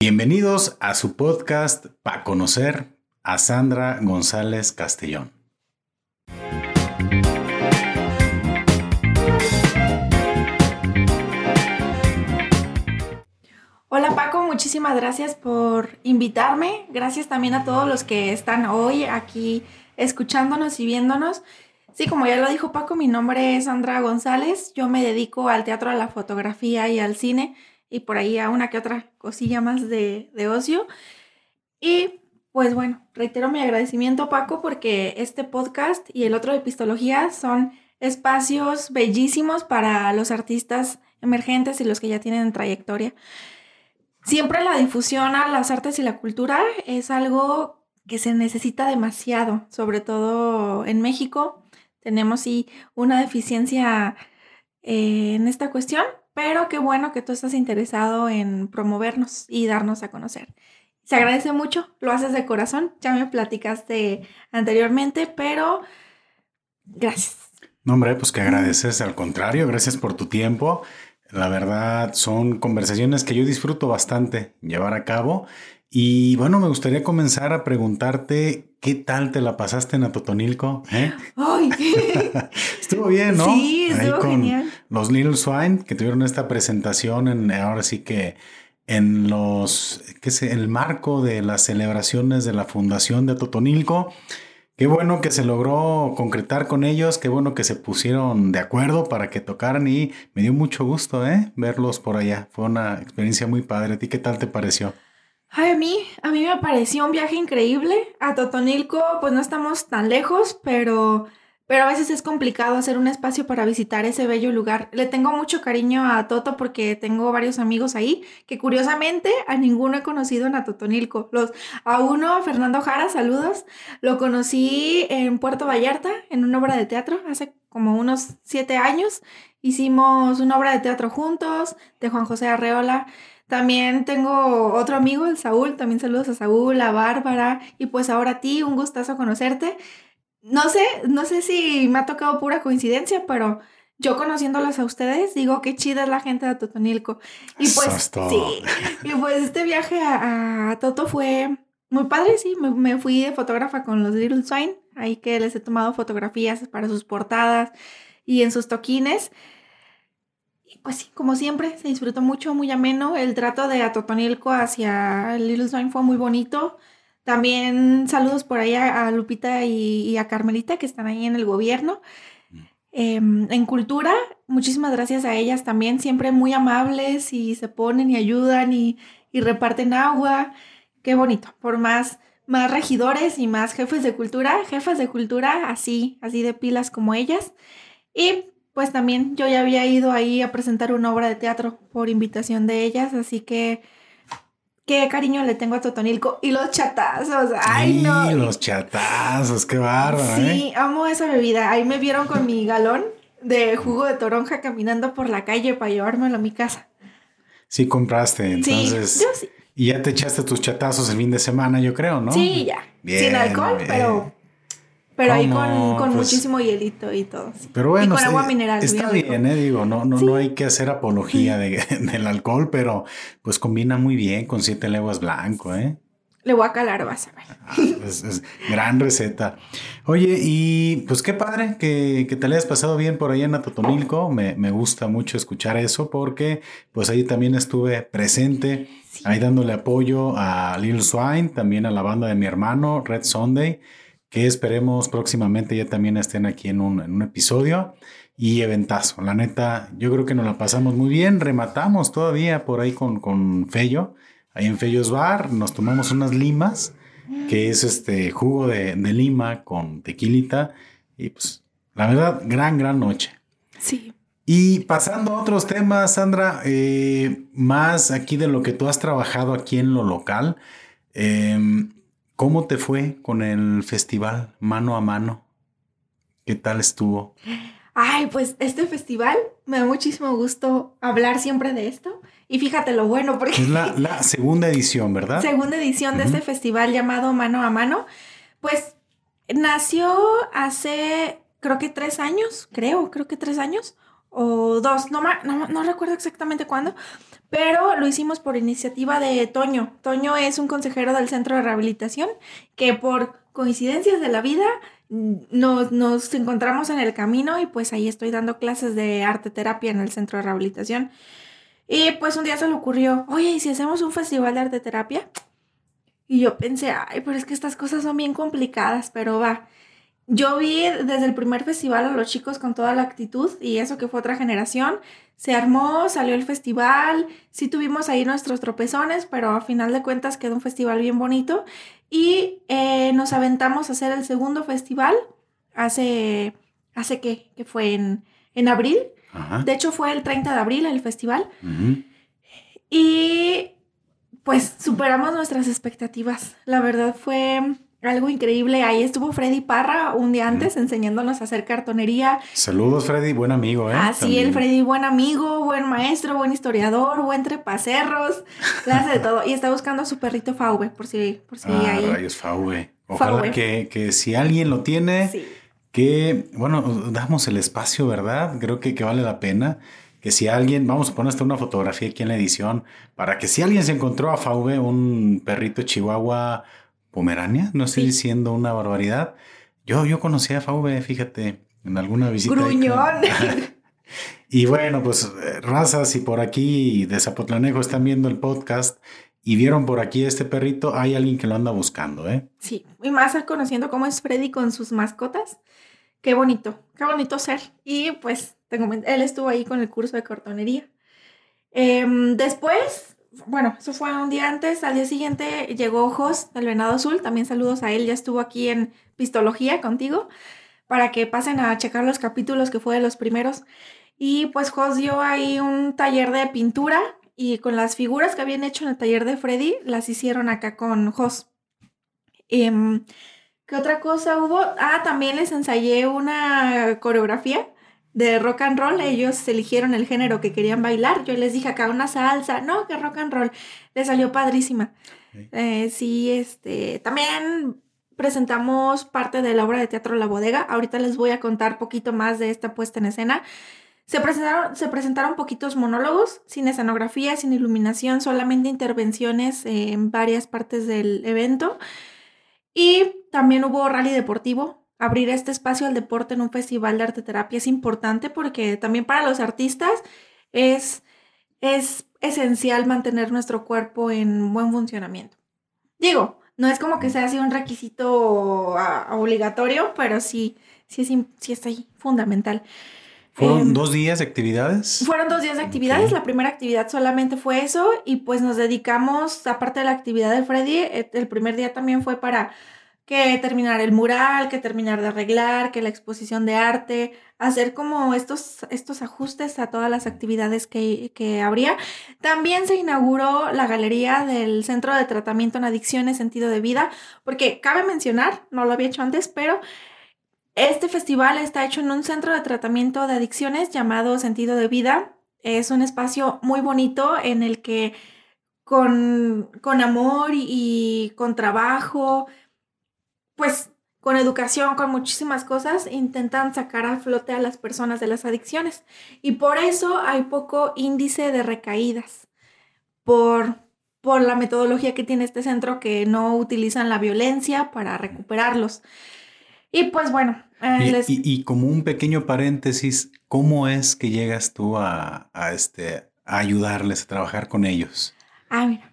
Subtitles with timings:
[0.00, 2.86] Bienvenidos a su podcast para conocer
[3.24, 5.32] a Sandra González Castellón.
[13.88, 16.86] Hola Paco, muchísimas gracias por invitarme.
[16.90, 19.64] Gracias también a todos los que están hoy aquí
[19.96, 21.42] escuchándonos y viéndonos.
[21.92, 24.72] Sí, como ya lo dijo Paco, mi nombre es Sandra González.
[24.76, 27.56] Yo me dedico al teatro, a la fotografía y al cine
[27.90, 30.86] y por ahí a una que otra cosilla más de, ocio.
[31.80, 32.20] Y
[32.52, 37.72] pues bueno, reitero mi agradecimiento Paco porque este podcast y el otro de Epistología son
[38.00, 43.14] espacios bellísimos para los artistas emergentes y los que ya tienen trayectoria.
[44.24, 49.66] Siempre la difusión a las artes y la cultura es algo que se necesita demasiado,
[49.70, 51.62] sobre todo en México.
[52.00, 54.16] Tenemos sí una deficiencia
[54.82, 56.04] eh, en esta cuestión,
[56.38, 60.54] pero qué bueno que tú estás interesado en promovernos y darnos a conocer.
[61.02, 65.80] Se agradece mucho, lo haces de corazón, ya me platicaste anteriormente, pero
[66.84, 67.50] gracias.
[67.82, 70.82] No, hombre, pues que agradeces, al contrario, gracias por tu tiempo.
[71.32, 75.48] La verdad, son conversaciones que yo disfruto bastante llevar a cabo.
[75.90, 80.84] Y bueno, me gustaría comenzar a preguntarte qué tal te la pasaste en Atotonilco.
[80.92, 81.12] ¿Eh?
[81.34, 81.70] ¡Ay!
[82.80, 83.46] estuvo bien, ¿no?
[83.46, 84.70] Sí, estuvo genial.
[84.88, 88.36] Los Little Swine que tuvieron esta presentación en ahora sí que
[88.86, 94.12] en los qué sé, el marco de las celebraciones de la fundación de Atotonilco.
[94.76, 99.08] Qué bueno que se logró concretar con ellos, qué bueno que se pusieron de acuerdo
[99.08, 101.52] para que tocaran y me dio mucho gusto ¿eh?
[101.56, 102.48] verlos por allá.
[102.52, 103.94] Fue una experiencia muy padre.
[103.94, 104.94] ¿A ti qué tal te pareció?
[105.50, 107.94] Ay, a mí, a mí me pareció un viaje increíble.
[108.20, 111.26] A Totonilco, pues no estamos tan lejos, pero
[111.68, 114.88] pero a veces es complicado hacer un espacio para visitar ese bello lugar.
[114.90, 119.98] Le tengo mucho cariño a Toto porque tengo varios amigos ahí que curiosamente a ninguno
[119.98, 121.28] he conocido en Atotonilco.
[121.30, 121.52] Los,
[121.84, 123.66] a uno, Fernando Jara, saludos,
[124.00, 129.20] lo conocí en Puerto Vallarta en una obra de teatro hace como unos siete años.
[129.60, 133.08] Hicimos una obra de teatro juntos de Juan José Arreola.
[133.46, 138.30] También tengo otro amigo, el Saúl, también saludos a Saúl, a Bárbara y pues ahora
[138.30, 139.76] a ti, un gustazo conocerte
[140.50, 143.60] no sé, no sé si me ha tocado pura coincidencia, pero
[143.98, 147.18] yo conociéndolas a ustedes, digo qué chida es la gente de Totonilco.
[147.58, 148.62] Y pues, sí.
[149.02, 151.58] Y pues este viaje a, Toto fue
[151.90, 152.54] muy padre, sí.
[152.56, 156.88] Me, fui de fotógrafa con los Little Swine, ahí que les he tomado fotografías para
[156.88, 157.72] sus portadas
[158.24, 159.32] y en sus toquines.
[160.64, 163.16] Y pues sí, como siempre, se disfrutó mucho, muy ameno.
[163.16, 166.76] El trato de Atotonilco hacia Little Swine fue muy bonito.
[167.28, 172.00] También saludos por ahí a, Lupita y, a Carmelita que están ahí en el gobierno.
[172.48, 172.58] Mm.
[172.90, 174.14] Em, en cultura,
[174.46, 178.96] muchísimas gracias a ellas también, siempre muy amables y se ponen y ayudan y,
[179.30, 180.54] reparten agua.
[181.02, 186.18] Qué bonito, por más, más regidores y más jefes de cultura, jefas de cultura así,
[186.22, 187.52] así de pilas como ellas.
[188.14, 192.08] Y pues también yo ya había ido ahí a presentar una obra de teatro por
[192.08, 193.82] invitación de ellas, así que
[194.88, 196.40] qué cariño le tengo a Totonilco.
[196.42, 198.32] Y los chatazos, ay no.
[198.32, 200.34] los chatazos, qué bárbaro.
[200.34, 200.72] Sí, ¿eh?
[200.74, 201.70] amo esa bebida.
[201.70, 203.04] Ahí me vieron con mi galón
[203.42, 206.88] de jugo de toronja caminando por la calle para llevármelo a mi casa.
[207.68, 209.10] Sí, compraste, entonces.
[209.10, 209.48] Sí, yo sí.
[209.76, 212.32] Y ya te echaste tus chatazos el fin de semana, yo creo, ¿no?
[212.32, 212.78] Sí, ya.
[213.04, 214.32] Sin alcohol, pero
[215.18, 217.52] pero ahí con, con pues muchísimo hielito y todo.
[217.72, 218.84] Pero bueno, y con agua mineral.
[218.84, 223.04] Está bien, eh, digo, no, no, no hay que hacer apología de, del alcohol, pero
[223.42, 225.96] pues combina muy bien con siete leguas blanco, ¿eh?
[226.44, 227.44] Le voy a calar, vas a ver.
[227.66, 227.76] Ah,
[228.06, 229.56] es, gran receta.
[230.04, 233.56] Oye, y pues qué padre que, que, te le hayas pasado bien por ahí en
[233.56, 234.30] Atotonilco.
[234.30, 236.62] Me, me gusta mucho escuchar eso porque
[236.92, 238.88] pues ahí también estuve presente,
[239.24, 243.80] ahí dándole apoyo a Lil Swine, también a la banda de mi hermano, Red Sunday
[244.30, 247.94] que esperemos próximamente ya también estén aquí en un, en un episodio.
[248.40, 251.40] Y eventazo, la neta, yo creo que nos la pasamos muy bien.
[251.40, 254.14] Rematamos todavía por ahí con, con Fello,
[254.54, 256.94] ahí en Fellos Bar, nos tomamos unas limas,
[257.48, 260.72] que es este jugo de, de lima con tequilita.
[261.16, 261.64] Y pues,
[261.94, 263.32] la verdad, gran, gran noche.
[263.80, 264.14] Sí.
[264.46, 269.52] Y pasando a otros temas, Sandra, eh, más aquí de lo que tú has trabajado
[269.52, 270.56] aquí en lo local.
[271.12, 271.88] Eh,
[272.38, 275.44] ¿Cómo te fue con el festival Mano a Mano?
[276.46, 277.34] ¿Qué tal estuvo?
[277.94, 279.36] Ay, pues este festival
[279.66, 282.22] me da muchísimo gusto hablar siempre de esto.
[282.46, 283.60] Y fíjate lo bueno, porque...
[283.60, 285.42] Es la, segunda edición, ¿verdad?
[285.42, 288.06] Segunda edición de este festival llamado Mano a Mano.
[288.60, 288.94] Pues
[289.52, 290.16] nació
[290.54, 293.96] hace, creo que tres años, creo, creo que tres años.
[294.30, 296.94] o dos, no, no, no recuerdo exactamente cuándo,
[297.50, 299.92] pero lo hicimos por iniciativa de Toño.
[300.02, 302.28] Toño es un consejero del centro de rehabilitación
[302.76, 304.66] que por coincidencias de la vida
[305.08, 309.90] nos, nos encontramos en el camino y pues ahí estoy dando clases de arte terapia
[309.90, 311.10] en el centro de rehabilitación.
[311.88, 314.80] Y pues un día se le ocurrió, oye, ¿y si hacemos un festival de arte
[314.80, 315.28] terapia?
[316.26, 319.66] Y yo pensé, ay, pero es que estas cosas son bien complicadas, pero va.
[320.30, 323.96] Yo vi desde el primer festival a los chicos con toda la actitud y eso
[323.96, 325.00] que fue otra generación.
[325.36, 330.36] Se armó, salió el festival, sí tuvimos ahí nuestros tropezones, pero a final de cuentas
[330.36, 331.64] quedó un festival bien bonito.
[332.10, 335.14] Y eh, nos aventamos a hacer el segundo festival
[335.74, 336.54] hace,
[336.94, 338.22] hace que, que fue en,
[338.54, 338.98] en abril.
[339.64, 341.48] De hecho fue el 30 de abril el festival.
[342.90, 343.70] Y
[344.42, 346.56] pues superamos nuestras expectativas.
[346.66, 348.84] La verdad fue algo increíble.
[348.84, 352.38] Ahí estuvo Freddy Parra un día antes enseñándonos a hacer cartonería.
[352.52, 353.94] Saludos, Freddy, buen amigo, ¿eh?
[353.96, 358.44] Ah, sí, el Freddy, buen amigo, buen maestro, buen historiador, buen trepacerros,
[358.84, 359.44] clase de todo.
[359.44, 362.90] Y está buscando a su perrito Fauve, por si, por si ah, rayos Fauve.
[363.08, 365.30] Ojalá Que, que, si alguien lo tiene,
[365.90, 368.58] que, bueno, damos el espacio, ¿verdad?
[368.60, 369.78] Creo que, que vale la pena
[370.20, 372.82] que si alguien, vamos a poner hasta una fotografía aquí en la edición,
[373.14, 376.64] para que si alguien se encontró a Fauve, un perrito chihuahua
[377.18, 379.34] Pomerania, no estoy diciendo una barbaridad.
[379.84, 382.54] Yo, yo conocí a Fauve, fíjate, en alguna visita.
[382.54, 383.22] Gruñón.
[384.48, 389.02] y bueno, pues eh, razas y por aquí de Zapotlanejo están viendo el podcast
[389.42, 392.48] y vieron por aquí este perrito, hay alguien que lo anda buscando, ¿eh?
[392.60, 395.58] Sí, y más conociendo cómo es Freddy con sus mascotas.
[396.20, 397.58] Qué bonito, qué bonito ser.
[397.82, 400.88] Y pues tengo, él estuvo ahí con el curso de cartonería.
[401.72, 403.16] Em, después
[403.46, 404.84] bueno, eso fue un día antes.
[404.84, 407.22] Al día siguiente llegó Jos del Venado Azul.
[407.22, 408.06] También saludos a él.
[408.06, 410.28] Ya estuvo aquí en Pistología contigo
[410.86, 413.64] para que pasen a checar los capítulos que fue de los primeros.
[414.16, 417.00] Y pues Jos dio ahí un taller de pintura
[417.36, 420.76] y con las figuras que habían hecho en el taller de Freddy, las hicieron acá
[420.76, 421.48] con Jos.
[422.48, 423.04] Em,
[423.66, 424.58] ¿Qué otra cosa hubo?
[424.58, 427.68] Ah, también les ensayé una coreografía
[428.12, 431.24] de rock and roll, ellos eligieron el género que querían bailar.
[431.24, 433.52] Yo les dije acá una salsa, no, que rock and roll.
[433.94, 434.92] Les salió padrísima.
[435.52, 437.80] Eh, sí, este, también
[438.16, 440.60] presentamos parte de la obra de teatro La Bodega.
[440.60, 443.42] Ahorita les voy a contar poquito más de esta puesta en escena.
[444.06, 450.86] Se presentaron, se presentaron poquitos monólogos, sin escenografía, sin iluminación, solamente intervenciones en varias partes
[450.86, 451.78] del evento.
[452.74, 457.22] Y también hubo rally deportivo, abrir este espacio al deporte en un festival de arte
[457.22, 460.02] terapia es importante porque también para los artistas
[460.52, 461.02] es,
[461.60, 465.36] es esencial mantener nuestro cuerpo en buen funcionamiento.
[465.98, 468.74] Digo, no es como que sea así un requisito
[469.10, 470.56] obligatorio, pero sí,
[470.88, 471.08] sí, es,
[471.40, 472.62] sí es ahí fundamental.
[473.32, 475.04] ¿Fueron em, dos días de actividades?
[475.06, 476.10] Fueron dos días de actividades.
[476.10, 480.42] La primera actividad solamente fue eso y pues nos dedicamos, aparte de la actividad de
[480.42, 482.50] Freddy, eh, el primer día también fue para
[483.08, 488.12] que terminar el mural, que terminar de arreglar, que la exposición de arte, hacer como
[488.12, 491.78] estos, estos ajustes a todas las actividades que, que habría.
[492.20, 496.90] También se inauguró la galería del Centro de Tratamiento en Adicciones, Sentido de Vida,
[497.24, 499.58] porque cabe mencionar, no lo había hecho antes, pero
[500.54, 505.16] este festival está hecho en un centro de tratamiento de adicciones llamado Sentido de Vida.
[505.42, 507.94] Es un espacio muy bonito en el que
[508.64, 512.26] con, con amor y con trabajo,
[513.38, 518.24] pues con educación, con muchísimas cosas, intentan sacar a flote a las personas de las
[518.24, 518.82] adicciones.
[519.22, 522.26] Y por eso hay poco índice de recaídas,
[523.04, 523.60] por,
[524.00, 528.82] por la metodología que tiene este centro que no utilizan la violencia para recuperarlos.
[529.70, 530.42] Y pues bueno.
[530.60, 536.38] Eh, y, como un pequeño paréntesis, ¿cómo es que llegas tú a, a, este, a
[536.38, 538.16] ayudarles a trabajar con ellos?
[538.50, 538.87] Ah, mira.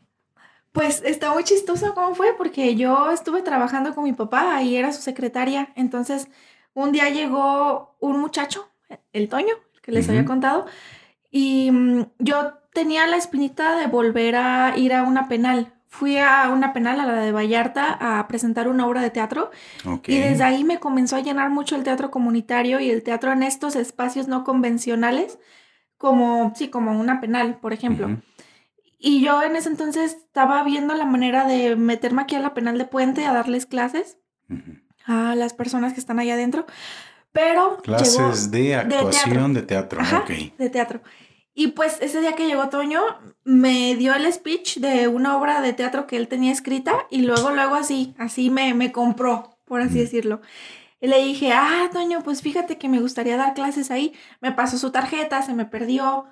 [0.75, 4.91] Pues está muy chistoso cómo fue, porque yo estuve trabajando con mi papá y era
[4.91, 5.69] su secretaria.
[5.77, 6.27] Entonces,
[6.73, 8.69] un día llegó un muchacho,
[9.13, 10.65] el Toño, que les había contado,
[11.31, 15.71] y mm, yo tenía la espinita de volver a ir a una penal.
[15.87, 19.51] Fui a una penal, a la de Vallarta, a presentar una obra de teatro.
[20.07, 23.43] Y desde ahí me comenzó a llenar mucho el teatro comunitario y el teatro en
[23.43, 25.39] estos espacios no convencionales,
[25.97, 28.17] como, sí, como una penal, por ejemplo.
[28.97, 32.77] Y yo en ese entonces estaba viendo la manera de meterme aquí a la penal
[32.77, 34.17] de puente a darles clases
[35.05, 36.65] a las personas que están allá adentro.
[37.31, 37.77] Pero.
[37.83, 40.01] Clases de actuación de teatro.
[40.57, 41.01] De teatro.
[41.53, 43.01] Y pues ese día que llegó Toño,
[43.45, 47.51] me dio el speech de una obra de teatro que él tenía escrita y luego,
[47.51, 50.41] luego así, así me, me compró, por así decirlo.
[50.99, 54.13] Y le dije, ah, Toño, pues fíjate que me gustaría dar clases ahí.
[54.41, 56.25] Me pasó su tarjeta, se me perdió.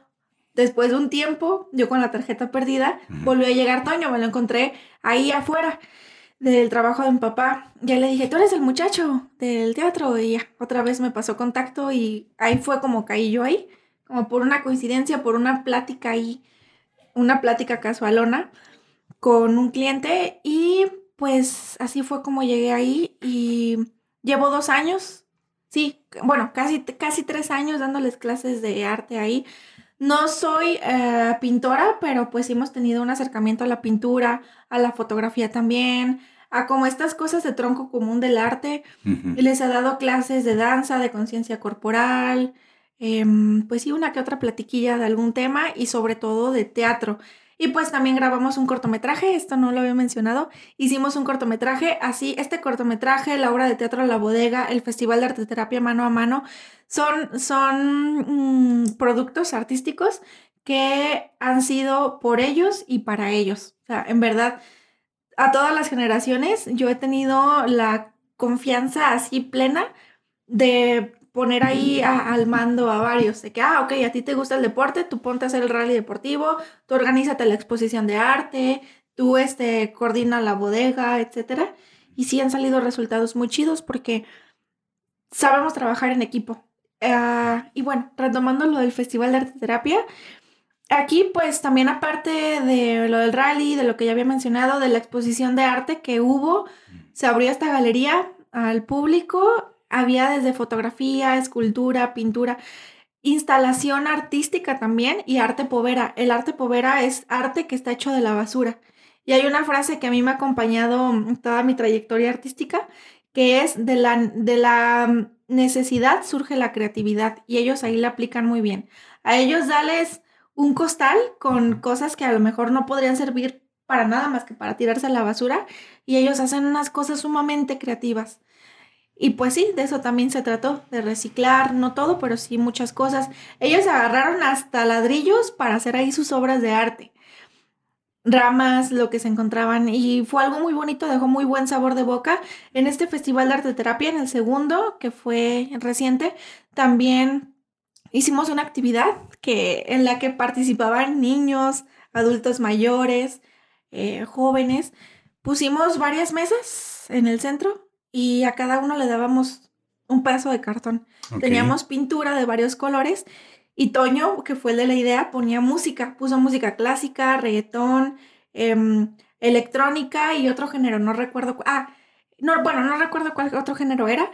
[0.53, 4.25] Después de un tiempo, yo con la tarjeta perdida, volvió a llegar Toño, me lo
[4.25, 5.79] encontré ahí afuera
[6.39, 7.72] del trabajo de mi papá.
[7.81, 10.17] Ya le dije, tú eres el muchacho del teatro.
[10.17, 13.67] Y ya, otra vez me pasó contacto y ahí fue como caí yo ahí,
[14.05, 16.43] como por una coincidencia, por una plática ahí,
[17.15, 18.51] una plática casualona
[19.19, 20.39] con un cliente.
[20.43, 23.77] Y pues así fue como llegué ahí y
[24.22, 25.25] llevo dos años,
[25.69, 29.45] sí, bueno, casi, casi tres años dándoles clases de arte ahí.
[30.03, 34.91] No soy eh, pintora, pero pues hemos tenido un acercamiento a la pintura, a la
[34.91, 36.19] fotografía también,
[36.50, 38.83] a como estas cosas de tronco común del arte.
[39.38, 42.53] Les he dado clases de danza, de conciencia corporal,
[43.00, 47.17] em, pues sí, una que otra platiquilla de algún tema y sobre todo de teatro.
[47.63, 50.50] Y pues también grabamos un cortometraje, esto no lo había mencionado.
[50.75, 55.27] Hicimos un cortometraje, así, este cortometraje, la obra de teatro La Bodega, el Festival de
[55.27, 56.43] Arte Terapia Mano a Mano,
[56.88, 60.22] son, son mm, productos artísticos
[60.65, 63.75] que han sido por ellos y para ellos.
[63.84, 64.62] O sea, en verdad,
[65.38, 69.86] a todas las generaciones, yo he tenido la confianza así plena
[70.48, 74.55] de poner ahí al mando a varios, de que, ah, ok, a ti te gusta
[74.55, 78.81] el deporte, tú ponte a hacer el rally deportivo, tú organízate la exposición de arte,
[79.15, 81.75] tú este, coordina la bodega, etcétera.
[82.15, 84.25] Y sí han salido resultados muy chidos porque
[85.31, 86.63] sabemos trabajar en equipo.
[87.01, 90.05] Ah, y bueno, retomando lo del Festival de Arte Terapia,
[90.89, 94.89] Aquí, pues también aparte de lo del rally, de lo que ya había mencionado, de
[94.89, 96.67] la exposición de arte que hubo,
[97.13, 99.73] se abrió esta galería al público.
[99.93, 102.57] Había desde fotografía, escultura, pintura,
[103.21, 106.13] instalación artística también y arte povera.
[106.17, 108.79] El arte povera es arte que está hecho de la basura.
[109.25, 112.88] Y hay una frase que a mí me ha acompañado toda mi trayectoria artística,
[113.33, 118.45] que es de la, de la necesidad surge la creatividad y ellos ahí la aplican
[118.45, 118.89] muy bien.
[119.23, 120.21] A ellos dales
[120.55, 124.53] un costal con cosas que a lo mejor no podrían servir para nada más que
[124.53, 125.65] para tirarse a la basura
[126.05, 128.39] y ellos hacen unas cosas sumamente creativas.
[129.24, 132.92] Y pues sí, de eso también se trató, de reciclar, no todo, pero sí muchas
[132.92, 133.30] cosas.
[133.62, 137.13] Ellos agarraron hasta ladrillos para hacer ahí sus obras de arte,
[138.25, 142.03] ramas, lo que se encontraban, y fue algo muy bonito, dejó muy buen sabor de
[142.03, 142.42] boca.
[142.74, 146.36] En este Festival de Arte Terapia, en el segundo, que fue reciente,
[146.74, 147.56] también
[148.12, 149.06] hicimos una actividad
[149.39, 153.42] que, en la que participaban niños, adultos mayores,
[153.92, 154.92] eh, jóvenes.
[155.42, 159.70] Pusimos varias mesas en el centro y a cada uno le dábamos
[160.08, 161.05] un pedazo de cartón.
[161.41, 163.25] Teníamos pintura de varios colores
[163.75, 166.15] y Toño, que fue el de la idea, ponía música.
[166.17, 168.17] Puso música clásica, reggaetón,
[168.53, 171.00] em, electrónica y otro género.
[171.00, 171.58] No recuerdo.
[171.65, 171.96] Ah,
[172.39, 174.29] no, bueno, no recuerdo cuál otro género era.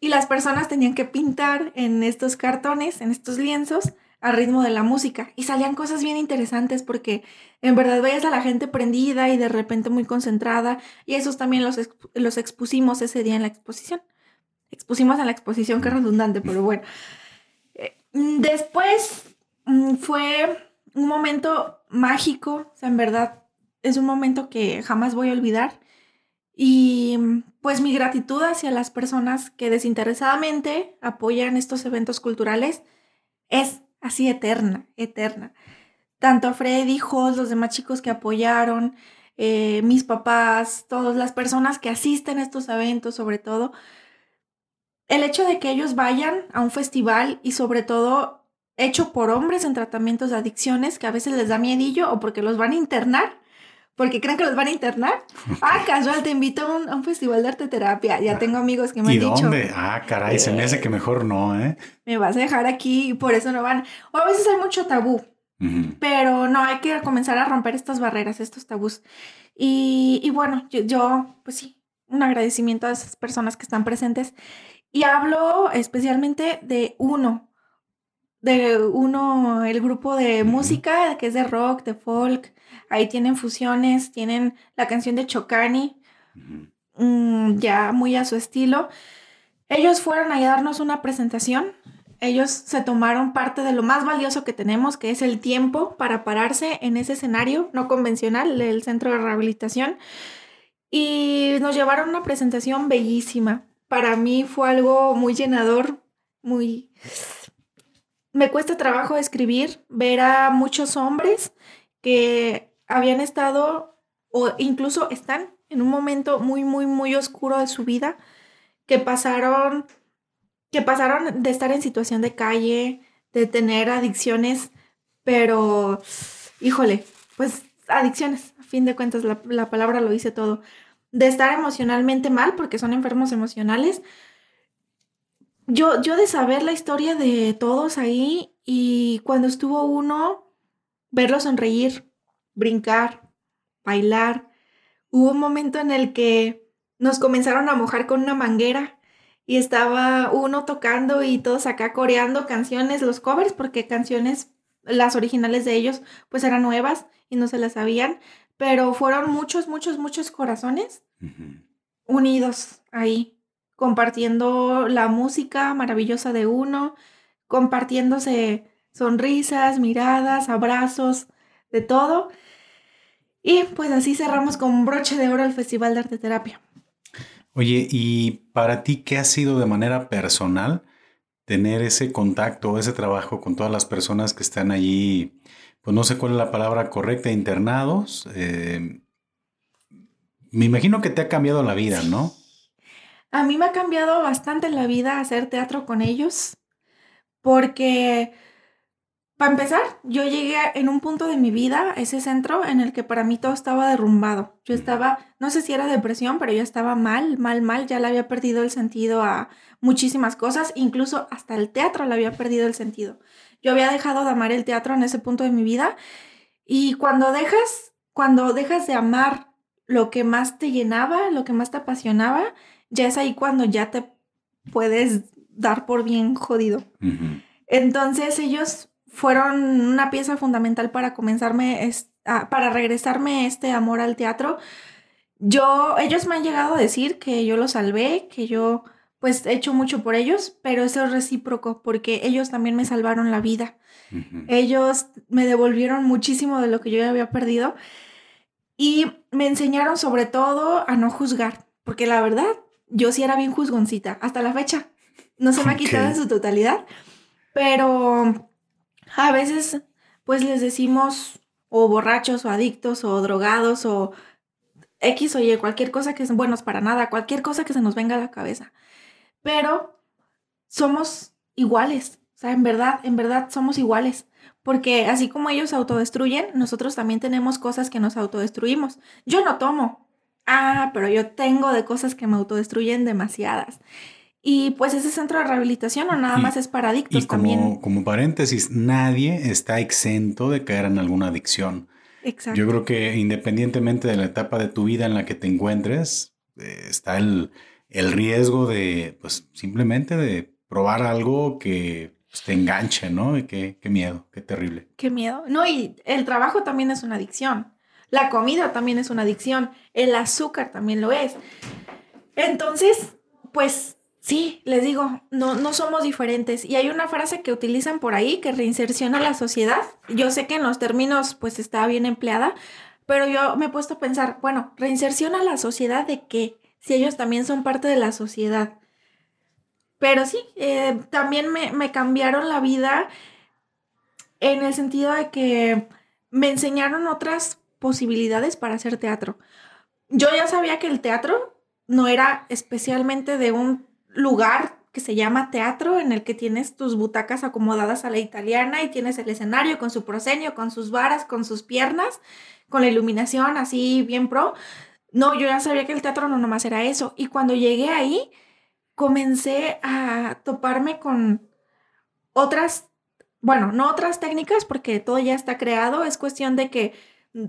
[0.00, 4.70] Y las personas tenían que pintar en estos cartones, en estos lienzos, al ritmo de
[4.70, 5.32] la música.
[5.36, 7.22] Y salían cosas bien interesantes porque
[7.62, 10.78] en verdad veías a la gente prendida y de repente muy concentrada.
[11.04, 11.78] Y esos también los,
[12.14, 14.02] los expusimos ese día en la exposición.
[14.70, 16.82] Expusimos en la exposición, qué redundante, pero bueno.
[17.74, 20.58] Eh, después mm, fue
[20.94, 23.44] un momento mágico, o sea, en verdad
[23.82, 25.78] es un momento que jamás voy a olvidar.
[26.54, 27.18] Y
[27.60, 32.82] pues mi gratitud hacia las personas que desinteresadamente apoyan estos eventos culturales
[33.50, 35.52] es así eterna, eterna.
[36.18, 38.96] Tanto Freddy, Jos, los demás chicos que apoyaron,
[39.36, 43.72] eh, mis papás, todas las personas que asisten a estos eventos, sobre todo,
[45.08, 48.44] el hecho de que ellos vayan a un festival y sobre todo
[48.76, 52.42] hecho por hombres en tratamientos de adicciones que a veces les da miedillo o porque
[52.42, 53.38] los van a internar,
[53.96, 55.24] porque creen que los van a internar.
[55.62, 58.20] Ah, casual, te invito a un, festival de arte terapia.
[58.20, 59.38] Ya ah, tengo amigos que me han dicho.
[59.38, 59.72] ¿Y dónde?
[59.74, 61.76] Ah, caray, se me hace que mejor no, ¿eh?
[62.04, 63.84] Me vas a dejar aquí y por eso no van.
[64.12, 65.24] O a veces hay mucho tabú.
[65.98, 69.02] Pero no, hay que comenzar a romper estas barreras, estos tabús.
[69.56, 74.34] Y, y bueno, yo, yo, pues sí, un agradecimiento a esas personas que están presentes.
[74.92, 77.48] Y hablo especialmente de uno,
[78.42, 82.54] de uno, el grupo de música, que es de rock, de folk,
[82.90, 86.00] Ahí tienen fusiones, tienen la canción de Chocani,
[86.94, 88.88] mm, ya muy a su estilo.
[89.68, 91.72] Ellos fueron a darnos una presentación.
[92.20, 96.24] Ellos se tomaron parte de lo más valioso que tenemos, que es el tiempo para
[96.24, 99.98] pararse en ese escenario no convencional del centro de rehabilitación.
[100.90, 103.66] Y nos llevaron una presentación bellísima.
[103.88, 106.00] Para mí fue algo muy llenador,
[106.42, 106.90] muy...
[108.32, 111.52] Me cuesta trabajo escribir, ver a muchos hombres
[112.02, 113.98] que habían estado
[114.30, 118.16] o incluso están en un momento muy, muy, muy oscuro de su vida
[118.86, 119.86] que pasaron,
[120.70, 123.00] que pasaron de estar en situación de calle,
[123.32, 124.70] de tener adicciones,
[125.24, 126.00] pero,
[126.60, 127.04] híjole,
[127.36, 130.62] pues adicciones, a fin de cuentas la, la palabra lo dice todo,
[131.12, 134.02] de estar emocionalmente mal, porque son enfermos emocionales.
[135.66, 140.52] Yo, yo de saber la historia de todos ahí y cuando estuvo uno,
[141.10, 142.08] verlo sonreír,
[142.56, 143.30] brincar,
[143.84, 144.50] bailar.
[145.10, 148.98] Hubo un momento en el que nos comenzaron a mojar con una manguera
[149.46, 154.50] y estaba uno tocando y todos acá coreando canciones, los covers, porque canciones,
[154.82, 158.18] las originales de ellos, pues eran nuevas y no se las sabían,
[158.56, 161.04] pero fueron muchos, muchos, muchos corazones
[162.06, 163.38] unidos ahí,
[163.76, 166.94] compartiendo la música maravillosa de uno,
[167.46, 171.28] compartiéndose sonrisas, miradas, abrazos,
[171.70, 172.30] de todo.
[173.48, 176.60] Y pues así cerramos con broche de oro el Festival de Arte Terapia.
[177.52, 180.82] Oye, ¿y para ti qué ha sido de manera personal
[181.44, 185.40] tener ese contacto, ese trabajo con todas las personas que están allí?
[185.80, 188.28] Pues no sé cuál es la palabra correcta, internados.
[188.34, 189.00] Eh,
[190.50, 192.32] me imagino que te ha cambiado la vida, ¿no?
[193.30, 196.56] A mí me ha cambiado bastante la vida hacer teatro con ellos,
[197.42, 198.32] porque
[199.36, 203.04] para empezar, yo llegué en un punto de mi vida, ese centro, en el que
[203.04, 204.58] para mí todo estaba derrumbado.
[204.64, 207.86] Yo estaba, no sé si era depresión, pero yo estaba mal, mal, mal.
[207.86, 209.50] Ya le había perdido el sentido a
[209.80, 213.18] muchísimas cosas, incluso hasta el teatro le había perdido el sentido.
[213.62, 215.96] Yo había dejado de amar el teatro en ese punto de mi vida
[216.64, 219.52] y cuando dejas, cuando dejas de amar
[219.86, 222.54] lo que más te llenaba, lo que más te apasionaba,
[222.88, 224.10] ya es ahí cuando ya te
[224.72, 226.84] puedes dar por bien jodido.
[227.66, 231.90] Entonces ellos fueron una pieza fundamental para comenzarme,
[232.22, 234.58] para regresarme este amor al teatro.
[235.38, 238.84] Yo, ellos me han llegado a decir que yo los salvé, que yo
[239.18, 243.30] pues he hecho mucho por ellos, pero eso es recíproco porque ellos también me salvaron
[243.30, 243.78] la vida.
[244.48, 247.74] Ellos me devolvieron muchísimo de lo que yo había perdido
[248.76, 252.46] y me enseñaron sobre todo a no juzgar, porque la verdad,
[252.88, 254.90] yo sí era bien juzgoncita hasta la fecha.
[255.38, 256.84] No se me ha quitado en su totalidad,
[257.54, 258.45] pero
[259.16, 259.82] a veces
[260.24, 264.12] pues les decimos o borrachos o adictos o drogados o
[265.00, 267.94] X o Y, cualquier cosa que es buenos para nada, cualquier cosa que se nos
[267.94, 268.72] venga a la cabeza.
[269.42, 269.98] Pero
[270.68, 274.26] somos iguales, o sea, en verdad, en verdad somos iguales.
[274.62, 278.98] Porque así como ellos autodestruyen, nosotros también tenemos cosas que nos autodestruimos.
[279.24, 280.08] Yo no tomo.
[280.44, 283.80] Ah, pero yo tengo de cosas que me autodestruyen demasiadas.
[284.48, 287.76] Y pues ese centro de rehabilitación o nada más es para adictos y como, también.
[287.80, 291.88] Como paréntesis, nadie está exento de caer en alguna adicción.
[292.22, 292.56] Exacto.
[292.56, 296.36] Yo creo que independientemente de la etapa de tu vida en la que te encuentres,
[296.58, 297.50] eh, está el,
[297.88, 303.36] el, riesgo de, pues simplemente de probar algo que pues, te enganche, ¿no?
[303.36, 304.86] Y qué, qué miedo, qué terrible.
[304.96, 305.42] Qué miedo.
[305.48, 307.74] No, y el trabajo también es una adicción.
[308.10, 309.70] La comida también es una adicción.
[309.92, 311.34] El azúcar también lo es.
[312.36, 313.16] Entonces,
[313.50, 313.95] pues
[314.26, 316.64] Sí, les digo, no, no somos diferentes.
[316.64, 319.80] Y hay una frase que utilizan por ahí que reinserción a la sociedad.
[320.08, 322.56] Yo sé que en los términos pues está bien empleada,
[323.06, 326.58] pero yo me he puesto a pensar, bueno, reinserción a la sociedad de qué?
[326.80, 328.80] Si ellos también son parte de la sociedad.
[329.98, 333.08] Pero sí, eh, también me, me cambiaron la vida
[334.40, 335.86] en el sentido de que
[336.30, 339.38] me enseñaron otras posibilidades para hacer teatro.
[340.08, 343.86] Yo ya sabía que el teatro no era especialmente de un
[344.16, 348.82] lugar que se llama teatro, en el que tienes tus butacas acomodadas a la italiana
[348.82, 352.20] y tienes el escenario con su proscenio, con sus varas, con sus piernas,
[352.70, 354.54] con la iluminación así bien pro.
[355.12, 357.12] No, yo ya sabía que el teatro no nomás era eso.
[357.16, 358.30] Y cuando llegué ahí,
[358.94, 361.46] comencé a toparme con
[362.32, 362.88] otras,
[363.42, 366.94] bueno, no otras técnicas porque todo ya está creado, es cuestión de que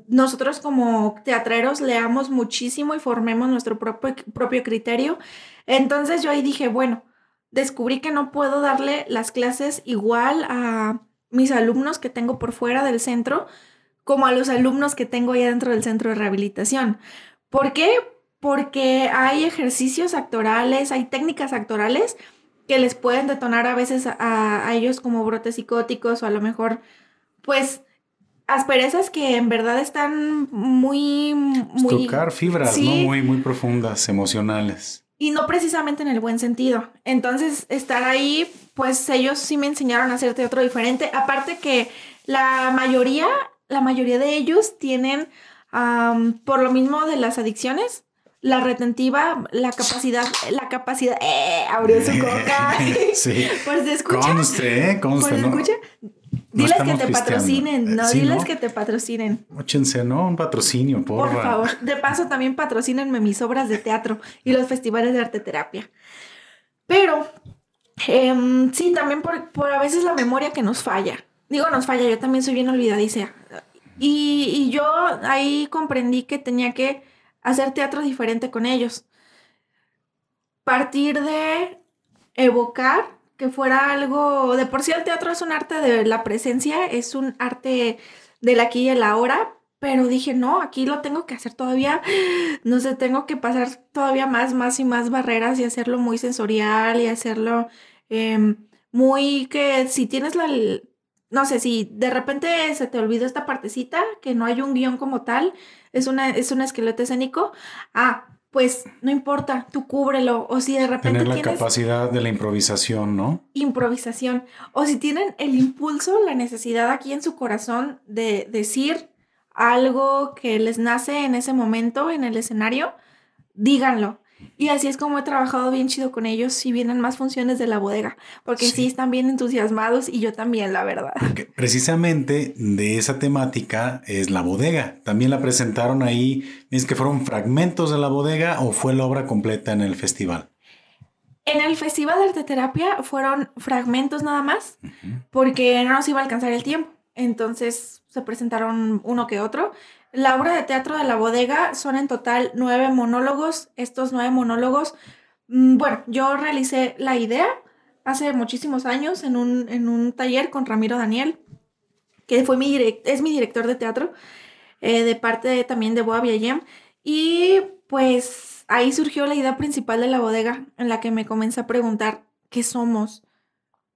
[0.08, 5.18] nosotros como teatreros leamos muchísimo y formemos nuestro propio, propio criterio.
[5.68, 7.04] Entonces yo ahí dije, bueno,
[7.52, 12.84] descubrí que no puedo darle las clases igual a mis alumnos que tengo por fuera
[12.84, 13.48] del centro
[14.04, 16.98] como a los alumnos que tengo ya dentro del centro de rehabilitación.
[17.50, 17.90] ¿Por qué?
[18.40, 22.16] Porque hay ejercicios actorales, hay técnicas actorales
[22.68, 26.40] que les pueden detonar a veces a, a ellos como brotes psicóticos o a lo
[26.40, 26.80] mejor,
[27.42, 27.82] pues,
[28.48, 31.34] asperezas que en verdad están muy...
[31.34, 32.92] muy Tocar fibras, ¿no?
[32.92, 35.07] Muy, muy profundas, emocionales.
[35.20, 36.90] Y no precisamente en el buen sentido.
[37.04, 41.10] Entonces, estar ahí, pues ellos sí me enseñaron a hacer teatro diferente.
[41.14, 41.90] Aparte que
[42.26, 43.28] la mayoría,
[43.68, 45.28] la mayoría de ellos tienen,
[46.46, 48.04] por lo mismo de las adicciones,
[48.42, 52.78] la retentiva, la capacidad, la capacidad, eh, abrió su coca.
[53.14, 53.48] sí.
[53.66, 54.20] Pues se escucha.
[54.20, 55.48] Conste, eh, conste, Pues ¿no?
[55.48, 55.74] escucha.
[56.58, 58.44] Diles que te patrocinen, no, sí, diles ¿no?
[58.44, 59.46] que te patrocinen.
[59.56, 60.28] Óchense, ¿no?
[60.28, 61.34] Un patrocinio, porfa.
[61.34, 61.80] Por favor.
[61.82, 65.90] De paso, también patrocínenme mis obras de teatro y los festivales de arte terapia.
[66.88, 67.28] Pero,
[68.08, 71.24] em, sí, también por, por a veces la memoria que nos falla.
[71.48, 73.34] Digo, nos falla, yo también soy bien olvidadiza.
[74.00, 74.84] Y, y yo
[75.24, 77.04] ahí comprendí que tenía que
[77.42, 79.06] hacer teatro diferente con ellos.
[80.64, 81.80] Partir de
[82.34, 86.86] evocar que fuera algo, de por sí el teatro es un arte de la presencia,
[86.86, 88.00] es un arte
[88.42, 92.02] del aquí y el ahora, pero dije, no, aquí lo tengo que hacer todavía,
[92.64, 97.02] no sé, tengo que pasar todavía más, más y más barreras y hacerlo muy sensorial
[97.02, 97.68] y hacerlo
[98.10, 100.48] em, muy que si tienes la,
[101.30, 104.98] no sé, si de repente se te olvidó esta partecita, que no hay un guion
[104.98, 105.54] como tal,
[105.92, 107.52] es, una, es un esqueleto escénico,
[107.94, 112.22] ah, pues no importa, tú cúbrelo, o si de repente Tener la tienes capacidad de
[112.22, 113.44] la improvisación, ¿no?
[113.54, 114.46] improvisación.
[114.72, 119.10] O si tienen el impulso, la necesidad aquí en su corazón de decir
[119.54, 122.94] algo que les nace en ese momento, en el escenario,
[123.54, 124.22] díganlo.
[124.58, 127.68] Y así es como he trabajado bien chido con ellos y vienen más funciones de
[127.68, 128.88] la bodega, porque sí, Sí.
[128.88, 131.14] están bien entusiasmados y yo también, la verdad.
[131.56, 135.00] Precisamente de esa temática es la bodega.
[135.04, 136.44] También la presentaron ahí.
[136.72, 140.50] ¿Es que fueron fragmentos de la bodega o fue la obra completa en el festival?
[141.46, 144.80] En el Festival de Arte Terapia fueron fragmentos nada más,
[145.32, 146.90] porque no nos iba a alcanzar el tiempo.
[147.16, 149.72] Entonces se presentaron uno que otro.
[150.18, 153.70] La obra de teatro de la bodega son en total nueve monólogos.
[153.76, 154.96] Estos nueve monólogos,
[155.48, 157.46] mm, bueno, yo realicé la idea
[158.04, 161.40] hace muchísimos años en un, en un taller con Ramiro Daniel,
[162.26, 164.12] que fue mi direc- es mi director de teatro,
[164.82, 166.62] eh, de parte también de Boa Viayem.
[167.04, 171.60] Y pues ahí surgió la idea principal de la bodega, en la que me comencé
[171.60, 173.22] a preguntar, ¿qué somos?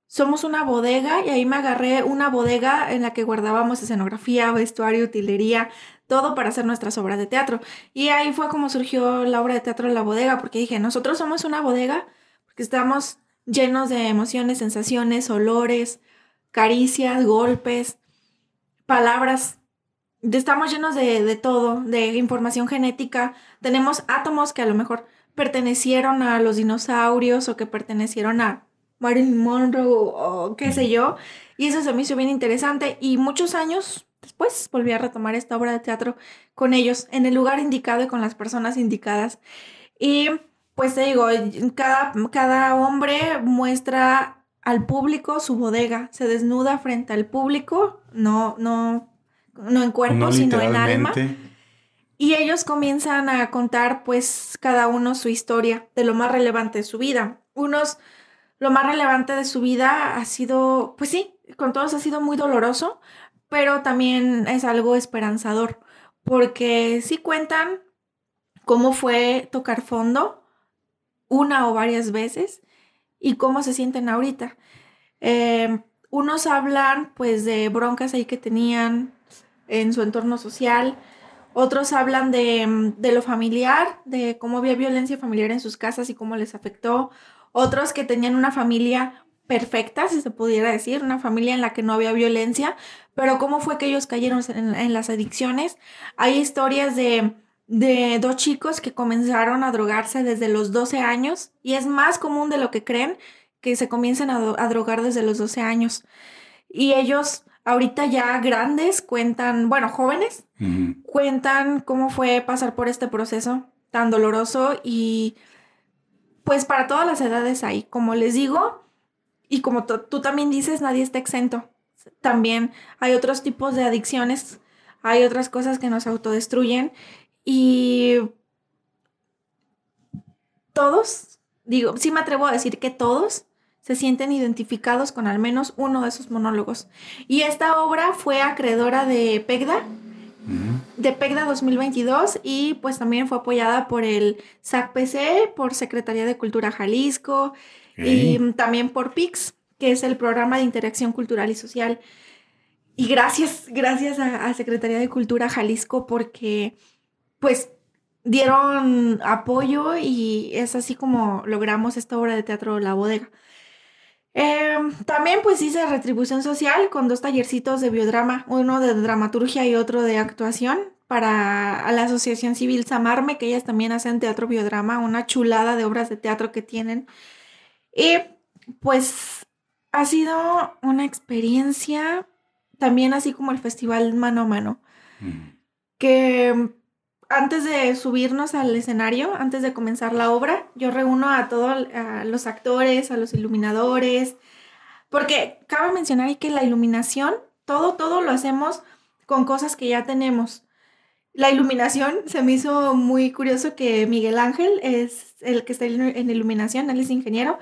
[0.05, 5.05] Somos una bodega y ahí me agarré una bodega en la que guardábamos escenografía, vestuario,
[5.05, 5.69] utilería,
[6.11, 7.61] todo para hacer nuestras obras de teatro.
[7.93, 11.17] Y ahí fue como surgió la obra de teatro de la bodega, porque dije, nosotros
[11.17, 12.05] somos una bodega
[12.43, 16.01] porque estamos llenos de emociones, sensaciones, olores,
[16.51, 17.97] caricias, golpes,
[18.85, 19.59] palabras.
[20.21, 23.33] Estamos llenos de, de todo, de información genética.
[23.61, 28.67] Tenemos átomos que a lo mejor pertenecieron a los dinosaurios o que pertenecieron a
[28.99, 31.15] Marilyn Monroe o, o qué sé yo.
[31.55, 32.97] Y eso se me hizo bien interesante.
[32.99, 36.15] Y muchos años después volví a retomar esta obra de teatro
[36.55, 39.39] con ellos, en el lugar indicado y con las personas indicadas.
[39.99, 40.29] Y
[40.75, 41.27] pues te digo,
[41.75, 49.09] cada, cada hombre muestra al público su bodega, se desnuda frente al público, no, no,
[49.53, 51.13] no en cuerpo, no sino en alma.
[52.17, 56.83] Y ellos comienzan a contar, pues, cada uno su historia de lo más relevante de
[56.83, 57.41] su vida.
[57.55, 57.97] Unos,
[58.59, 62.37] lo más relevante de su vida ha sido, pues sí, con todos ha sido muy
[62.37, 63.01] doloroso,
[63.51, 65.81] pero también es algo esperanzador,
[66.23, 67.81] porque sí cuentan
[68.63, 70.47] cómo fue tocar fondo
[71.27, 72.61] una o varias veces
[73.19, 74.55] y cómo se sienten ahorita.
[75.19, 79.11] Eh, unos hablan, pues, de broncas ahí que tenían
[79.67, 80.97] en su entorno social,
[81.51, 86.09] otros hablan de, mm, de, lo familiar, de cómo había violencia familiar en sus casas
[86.09, 87.11] y cómo les afectó.
[87.51, 91.83] Otros que tenían una familia perfecta, si se pudiera decir, una familia en la que
[91.83, 92.77] no había violencia,
[93.15, 95.77] pero cómo fue que ellos cayeron en, en las adicciones.
[96.17, 97.33] Hay historias de,
[97.67, 102.49] de dos chicos que comenzaron a drogarse desde los 12 años y es más común
[102.49, 103.17] de lo que creen
[103.61, 106.03] que se comiencen a, a drogar desde los 12 años.
[106.69, 111.01] Y ellos ahorita ya grandes cuentan, bueno, jóvenes, Uh -huh.
[111.03, 115.35] cuentan cómo fue pasar por este proceso tan doloroso y
[116.43, 118.83] pues para todas las edades hay, como les digo,
[119.49, 121.70] y como tú también dices, nadie está exento.
[122.21, 124.59] También hay otros tipos de adicciones,
[125.01, 126.91] hay otras cosas que nos autodestruyen
[127.43, 128.19] y
[130.73, 133.45] todos, digo, sí me atrevo a decir que todos
[133.81, 136.87] se sienten identificados con al menos uno de esos monólogos.
[137.27, 139.83] Y esta obra fue acreedora de PEGDA,
[140.97, 146.71] de PEGDA 2022, y pues también fue apoyada por el SACPC, por Secretaría de Cultura
[146.71, 147.53] Jalisco,
[147.97, 151.99] y también por PIX, que es el Programa de Interacción Cultural y Social.
[152.95, 156.77] Y gracias, gracias a, a Secretaría de Cultura Jalisco porque
[157.39, 157.71] pues
[158.23, 163.31] dieron apoyo y es así como logramos esta obra de teatro La Bodega.
[164.35, 169.73] Eh, también pues hice retribución social con dos tallercitos de biodrama, uno de dramaturgia y
[169.73, 175.25] otro de actuación, para la Asociación Civil Samarme, que ellas también hacen teatro biodrama, una
[175.25, 177.07] chulada de obras de teatro que tienen.
[177.95, 178.19] Y
[178.79, 179.40] pues
[179.91, 182.27] ha sido una experiencia
[182.77, 184.81] también así como el festival mano a mano,
[185.97, 186.71] que
[187.29, 191.87] antes de subirnos al escenario, antes de comenzar la obra, yo reúno a todos
[192.25, 194.35] los actores, a los iluminadores,
[195.09, 198.81] porque cabe mencionar que la iluminación, todo, todo lo hacemos
[199.25, 200.63] con cosas que ya tenemos.
[201.33, 206.29] La iluminación se me hizo muy curioso que Miguel Ángel es el que está en
[206.29, 207.59] iluminación, él es ingeniero,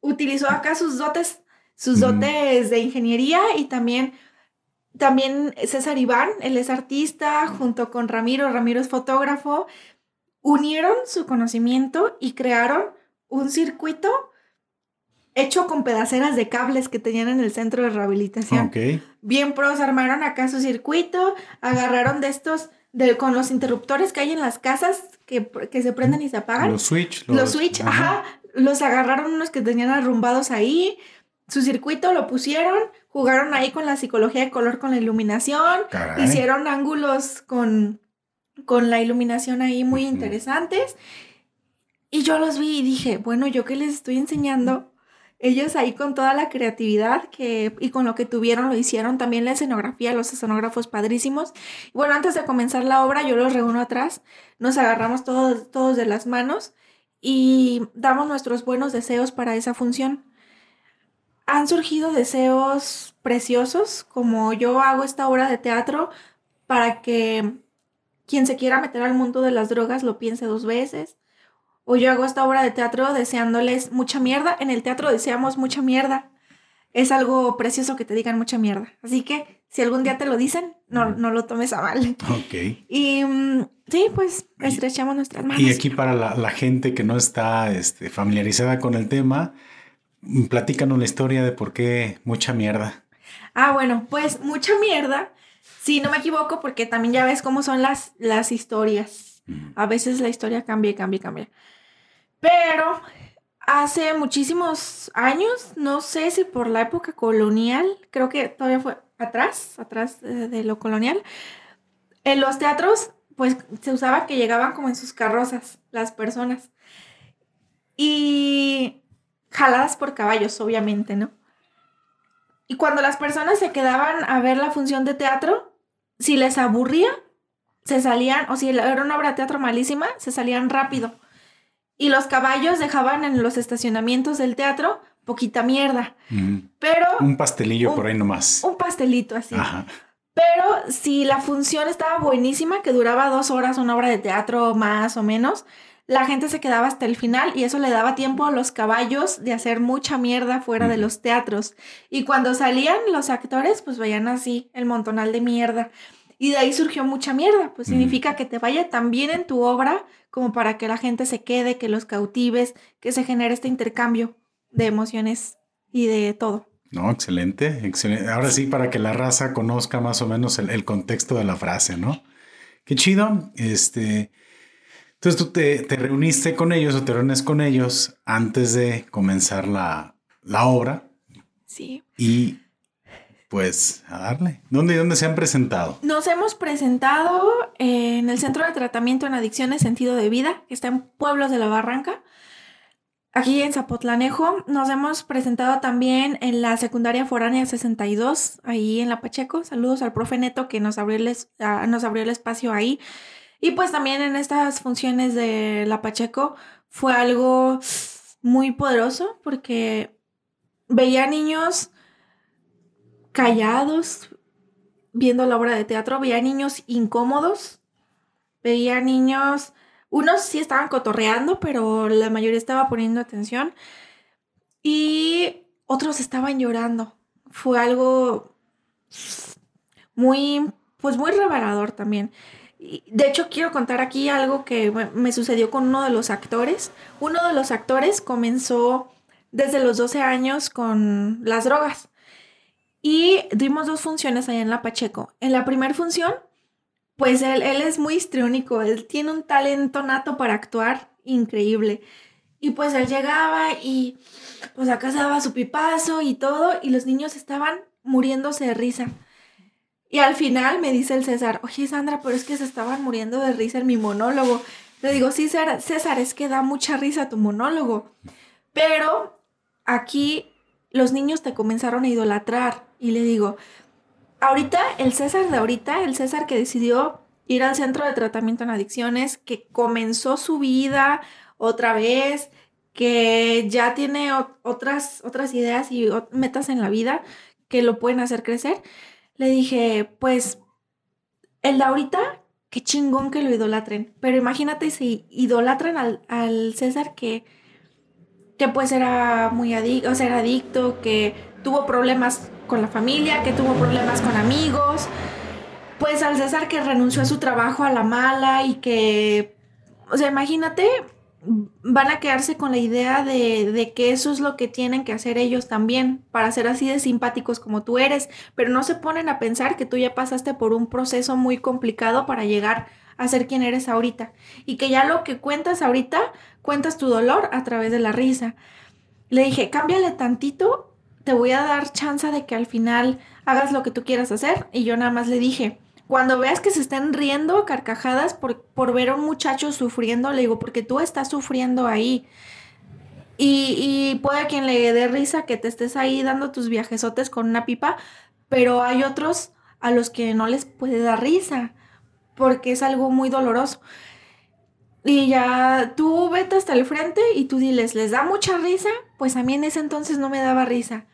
[0.00, 1.40] utilizó acá sus dotes,
[1.80, 4.12] sus dotes de ingeniería y también
[4.98, 9.66] también César Iván, él es artista, junto con Ramiro, Ramiro es fotógrafo,
[10.42, 12.84] unieron su conocimiento y crearon
[13.28, 14.10] un circuito
[15.34, 18.70] hecho con pedaceras de cables que tenían en el centro de rehabilitación.
[19.22, 24.32] Bien pros, armaron acá su circuito, agarraron de estos, de, con los interruptores que hay
[24.32, 25.50] en las casas que,
[25.82, 26.72] se prenden y se apagan.
[26.72, 27.26] Los switch.
[27.26, 28.22] Los, switch, ajá.
[28.52, 30.98] Los agarraron unos que tenían arrumbados ahí,
[31.50, 35.80] su circuito lo pusieron, jugaron ahí con la psicología de color, con la iluminación,
[36.18, 38.00] hicieron ángulos con,
[38.64, 40.96] con la iluminación ahí muy interesantes.
[42.10, 44.92] Y yo los vi y dije, bueno, yo que les estoy enseñando,
[45.40, 49.44] ellos ahí con toda la creatividad que, y con lo que tuvieron lo hicieron, también
[49.44, 51.52] la escenografía, los escenógrafos padrísimos.
[51.94, 54.22] bueno, antes de comenzar la obra, yo los reúno atrás,
[54.58, 56.74] nos agarramos todos, todos de las manos
[57.20, 60.29] y damos nuestros buenos deseos para esa función
[61.52, 66.10] han surgido deseos preciosos, como yo hago esta obra de teatro
[66.66, 67.54] para que
[68.26, 71.16] quien se quiera meter al mundo de las drogas lo piense dos veces.
[71.84, 74.56] O yo hago esta obra de teatro deseándoles mucha mierda.
[74.60, 76.30] En el teatro deseamos mucha mierda.
[76.92, 78.92] Es algo precioso que te digan mucha mierda.
[79.02, 82.16] Así que si algún día te lo dicen, no, no lo tomes a mal.
[82.28, 82.54] Ok.
[82.88, 85.60] Y mm, sí, pues estrechamos nuestras manos.
[85.60, 89.54] Y aquí para la, gente que no está este, familiarizada con el tema,
[90.48, 93.04] Platícanos la historia de por qué mucha mierda.
[93.54, 95.32] Ah, bueno, pues mucha mierda.
[95.80, 99.42] Si no me equivoco, porque también ya ves cómo son las, las historias.
[99.74, 101.48] A veces la historia cambia, cambia, cambia.
[102.38, 103.00] Pero
[103.60, 109.78] hace muchísimos años, no sé si por la época colonial, creo que todavía fue atrás,
[109.78, 111.22] atrás de, de lo colonial,
[112.24, 116.70] en los teatros, pues se usaba que llegaban como en sus carrozas las personas.
[117.96, 119.02] Y
[119.50, 121.30] jaladas por caballos, obviamente, ¿no?
[122.66, 125.74] Y cuando las personas se quedaban a ver la función de teatro,
[126.18, 127.10] si les aburría,
[127.84, 131.18] se salían, o si era una obra de teatro malísima, se salían rápido.
[131.98, 136.14] Y los caballos dejaban en los estacionamientos del teatro poquita mierda.
[136.78, 137.06] Pero...
[137.20, 138.62] Un pastelillo por ahí nomás.
[138.64, 139.56] Un pastelito así.
[140.34, 145.16] Pero si la función estaba buenísima, que duraba dos horas una obra de teatro más
[145.16, 145.66] o menos,
[146.10, 149.44] la gente se quedaba hasta el final y eso le daba tiempo a los caballos
[149.44, 151.76] de hacer mucha mierda fuera de los teatros.
[152.10, 155.92] Y cuando salían los actores, pues veían así el montonal de mierda.
[156.36, 159.62] Y de ahí surgió mucha mierda, pues significa que te vaya tan bien en tu
[159.62, 163.68] obra como para que la gente se quede, que los cautives, que se genere este
[163.68, 164.36] intercambio
[164.72, 165.58] de emociones
[165.92, 166.66] y de todo.
[166.90, 168.28] No, excelente, excelente.
[168.28, 171.54] Ahora sí, para que la raza conozca más o menos el, el contexto de la
[171.54, 172.24] frase, ¿no?
[172.84, 173.52] Qué chido.
[173.54, 174.32] Este,
[175.22, 180.14] entonces tú te, reuniste con ellos o te reúnes con ellos antes de comenzar la,
[180.64, 181.10] obra.
[181.66, 182.02] Sí.
[182.16, 182.60] Y
[183.50, 184.62] pues a darle.
[184.70, 185.98] ¿Dónde, ¿Dónde se han presentado?
[186.00, 190.88] Nos hemos presentado en el Centro de Tratamiento en Adicciones Sentido de Vida, que está
[190.88, 192.22] en Pueblos de la Barranca.
[193.34, 199.20] Aquí en Zapotlanejo nos hemos presentado también en la secundaria foránea 62, ahí en La
[199.20, 199.64] Pacheco.
[199.64, 202.98] Saludos al profe Neto que nos abrió el, ah, nos abrió el espacio ahí.
[203.60, 206.56] Y pues también en estas funciones de La Pacheco
[206.88, 207.78] fue algo
[208.42, 210.16] muy poderoso porque
[210.88, 211.90] veía niños
[213.32, 214.30] callados
[215.12, 217.80] viendo la obra de teatro, veía niños incómodos,
[218.62, 219.72] veía niños,
[220.08, 223.74] unos sí estaban cotorreando, pero la mayoría estaba poniendo atención
[224.82, 227.16] y otros estaban llorando.
[227.50, 228.54] Fue algo
[230.14, 232.32] muy, pues muy revelador también.
[232.80, 236.92] De hecho, quiero contar aquí algo que me sucedió con uno de los actores.
[237.20, 239.12] Uno de los actores comenzó
[239.52, 242.08] desde los 12 años con las drogas.
[243.02, 245.34] Y dimos dos funciones allá en La Pacheco.
[245.40, 246.34] En la primera función,
[247.16, 252.00] pues él, es muy histriónico, él tiene un talento nato para actuar increíble.
[252.60, 254.18] Y pues él llegaba y
[254.74, 259.08] pues acá daba su pipazo y todo, y los niños estaban muriéndose de risa.
[260.10, 263.40] Y al final me dice el César, oye Sandra, pero es que se estaban muriendo
[263.40, 264.60] de risa en mi monólogo.
[265.02, 268.10] Le digo, sí, César, es que da mucha risa tu monólogo.
[268.72, 269.40] Pero
[269.84, 270.52] aquí
[270.90, 272.84] los niños te comenzaron a idolatrar.
[272.98, 273.56] Y le digo,
[274.40, 278.70] ahorita, el César de ahorita, el César que decidió ir al centro de tratamiento en
[278.70, 281.20] adicciones, que comenzó su vida
[281.56, 282.50] otra vez,
[282.92, 284.30] que ya tiene
[284.62, 287.22] otras, otras ideas y metas en la vida
[287.68, 288.82] que lo pueden hacer crecer,
[289.40, 290.58] le dije, pues,
[291.62, 292.18] el de ahorita,
[292.68, 294.12] qué chingón que lo idolatren.
[294.20, 297.46] Pero imagínate si idolatran al, César que,
[298.58, 301.32] que pues era muy adicto, o sea, era adicto, que
[301.64, 305.08] tuvo problemas con la familia, que tuvo problemas con amigos.
[305.98, 309.56] Pues al César que renunció a su trabajo a la mala y que,
[310.12, 310.86] o sea, imagínate
[311.42, 315.38] van a quedarse con la idea de, que eso es lo que tienen que hacer
[315.38, 319.38] ellos también para ser así de simpáticos como tú eres, pero no se ponen a
[319.38, 323.62] pensar que tú ya pasaste por un proceso muy complicado para llegar a ser quien
[323.62, 324.32] eres ahorita.
[324.66, 326.20] Y que ya lo que cuentas ahorita,
[326.62, 328.54] cuentas tu dolor a través de la risa.
[329.28, 333.82] Le dije, cámbiale tantito, te voy a dar chance de que al final hagas lo
[333.82, 335.78] que tú quieras hacer y yo nada más le dije,
[336.10, 340.40] cuando veas que se están riendo carcajadas por, por ver a un muchacho sufriendo, le
[340.40, 342.26] digo, porque tú estás sufriendo ahí.
[343.36, 347.48] Y, y puede quien le dé risa que te estés ahí dando tus viajesotes con
[347.48, 347.96] una pipa,
[348.48, 351.74] pero hay otros a los que no les puede dar risa,
[352.34, 353.80] porque es algo muy doloroso.
[355.04, 358.90] Y ya tú vete hasta el frente y tú diles, ¿les da mucha risa?
[359.16, 361.06] Pues a mí en ese entonces no me daba risa.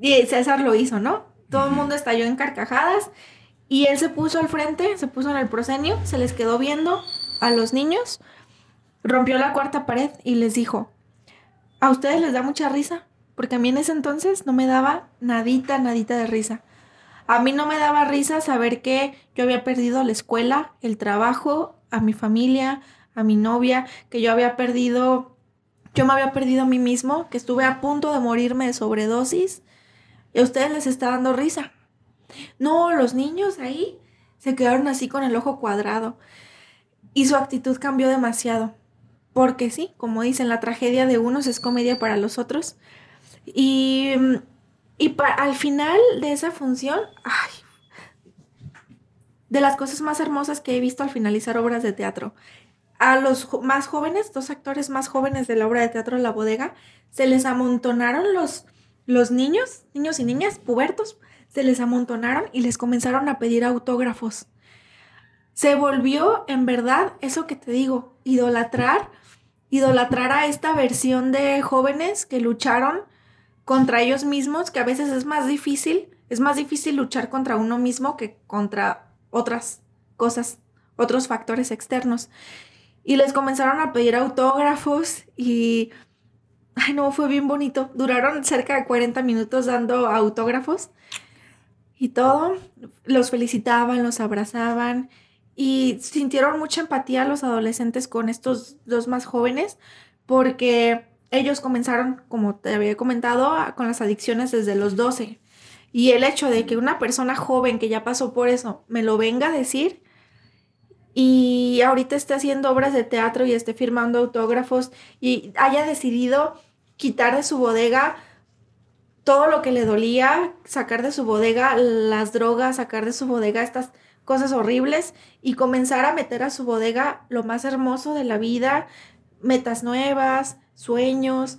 [0.00, 1.26] Y César lo hizo, ¿no?
[1.48, 3.12] Todo el mundo estalló en carcajadas
[3.72, 7.02] y él se puso al frente, se puso en el proscenio, se les quedó viendo
[7.40, 8.20] a los niños,
[9.02, 10.90] rompió la cuarta pared y les dijo,
[11.80, 13.06] ¿a ustedes les da mucha risa?
[13.34, 16.60] Porque a mí en ese entonces no me daba nadita, nadita de risa.
[17.26, 21.80] A mí no me daba risa saber que yo había perdido la escuela, el trabajo,
[21.90, 22.82] a mi familia,
[23.14, 25.34] a mi novia, que yo había perdido,
[25.94, 29.62] yo me había perdido a mí mismo, que estuve a punto de morirme de sobredosis
[30.34, 31.72] y a ustedes les está dando risa.
[32.58, 33.98] No, los niños ahí
[34.38, 36.18] se quedaron así con el ojo cuadrado.
[37.14, 38.74] Y su actitud cambió demasiado.
[39.32, 42.76] Porque sí, como dicen, la tragedia de unos es comedia para los otros.
[43.46, 44.12] Y,
[44.98, 47.50] y al final de esa función, ay,
[49.48, 52.34] de las cosas más hermosas que he visto al finalizar obras de teatro.
[52.98, 56.74] A los más jóvenes, dos actores más jóvenes de la obra de teatro La Bodega,
[57.10, 58.64] se les amontonaron los,
[59.04, 61.18] los niños, niños y niñas, pubertos,
[61.52, 64.46] se les amontonaron y les comenzaron a pedir autógrafos.
[65.52, 69.10] Se volvió, en verdad, eso que te digo, idolatrar,
[69.68, 73.02] idolatrar a esta versión de jóvenes que lucharon
[73.64, 77.78] contra ellos mismos, que a veces es más difícil, es más difícil luchar contra uno
[77.78, 79.82] mismo que contra otras
[80.16, 80.58] cosas,
[80.96, 82.30] otros factores externos.
[83.04, 85.90] Y les comenzaron a pedir autógrafos y...
[86.74, 87.90] Ay, no, fue bien bonito.
[87.94, 90.88] Duraron cerca de 40 minutos dando autógrafos
[92.02, 92.56] y todo,
[93.04, 95.08] los felicitaban, los abrazaban
[95.54, 99.78] y sintieron mucha empatía los adolescentes con estos dos más jóvenes
[100.26, 105.38] porque ellos comenzaron, como te había comentado, con las adicciones desde los 12.
[105.92, 109.16] Y el hecho de que una persona joven que ya pasó por eso me lo
[109.16, 110.02] venga a decir
[111.14, 116.60] y ahorita esté haciendo obras de teatro y esté firmando autógrafos y haya decidido
[116.96, 118.16] quitar de su bodega
[119.24, 123.62] todo lo que le dolía, sacar de su bodega las drogas, sacar de su bodega
[123.62, 123.92] estas
[124.24, 128.86] cosas horribles y comenzar a meter a su bodega lo más hermoso de la vida,
[129.40, 131.58] metas nuevas, sueños,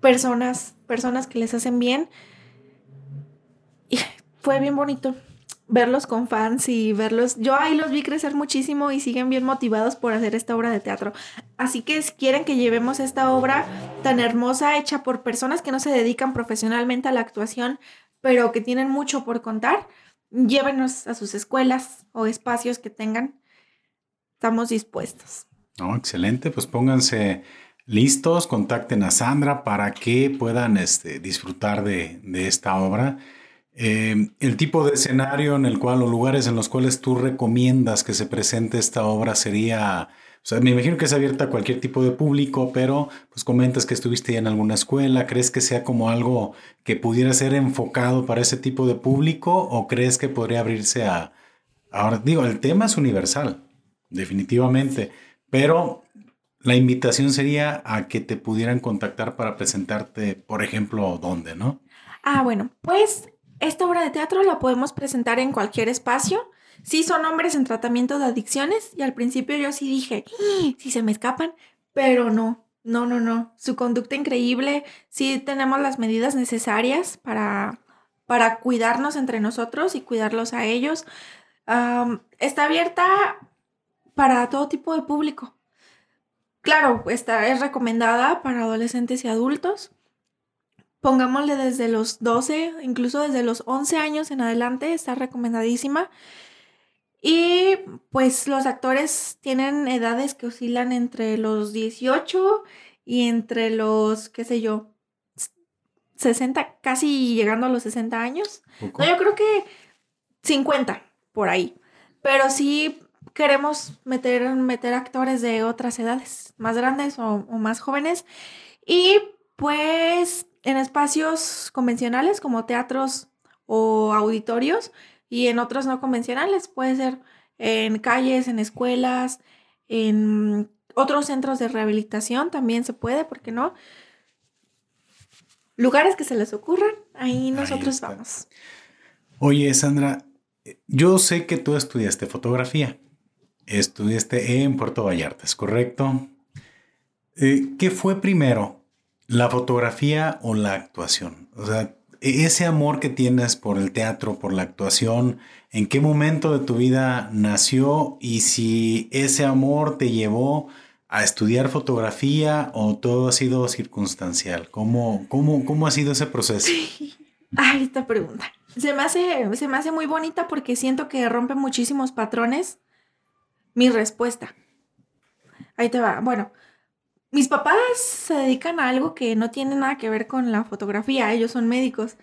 [0.00, 2.08] personas, personas que les hacen bien.
[3.88, 3.98] Y
[4.40, 5.14] fue bien bonito
[5.70, 7.36] verlos con fans y verlos.
[7.38, 10.80] Yo ahí los vi crecer muchísimo y siguen bien motivados por hacer esta obra de
[10.80, 11.12] teatro.
[11.56, 13.66] Así que si quieren que llevemos esta obra
[14.02, 17.78] tan hermosa hecha por personas que no se dedican profesionalmente a la actuación,
[18.20, 19.88] pero que tienen mucho por contar,
[20.30, 23.40] llévenos a sus escuelas o espacios que tengan.
[24.34, 25.46] Estamos dispuestos.
[25.80, 27.44] Oh, excelente, pues pónganse
[27.86, 33.18] listos, contacten a Sandra para que puedan este, disfrutar de, de esta obra.
[33.82, 38.04] Eh, el tipo de escenario en el cual, o lugares en los cuales tú recomiendas
[38.04, 41.80] que se presente esta obra sería, o sea, me imagino que es abierta a cualquier
[41.80, 45.82] tipo de público, pero pues comentas que estuviste ya en alguna escuela, ¿crees que sea
[45.82, 46.52] como algo
[46.84, 51.32] que pudiera ser enfocado para ese tipo de público o crees que podría abrirse a,
[51.90, 53.64] ahora digo, el tema es universal,
[54.10, 55.10] definitivamente,
[55.48, 56.02] pero
[56.58, 61.80] la invitación sería a que te pudieran contactar para presentarte, por ejemplo, dónde, ¿no?
[62.22, 66.50] Ah, bueno, pues esta obra de teatro la podemos presentar en cualquier espacio.
[66.82, 70.72] Sí son hombres en tratamiento de adicciones y al principio yo sí dije, "¡Ah!
[70.78, 71.52] si se me escapan,
[71.92, 73.52] pero no, no, no, no.
[73.58, 77.78] Su conducta increíble, sí tenemos las medidas necesarias para,
[78.26, 81.04] para cuidarnos entre nosotros y cuidarlos a ellos.
[82.38, 83.36] Está abierta
[84.14, 85.54] para todo tipo de público.
[86.62, 89.92] Claro, esta es recomendada para adolescentes y adultos.
[91.00, 96.10] Pongámosle desde los 12, incluso desde los 11 años en adelante, está recomendadísima.
[97.22, 97.76] Y
[98.10, 102.62] pues los actores tienen edades que oscilan entre los 18
[103.04, 104.94] y entre los, qué sé yo,
[106.16, 108.62] 60, casi llegando a los 60 años.
[108.80, 109.64] No, yo creo que
[110.42, 111.80] 50 por ahí.
[112.22, 113.00] Pero sí
[113.32, 118.26] queremos meter, meter actores de otras edades, más grandes o, o más jóvenes.
[118.84, 119.18] Y
[119.56, 123.28] pues en espacios convencionales como teatros
[123.66, 124.92] o auditorios
[125.28, 127.18] y en otros no convencionales, puede ser
[127.58, 129.40] en calles, en escuelas,
[129.88, 133.74] en otros centros de rehabilitación también se puede, ¿por qué no?
[135.76, 138.48] Lugares que se les ocurran, ahí nosotros vamos.
[139.38, 140.24] Oye, Sandra,
[140.86, 142.98] yo sé que tú estudiaste fotografía.
[143.66, 146.28] Estudiaste en Puerto Vallarta, ¿es correcto?
[147.36, 148.79] Eh, ¿Qué fue primero,
[149.30, 151.48] la fotografía o la actuación?
[151.56, 155.38] O sea, e- ese amor que tienes por el teatro, por la actuación,
[155.70, 160.68] ¿en qué momento de tu vida nació y si ese amor te llevó
[161.08, 164.70] a estudiar fotografía o todo ha sido circunstancial?
[164.70, 166.70] ¿Cómo, cómo, cómo ha sido ese proceso?
[167.56, 168.52] Ay, esta pregunta.
[168.76, 172.78] Se me, hace, se me hace muy bonita porque siento que rompe muchísimos patrones
[173.74, 174.54] mi respuesta.
[175.76, 176.20] Ahí te va.
[176.20, 176.52] Bueno,
[177.30, 181.32] mis papás se dedican a algo que no tiene nada que ver con la fotografía.
[181.32, 182.16] Ellos son médicos.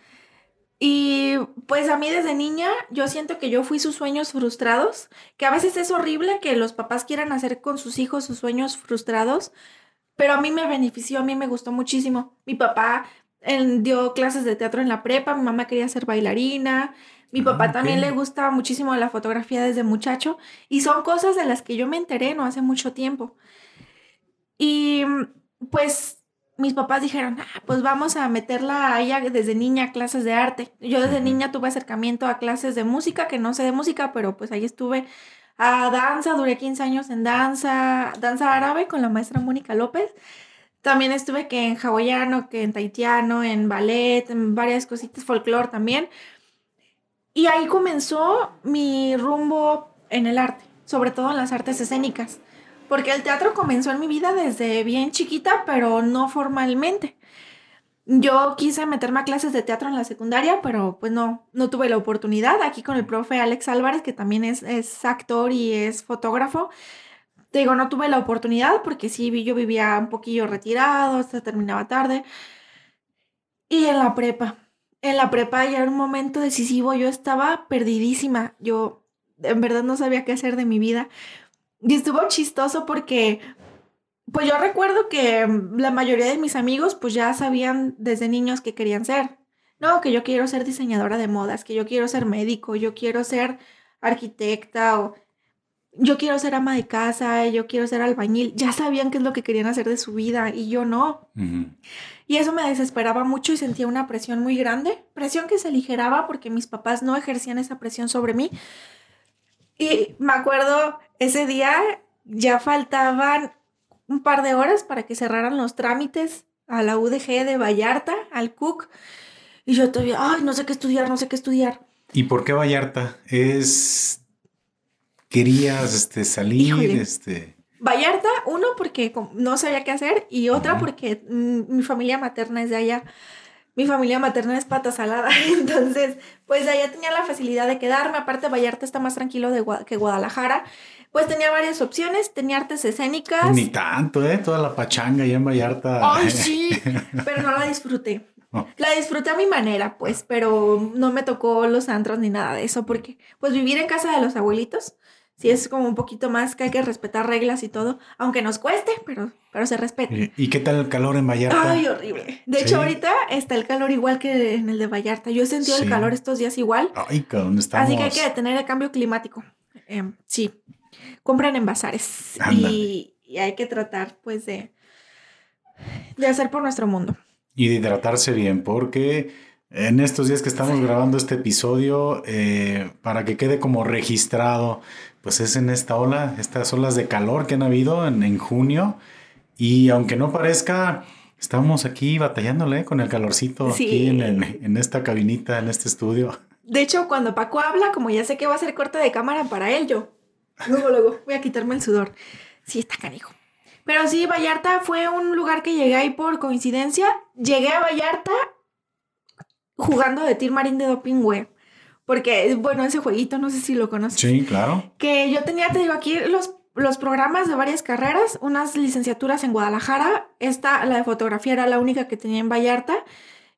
[0.79, 1.37] Y
[1.67, 5.51] pues a mí desde niña yo siento que yo fui sus sueños frustrados, que a
[5.51, 9.51] veces es horrible que los papás quieran hacer con sus hijos sus sueños frustrados,
[10.15, 12.37] pero a mí me benefició, a mí me gustó muchísimo.
[12.45, 13.07] Mi papá
[13.41, 16.95] él dio clases de teatro en la prepa, mi mamá quería ser bailarina,
[17.31, 18.01] mi Ah, papá también ok.
[18.01, 20.37] le gusta muchísimo la fotografía desde muchacho
[20.69, 23.35] y son cosas de las que yo me enteré no hace mucho tiempo.
[24.57, 26.23] Y mm, pues
[26.57, 30.33] mis papás dijeron, ah, pues vamos a meterla a ella desde niña a clases de
[30.33, 30.73] arte.
[30.79, 34.37] Yo desde niña tuve acercamiento a clases de música, que no sé de música, pero
[34.37, 35.05] pues ahí estuve
[35.57, 40.11] a danza, duré 15 años en danza, danza árabe con la maestra Mónica López.
[40.81, 46.09] También estuve que en hawaiano, que en taitiano, en ballet, en varias cositas, folclore también.
[47.33, 52.39] Y ahí comenzó mi rumbo en el arte, sobre todo en las artes escénicas,
[52.87, 57.17] porque el teatro comenzó en mi vida desde bien chiquita, pero no formalmente.
[58.05, 61.89] Yo quise meterme a clases de teatro en la secundaria, pero pues no, no tuve
[61.89, 62.61] la oportunidad.
[62.61, 66.69] Aquí con el profe Alex Álvarez, que también es, es actor y es fotógrafo.
[67.51, 71.87] Te digo, no tuve la oportunidad porque sí, yo vivía un poquillo retirado, se terminaba
[71.89, 72.23] tarde.
[73.69, 74.55] Y en la prepa,
[75.01, 79.03] en la prepa ya era un momento decisivo, yo estaba perdidísima, yo
[79.43, 81.09] en verdad no sabía qué hacer de mi vida.
[81.81, 83.39] Y estuvo chistoso porque,
[84.31, 88.61] pues yo recuerdo que mm, la mayoría de mis amigos pues ya sabían desde niños
[88.61, 89.37] qué querían ser.
[89.79, 93.23] No, que yo quiero ser diseñadora de modas, que yo quiero ser médico, yo quiero
[93.23, 93.59] ser
[94.01, 95.15] arquitecta o
[95.99, 98.53] yo quiero ser ama de casa, yo quiero ser albañil.
[98.55, 101.29] Ya sabían qué es lo que querían hacer de su vida y yo no.
[102.27, 106.27] Y eso me desesperaba mucho y sentía una presión muy grande, presión que se aligeraba
[106.27, 108.51] porque mis papás no ejercían esa presión sobre mí.
[109.79, 111.73] Y me acuerdo ese día
[112.25, 113.53] ya faltaban
[114.07, 118.53] un par de horas para que cerraran los trámites a la UDG de Vallarta, al
[118.53, 118.89] CUC.
[119.65, 121.85] Y yo todavía, ay, no sé qué estudiar, no sé qué estudiar.
[122.13, 123.17] ¿Y por qué Vallarta?
[123.27, 124.21] Es
[125.29, 127.01] querías este salir, Híjole.
[127.01, 130.85] este Vallarta, uno porque no sabía qué hacer y otra Ujú.
[130.85, 133.03] porque mm, mi familia materna es de allá.
[133.75, 138.17] Mi familia materna es pata salada, entonces pues allá tenía la facilidad de quedarme.
[138.17, 140.63] Aparte Vallarta está más tranquilo de Gua- que Guadalajara.
[141.17, 143.49] Pues tenía varias opciones, tenía artes escénicas.
[143.55, 146.13] ni tanto, eh, toda la pachanga allá en Vallarta.
[146.15, 146.69] Ay, sí,
[147.25, 148.27] pero no la disfruté.
[148.77, 152.65] La disfruté a mi manera, pues, pero no me tocó los antros ni nada de
[152.65, 154.93] eso, porque pues vivir en casa de los abuelitos,
[155.37, 158.59] sí es como un poquito más que hay que respetar reglas y todo, aunque nos
[158.59, 160.13] cueste, pero, pero se respeta.
[160.13, 161.71] ¿Y y qué tal el calor en Vallarta?
[161.71, 162.43] Ay, horrible.
[162.45, 162.63] De Sí.
[162.65, 165.31] hecho, ahorita está el calor igual que en el de Vallarta.
[165.31, 165.83] Yo he sentido Sí.
[165.85, 167.87] el calor estos días igual, Ay, cabrón, estamos.
[167.87, 169.43] así que hay que detener el cambio climático.
[169.87, 170.51] Em, sí,
[171.27, 174.71] compran en bazares y, y hay que tratar, pues, de,
[176.15, 177.17] de hacer por nuestro mundo.
[177.53, 179.33] Y de hidratarse bien, porque
[179.69, 184.79] en estos días que estamos grabando este episodio, eh, para que quede como registrado,
[185.19, 188.95] pues es en esta ola, estas olas de calor que han habido en, junio.
[189.57, 191.03] Y aunque no parezca,
[191.37, 196.39] estamos aquí batallándole con el calorcito aquí en, en, esta cabinita, en este estudio.
[196.63, 199.43] De hecho, cuando Paco habla, como ya sé que va a ser corte de cámara
[199.49, 200.16] para él, yo
[200.67, 202.13] luego, luego voy a quitarme el sudor.
[202.63, 203.33] Sí, está canijo.
[203.85, 207.07] Pero sí, Vallarta fue un lugar que llegué ahí por coincidencia.
[207.35, 208.33] Llegué a Vallarta
[209.77, 211.49] jugando de Tir Marín de Doping Web.
[212.05, 214.19] Porque, bueno, ese jueguito, no sé si lo conoces.
[214.19, 214.93] Sí, claro.
[214.97, 219.53] Que yo tenía, te digo, aquí los, los programas de varias carreras, unas licenciaturas en
[219.53, 223.05] Guadalajara, esta, la de fotografía, era la única que tenía en Vallarta.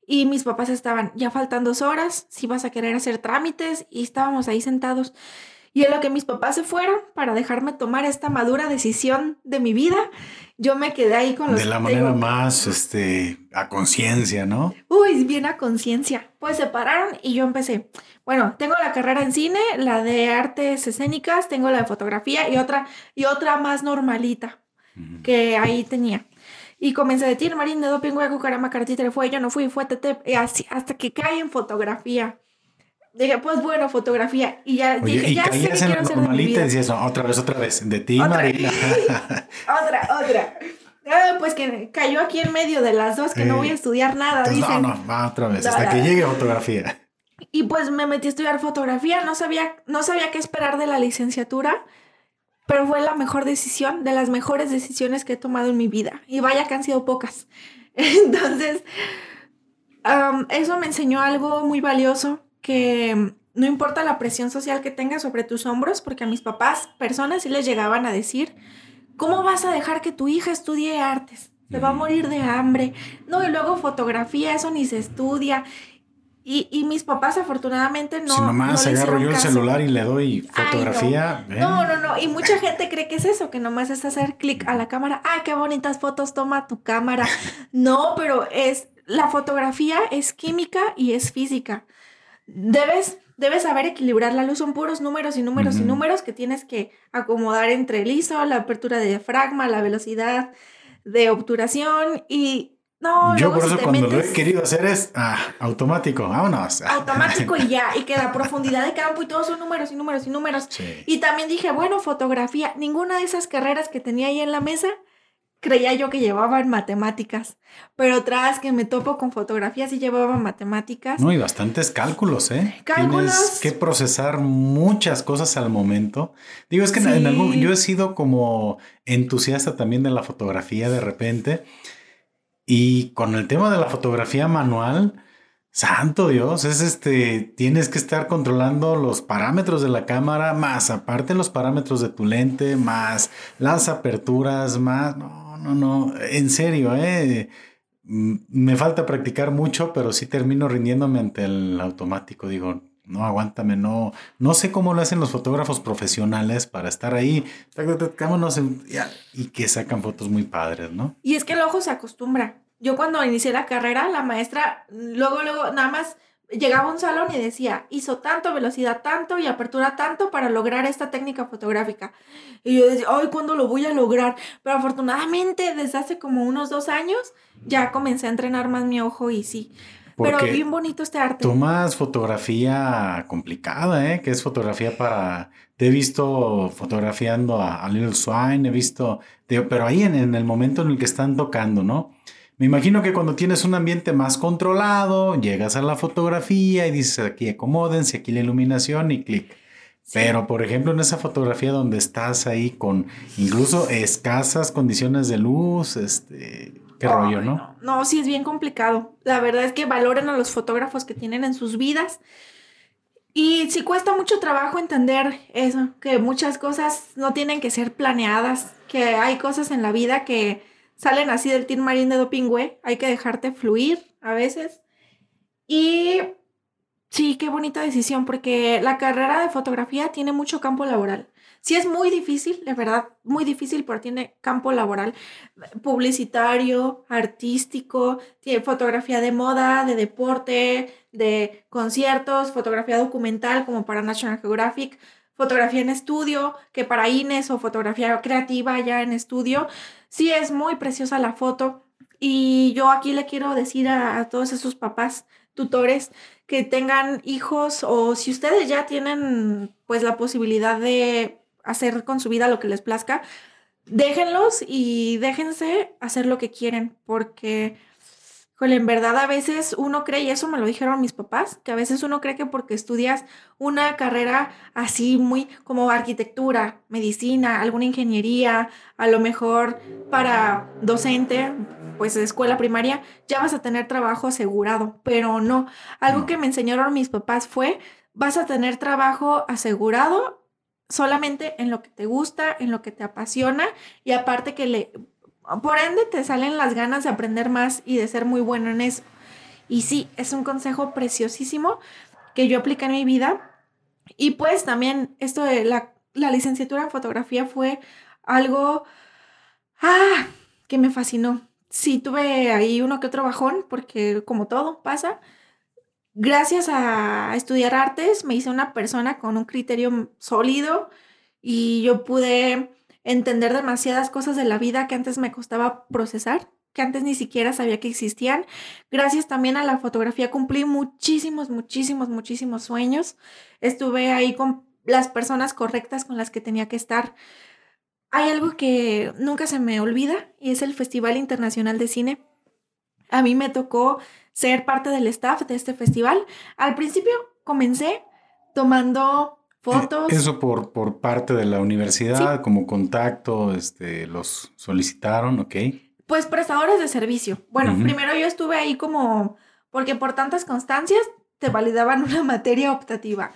[0.05, 4.03] Y mis papás estaban, ya faltan dos horas, si vas a querer hacer trámites, y
[4.03, 5.13] estábamos ahí sentados.
[5.79, 9.61] Y en lo que mis papás se fueron para dejarme tomar esta madura decisión de
[9.61, 9.95] mi vida,
[10.57, 11.61] yo me quedé ahí con los...
[11.61, 14.75] De la manera más, este, a conciencia, ¿no?
[14.89, 16.33] Uy, bien a conciencia.
[16.37, 17.89] Pues se pararon y yo empecé.
[18.25, 22.57] Bueno, tengo la carrera en cine, la de artes escénicas, tengo la de fotografía y
[22.57, 24.59] otra, y otra más normalita
[25.23, 26.25] que ahí tenía.
[26.77, 29.85] Y comencé a decir, Marín de doping, hueco, caramba, caratita, fue, yo no fui, fue
[29.85, 32.37] tete, y así, hasta que cae en fotografía.
[33.13, 34.61] Dije, pues bueno, fotografía.
[34.65, 37.87] Y ya dije, ya sé que quiero hacer normalita y decías, otra vez, otra vez,
[37.89, 38.43] de ti, ¿Otra?
[38.47, 40.59] otra, otra.
[41.11, 44.15] Ah, pues que cayó aquí en medio de las dos, que no voy a estudiar
[44.15, 44.43] nada.
[44.47, 46.99] dicen, no, no, va otra vez, hasta que llegue fotografía.
[47.51, 50.99] Y pues me metí a estudiar fotografía, no sabía, no sabía qué esperar de la
[50.99, 51.83] licenciatura,
[52.67, 56.21] pero fue la mejor decisión, de las mejores decisiones que he tomado en mi vida.
[56.27, 57.47] Y vaya que han sido pocas.
[57.95, 58.83] Entonces,
[60.49, 65.43] eso me enseñó algo muy valioso que no importa la presión social que tengas sobre
[65.43, 68.55] tus hombros, porque a mis papás, personas sí les llegaban a decir,
[69.17, 71.51] ¿cómo vas a dejar que tu hija estudie artes?
[71.69, 72.93] Se va a morir de hambre.
[73.27, 75.65] No, y luego fotografía, eso ni se estudia.
[76.51, 78.33] Y, mis papás afortunadamente no.
[78.33, 81.45] Si nomás agarro yo el celular y le doy fotografía.
[81.47, 81.85] no.
[81.85, 81.97] no.
[81.97, 84.87] no, Y mucha gente cree que es eso, que nomás es hacer clic a la
[84.87, 85.21] cámara.
[85.25, 87.27] Ay, qué bonitas fotos toma tu cámara.
[87.71, 88.87] no, pero es.
[89.05, 91.83] La fotografía es química y es física
[92.55, 96.65] debes, debes saber equilibrar la luz, son puros números y números y números que tienes
[96.65, 100.51] que acomodar entre el ISO, la apertura de diafragma, la velocidad
[101.05, 106.27] de obturación y no, yo por eso cuando lo he querido hacer es ah, automático,
[106.27, 106.81] vámonos.
[106.85, 110.27] Automático y ya, y que la profundidad de campo y todos son números y números
[110.27, 110.67] y números.
[111.05, 114.89] Y también dije, bueno, fotografía, ninguna de esas carreras que tenía ahí en la mesa
[115.59, 117.57] creía yo que llevaban matemáticas,
[117.95, 121.19] pero tras que me topo con fotografías y llevaban matemáticas.
[121.19, 122.75] No, y bastantes cálculos, ¿eh?
[122.83, 123.31] Cálculos.
[123.31, 126.33] Tienes que procesar muchas cosas al momento.
[126.69, 131.01] Digo, es que en algún, yo he sido como entusiasta también de la fotografía de
[131.01, 131.65] repente
[132.65, 135.23] y con el tema de la fotografía manual,
[135.71, 141.33] Santo Dios, es este, tienes que estar controlando los parámetros de la cámara, más aparte
[141.33, 147.49] los parámetros de tu lente, más las aperturas, más, no, no, no, en serio, eh.
[148.03, 152.47] Me falta practicar mucho, pero sí termino rindiéndome ante el automático.
[152.47, 157.45] Digo, no, aguántame, no, no sé cómo lo hacen los fotógrafos profesionales para estar ahí,
[159.33, 161.15] y que sacan fotos muy padres, ¿no?
[161.21, 165.43] Y es que el ojo se acostumbra yo cuando inicié la carrera, la maestra luego,
[165.43, 166.17] luego, nada más
[166.51, 170.85] llegaba a un salón y decía, hizo tanto, velocidad tanto y apertura tanto para lograr
[170.85, 172.13] esta técnica fotográfica.
[172.63, 174.35] Y yo decía, ay, ¿cuándo lo voy a lograr?
[174.63, 177.33] Pero afortunadamente, desde hace como unos dos años,
[177.65, 179.71] ya comencé a entrenar más mi ojo y sí.
[180.21, 181.43] Pero bien bonito este arte.
[181.43, 184.21] Tomas fotografía complicada, ¿eh?
[184.21, 185.51] Que es fotografía para...
[185.77, 189.21] Te he visto fotografiando a, Little Swine, he visto...
[189.47, 192.11] pero ahí en, en el momento en el que están tocando, ¿no?
[192.59, 197.19] Me imagino que cuando tienes un ambiente más controlado, llegas a la fotografía y dices
[197.19, 199.55] aquí acomódense, aquí la iluminación y clic.
[200.11, 203.07] Pero, por ejemplo, en esa fotografía donde estás ahí con
[203.37, 207.75] incluso escasas condiciones de luz, este, qué rollo, ¿no?
[207.81, 208.03] ¿no?
[208.03, 209.15] sí es bien complicado.
[209.23, 212.19] La verdad es que valoren a los fotógrafos que tienen en sus vidas.
[213.33, 218.73] Y sí cuesta mucho trabajo entender eso, que muchas cosas no tienen que ser planeadas,
[218.89, 220.67] que hay cosas en la vida que
[220.99, 222.79] salen así del Team Marín de Dopingüe.
[222.83, 224.81] Hay que dejarte fluir a veces.
[225.65, 226.19] Y
[227.09, 231.29] sí, qué bonita decisión, porque la carrera de fotografía tiene mucho campo laboral.
[231.61, 235.13] Sí es muy difícil, de verdad, muy difícil, pero tiene campo laboral
[235.81, 244.39] publicitario, artístico, tiene fotografía de moda, de deporte, de conciertos, fotografía documental como para National
[244.39, 244.99] Geographic,
[245.35, 249.67] fotografía en estudio, que para Ines o fotografía creativa ya en estudio.
[250.09, 251.85] Sí, es muy preciosa la foto.
[252.19, 256.11] Y yo aquí le quiero decir a, todos esos papás, tutores
[256.47, 262.29] que tengan hijos o si ustedes ya tienen pues la posibilidad de hacer con su
[262.29, 263.21] vida lo que les plazca,
[263.85, 267.77] déjenlos y déjense hacer lo que quieren porque
[268.61, 271.75] en verdad a veces uno cree, y eso me lo dijeron mis papás, que a
[271.75, 273.25] veces uno cree que porque estudias
[273.57, 279.79] una carrera así muy como arquitectura, medicina, alguna ingeniería, a lo mejor
[280.11, 281.53] para docente,
[281.97, 285.67] pues de escuela primaria, ya vas a tener trabajo asegurado, pero no.
[285.99, 287.79] Algo que me enseñaron mis papás fue,
[288.13, 290.45] vas a tener trabajo asegurado
[290.89, 293.65] solamente en lo que te gusta, en lo que te apasiona
[294.03, 294.91] y aparte que le
[295.61, 298.81] por ende, te salen las ganas de aprender más y de ser muy bueno en
[298.81, 299.03] eso.
[299.67, 301.79] Y sí, es un consejo preciosísimo
[302.35, 303.61] que yo apliqué en mi vida.
[304.17, 307.79] Y pues también esto de la, licenciatura en fotografía fue
[308.23, 308.83] algo
[309.81, 310.27] ah,
[310.67, 311.47] que me fascinó.
[311.69, 315.19] Sí, tuve ahí uno que otro bajón, porque como todo pasa,
[316.13, 320.89] gracias a estudiar artes me hice una persona con un criterio sólido
[321.41, 322.71] y yo pude
[323.09, 327.53] entender demasiadas cosas de la vida que antes me costaba procesar, que antes ni siquiera
[327.53, 328.45] sabía que existían.
[328.91, 333.17] Gracias también a la fotografía cumplí muchísimos, muchísimos, muchísimos sueños.
[333.61, 337.15] Estuve ahí con las personas correctas con las que tenía que estar.
[338.11, 342.21] Hay algo que nunca se me olvida y es el Festival Internacional de Cine.
[343.09, 343.97] A mí me tocó
[344.33, 346.23] ser parte del staff de este festival.
[346.57, 347.11] Al principio
[347.43, 348.03] comencé
[348.53, 350.11] tomando fotos.
[350.11, 355.55] Eso por, por parte de la universidad, como contacto, este, los solicitaron, ¿ok?
[356.05, 357.45] Pues prestadores de servicio.
[357.49, 359.37] Bueno, primero yo estuve ahí como,
[359.69, 361.01] porque por tantas constancias
[361.37, 363.31] te validaban una materia optativa.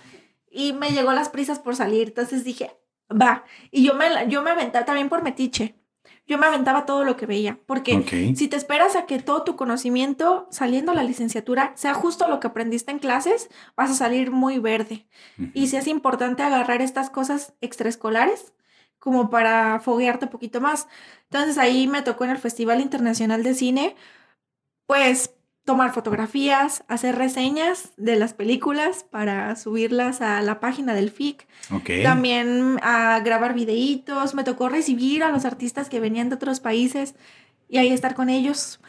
[0.50, 2.70] Y me llegó las prisas por salir, entonces dije,
[3.10, 3.44] va.
[3.70, 5.83] Y yo me, yo me aventé también por metiche
[6.26, 9.56] yo me aventaba todo lo que veía, porque si te esperas a que todo tu
[9.56, 14.30] conocimiento saliendo a la licenciatura sea justo lo que aprendiste en clases, vas a salir
[14.30, 15.06] muy verde.
[15.52, 18.54] Y si es importante agarrar estas cosas extraescolares
[18.98, 20.88] como para foguearte un poquito más.
[21.24, 23.96] Entonces ahí me tocó en el Festival Internacional de Cine,
[24.86, 25.34] pues
[25.64, 31.46] tomar fotografías, hacer reseñas de las películas para subirlas a la página del FIC.
[32.02, 34.34] También a grabar videitos.
[34.34, 37.14] Me tocó recibir a los artistas que venían de otros países
[37.68, 38.80] y ahí estar con ellos.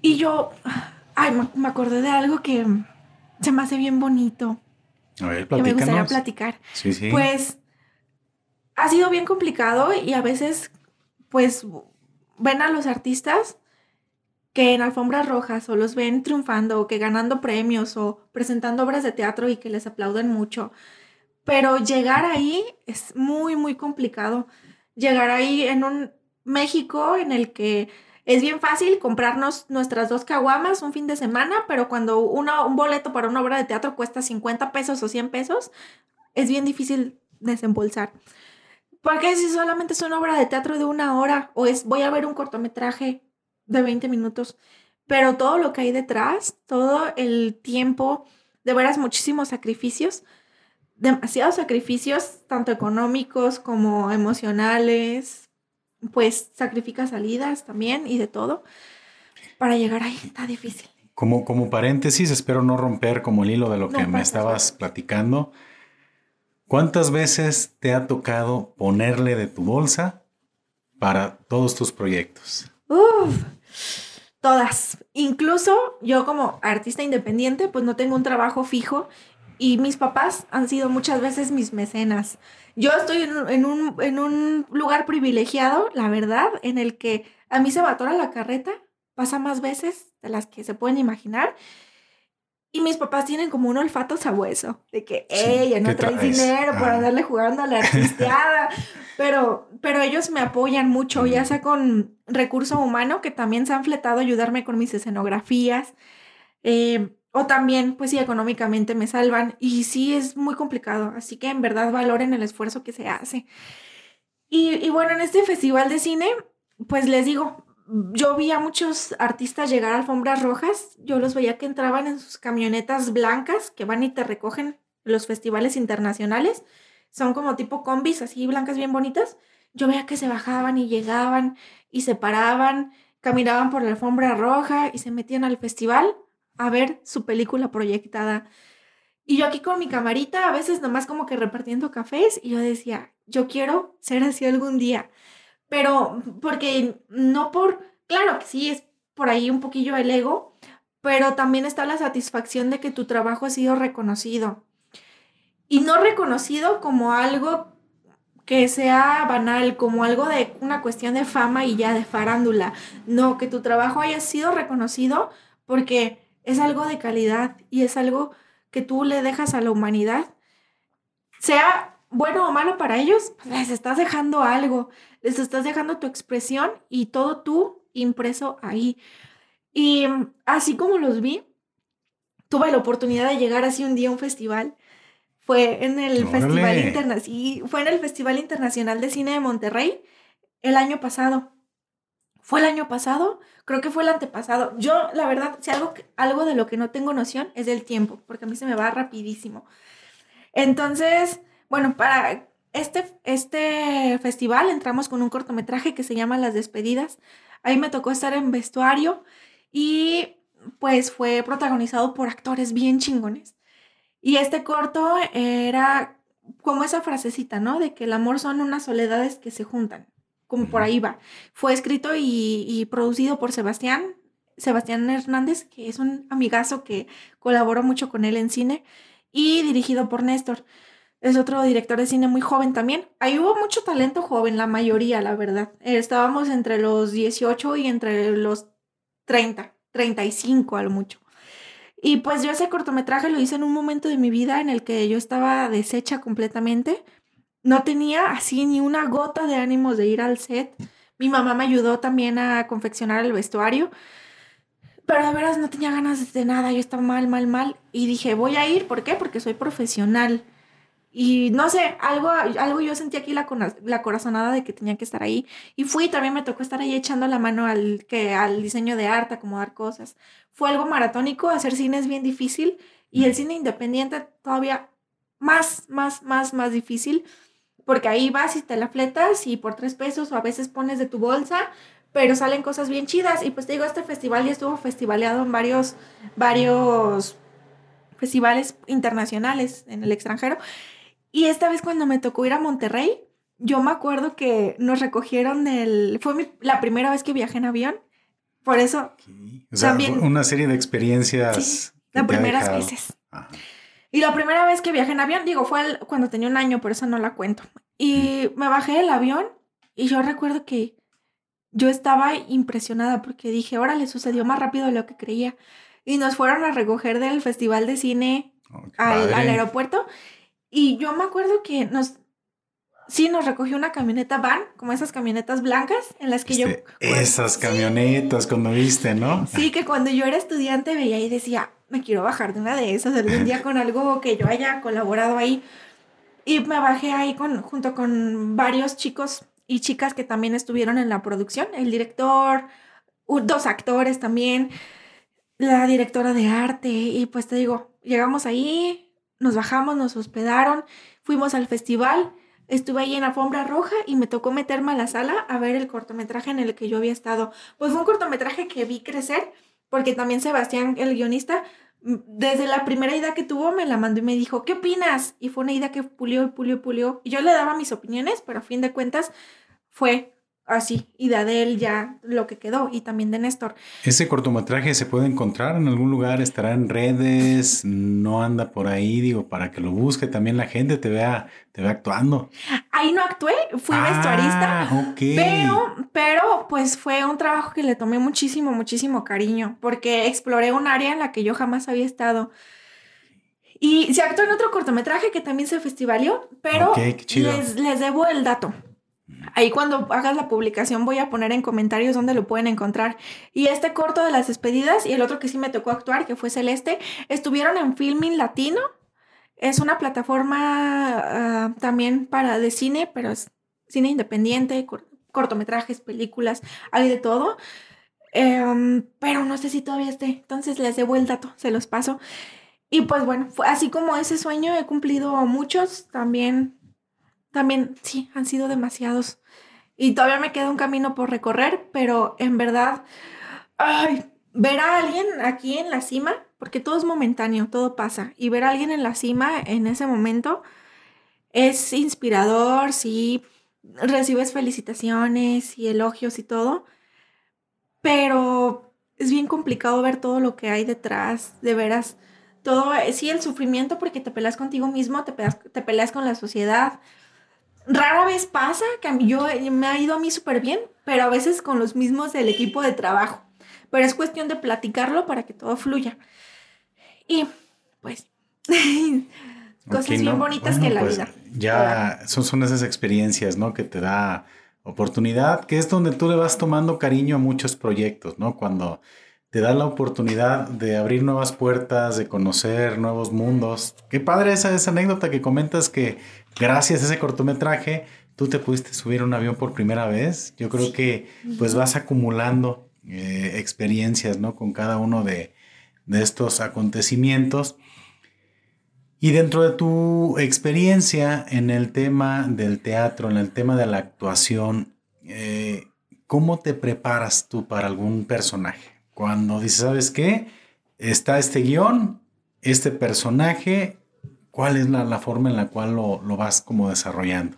[0.00, 0.50] Y yo,
[1.14, 2.66] ay, me acordé de algo que
[3.40, 4.58] se me hace bien bonito.
[5.20, 6.60] A ver, que me gustaría platicar.
[6.72, 7.10] Sí, sí.
[7.10, 7.58] Pues
[8.74, 10.70] ha sido bien complicado y a veces,
[11.28, 11.66] pues,
[12.38, 13.58] ven a los artistas
[14.52, 19.02] que en alfombras rojas o los ven triunfando o que ganando premios o presentando obras
[19.02, 20.72] de teatro y que les aplauden mucho.
[21.44, 24.46] Pero llegar ahí es muy, muy complicado.
[24.94, 26.12] Llegar ahí en un
[26.44, 27.88] México en el que
[28.24, 33.12] es bien fácil comprarnos nuestras dos caguamas un fin de semana, pero cuando un boleto
[33.12, 35.72] para una obra de teatro cuesta 50 pesos o 100 pesos,
[36.34, 38.12] es bien difícil desembolsar.
[39.00, 42.10] Porque si solamente es una obra de teatro de una hora o es voy a
[42.10, 43.24] ver un cortometraje
[43.72, 44.56] de 20 minutos,
[45.06, 48.24] pero todo lo que hay detrás, todo el tiempo,
[48.64, 50.22] de veras muchísimos sacrificios,
[50.96, 55.50] demasiados sacrificios, tanto económicos como emocionales,
[56.12, 58.64] pues sacrifica salidas también y de todo.
[59.58, 60.88] Para llegar ahí está difícil.
[61.14, 65.52] Como, como paréntesis, espero no romper como el hilo de lo que me estabas platicando.
[66.66, 70.22] ¿Cuántas veces te ha tocado ponerle de tu bolsa
[70.98, 72.70] para todos tus proyectos?
[72.88, 73.44] Uf,
[74.40, 74.98] todas.
[75.14, 79.08] Incluso yo como artista independiente, pues no tengo un trabajo fijo
[79.58, 82.38] y mis papás han sido muchas veces mis mecenas.
[82.74, 87.70] Yo estoy en, un, en un lugar privilegiado, la verdad, en el que a mí
[87.70, 88.72] se me atora la carreta,
[89.14, 91.54] pasa más veces de las que se pueden imaginar.
[92.74, 96.88] Y mis papás tienen como un olfato sabueso, de que ella no trae dinero por
[96.88, 98.70] andarle jugando a la artisteada.
[99.18, 103.84] pero, pero ellos me apoyan mucho, ya sea con recurso humano, que también se han
[103.84, 105.92] fletado a ayudarme con mis escenografías.
[106.62, 109.54] Eh, o también, pues sí, económicamente me salvan.
[109.60, 111.12] Y sí, es muy complicado.
[111.14, 113.44] Así que en verdad valoren el esfuerzo que se hace.
[114.48, 116.26] Y, y bueno, en este festival de cine,
[116.88, 121.58] pues les digo, yo vi a muchos artistas llegar a alfombras rojas, yo los veía
[121.58, 126.64] que entraban en sus camionetas blancas que van y te recogen los festivales internacionales.
[127.10, 129.36] Son como tipo combis, así blancas bien bonitas.
[129.74, 131.56] Yo veía que se bajaban y llegaban
[131.90, 136.16] y se paraban, caminaban por la alfombra roja y se metían al festival
[136.58, 138.46] a ver su película proyectada.
[139.24, 142.58] Y yo aquí con mi camarita, a veces nomás como que repartiendo cafés, y yo
[142.58, 145.10] decía, yo quiero ser así algún día
[145.72, 150.54] pero porque no por, claro que sí, es por ahí un poquillo el ego,
[151.00, 154.64] pero también está la satisfacción de que tu trabajo ha sido reconocido.
[155.68, 157.68] Y no reconocido como algo
[158.44, 162.74] que sea banal, como algo de una cuestión de fama y ya de farándula.
[163.06, 165.30] No, que tu trabajo haya sido reconocido
[165.64, 168.32] porque es algo de calidad y es algo
[168.70, 170.34] que tú le dejas a la humanidad.
[171.40, 174.90] Sea bueno o malo para ellos, pues, les estás dejando algo,
[175.22, 178.98] les estás dejando tu expresión y todo tú impreso ahí.
[179.72, 180.06] Y
[180.44, 181.44] así como los vi,
[182.48, 184.76] tuve la oportunidad de llegar así un día a un festival.
[185.40, 190.02] Fue en el Festival Internacional, fue en el Festival Internacional de Cine de Monterrey
[190.62, 191.52] el año pasado.
[192.40, 193.40] ¿Fue el año pasado?
[193.64, 194.74] Creo que fue el antepasado.
[194.78, 198.20] Yo, la verdad, si algo, algo de lo que no tengo noción es del tiempo,
[198.26, 199.64] porque a mí se me va rapidísimo.
[200.52, 207.18] Entonces, bueno, para este, este festival entramos con un cortometraje que se llama Las Despedidas.
[207.62, 209.24] Ahí me tocó estar en vestuario
[209.70, 210.36] y
[210.78, 213.56] pues fue protagonizado por actores bien chingones.
[214.20, 216.18] Y este corto era
[216.62, 217.78] como esa frasecita, ¿no?
[217.78, 220.06] De que el amor son unas soledades que se juntan,
[220.46, 221.18] como por ahí va.
[221.52, 224.14] Fue escrito y, y producido por Sebastián,
[224.56, 227.06] Sebastián Hernández, que es un amigazo que
[227.38, 228.84] colaboró mucho con él en cine,
[229.32, 230.64] y dirigido por Néstor.
[231.22, 233.06] Es otro director de cine muy joven también.
[233.20, 235.72] Ahí hubo mucho talento joven, la mayoría, la verdad.
[235.80, 238.66] Estábamos entre los 18 y entre los
[239.26, 241.20] 30, 35 a lo mucho.
[242.02, 244.82] Y pues yo ese cortometraje lo hice en un momento de mi vida en el
[244.82, 247.04] que yo estaba deshecha completamente.
[247.62, 250.74] No tenía así ni una gota de ánimos de ir al set.
[251.18, 253.92] Mi mamá me ayudó también a confeccionar el vestuario.
[255.06, 256.72] Pero de veras no tenía ganas de nada.
[256.72, 257.76] Yo estaba mal, mal, mal.
[257.92, 258.88] Y dije, voy a ir.
[258.88, 259.14] ¿Por qué?
[259.14, 260.42] Porque soy profesional.
[261.14, 263.46] Y no sé, algo, algo yo sentí aquí la,
[263.84, 265.46] la corazonada de que tenía que estar ahí.
[265.76, 269.08] Y fui, también me tocó estar ahí echando la mano al, que, al diseño de
[269.08, 270.16] arte, acomodar cosas.
[270.52, 272.78] Fue algo maratónico, hacer cine es bien difícil
[273.10, 274.88] y el cine independiente todavía
[275.38, 277.24] más, más, más, más difícil.
[277.84, 280.98] Porque ahí vas y te la fletas y por tres pesos o a veces pones
[280.98, 281.70] de tu bolsa,
[282.12, 283.42] pero salen cosas bien chidas.
[283.42, 285.94] Y pues te digo, este festival ya estuvo festivaleado en varios,
[286.36, 287.36] varios
[288.16, 290.56] festivales internacionales en el extranjero.
[291.32, 293.18] Y esta vez cuando me tocó ir a Monterrey,
[293.58, 296.20] yo me acuerdo que nos recogieron del...
[296.22, 297.96] Fue la primera vez que viajé en avión.
[298.62, 299.12] Por eso...
[299.72, 301.64] O sea, también, una serie de experiencias.
[301.64, 303.16] Sí, las primeras veces.
[304.10, 306.90] Y la primera vez que viajé en avión, digo, fue cuando tenía un año, por
[306.90, 307.62] eso no la cuento.
[307.96, 309.46] Y me bajé del avión
[309.94, 310.96] y yo recuerdo que
[311.70, 315.56] yo estaba impresionada porque dije, órale, sucedió más rápido de lo que creía.
[316.04, 320.06] Y nos fueron a recoger del Festival de Cine oh, al, al, aeropuerto
[320.72, 322.14] y yo me acuerdo que nos,
[323.06, 326.66] sí, nos recogió una camioneta van, como esas camionetas blancas en las que yo...
[326.66, 329.46] Este, esas camionetas cuando viste, ¿no?
[329.46, 332.94] Sí, que cuando yo era estudiante veía y decía, me quiero bajar de una de
[332.94, 335.62] esas algún día con algo que yo haya colaborado ahí.
[336.46, 341.10] Y me bajé ahí con, junto con varios chicos y chicas que también estuvieron en
[341.10, 342.64] la producción, el director,
[343.26, 344.70] dos actores también,
[345.58, 349.11] la directora de arte, y pues te digo, llegamos ahí,
[349.42, 350.84] nos bajamos, nos hospedaron,
[351.22, 352.32] fuimos al festival,
[352.68, 355.88] estuve ahí en alfombra roja y me tocó meterme a la sala a ver el
[355.88, 357.52] cortometraje en el que yo había estado.
[357.76, 359.52] Pues fue un cortometraje que vi crecer,
[359.88, 361.64] porque también Sebastián, el guionista,
[362.02, 365.34] mm, desde la primera idea que tuvo me la mandó y me dijo, ¿qué opinas?
[365.40, 367.20] Y fue una idea que pulió y pulió y pulió.
[367.24, 369.32] Y yo le daba mis opiniones, pero a fin de cuentas
[369.90, 370.31] fue
[370.66, 373.74] así, y de Adel ya lo que quedó, y también de Néstor.
[374.04, 376.40] ¿Ese cortometraje se puede encontrar en algún lugar?
[376.40, 377.84] ¿Estará en redes?
[377.84, 379.20] ¿No anda por ahí?
[379.20, 382.50] Digo, para que lo busque también la gente, te vea, te vea actuando.
[382.90, 385.14] Ahí no actué, fui ah, vestuarista.
[385.16, 390.86] Pero, pero, pues fue un trabajo que le tomé muchísimo, muchísimo cariño, porque exploré un
[390.86, 392.50] área en la que yo jamás había estado.
[393.84, 398.44] Y se actuó en otro cortometraje que también se festivalió, pero les, les debo el
[398.44, 398.72] dato.
[399.54, 403.16] Ahí cuando hagas la publicación voy a poner en comentarios dónde lo pueden encontrar.
[403.52, 406.36] Y este corto de las despedidas y el otro que sí me tocó actuar, que
[406.36, 406.98] fue Celeste,
[407.28, 408.80] estuvieron en Filming Latino.
[409.56, 413.50] Es una plataforma ah, también para de cine, pero es
[413.88, 414.86] cine independiente,
[415.30, 417.56] cortometrajes, películas, hay de todo.
[418.32, 420.26] Em, pero no sé si todavía esté.
[420.26, 422.18] Entonces les debo el dato, se los paso.
[422.90, 426.78] Y pues bueno, así como ese sueño he cumplido muchos, también
[427.52, 429.38] también sí, han sido demasiados.
[429.96, 433.04] Y todavía me queda un camino por recorrer, pero en verdad,
[433.78, 438.48] ay, ver a alguien aquí en la cima, porque todo es momentáneo, todo pasa, y
[438.48, 440.62] ver a alguien en la cima en ese momento
[441.52, 443.42] es inspirador, sí,
[443.82, 446.84] recibes felicitaciones y elogios y todo,
[448.00, 452.16] pero es bien complicado ver todo lo que hay detrás, de veras.
[452.62, 456.34] Todo, sí, el sufrimiento porque te peleas contigo mismo, te peleas, te peleas con la
[456.34, 457.00] sociedad.
[457.86, 461.62] Rara vez pasa que yo me ha ido a mí súper bien, pero a veces
[461.62, 463.42] con los mismos del equipo de trabajo.
[463.90, 466.16] Pero es cuestión de platicarlo para que todo fluya.
[467.26, 467.46] Y
[468.00, 468.26] pues
[469.88, 471.28] cosas bien bonitas que la pues, vida.
[471.52, 473.74] Ya son, son esas experiencias, ¿no?
[473.74, 474.46] Que te da
[474.84, 478.56] oportunidad, que es donde tú le vas tomando cariño a muchos proyectos, ¿no?
[478.56, 479.00] Cuando
[479.52, 483.94] te da la oportunidad de abrir nuevas puertas, de conocer nuevos mundos.
[484.08, 486.18] Qué padre esa, esa anécdota que comentas que
[486.58, 490.54] gracias a ese cortometraje tú te pudiste subir a un avión por primera vez.
[490.56, 491.28] Yo creo que
[491.58, 494.56] pues vas acumulando eh, experiencias, ¿no?
[494.56, 495.54] Con cada uno de,
[496.06, 497.76] de estos acontecimientos.
[499.20, 503.98] Y dentro de tu experiencia en el tema del teatro, en el tema de la
[503.98, 504.94] actuación,
[505.24, 505.86] eh,
[506.26, 508.90] ¿cómo te preparas tú para algún personaje?
[509.14, 510.48] Cuando dices, ¿sabes qué?
[510.98, 512.20] Está este guion,
[512.62, 513.98] este personaje,
[514.52, 517.56] ¿cuál es la, forma en la cual lo, lo, vas como desarrollando?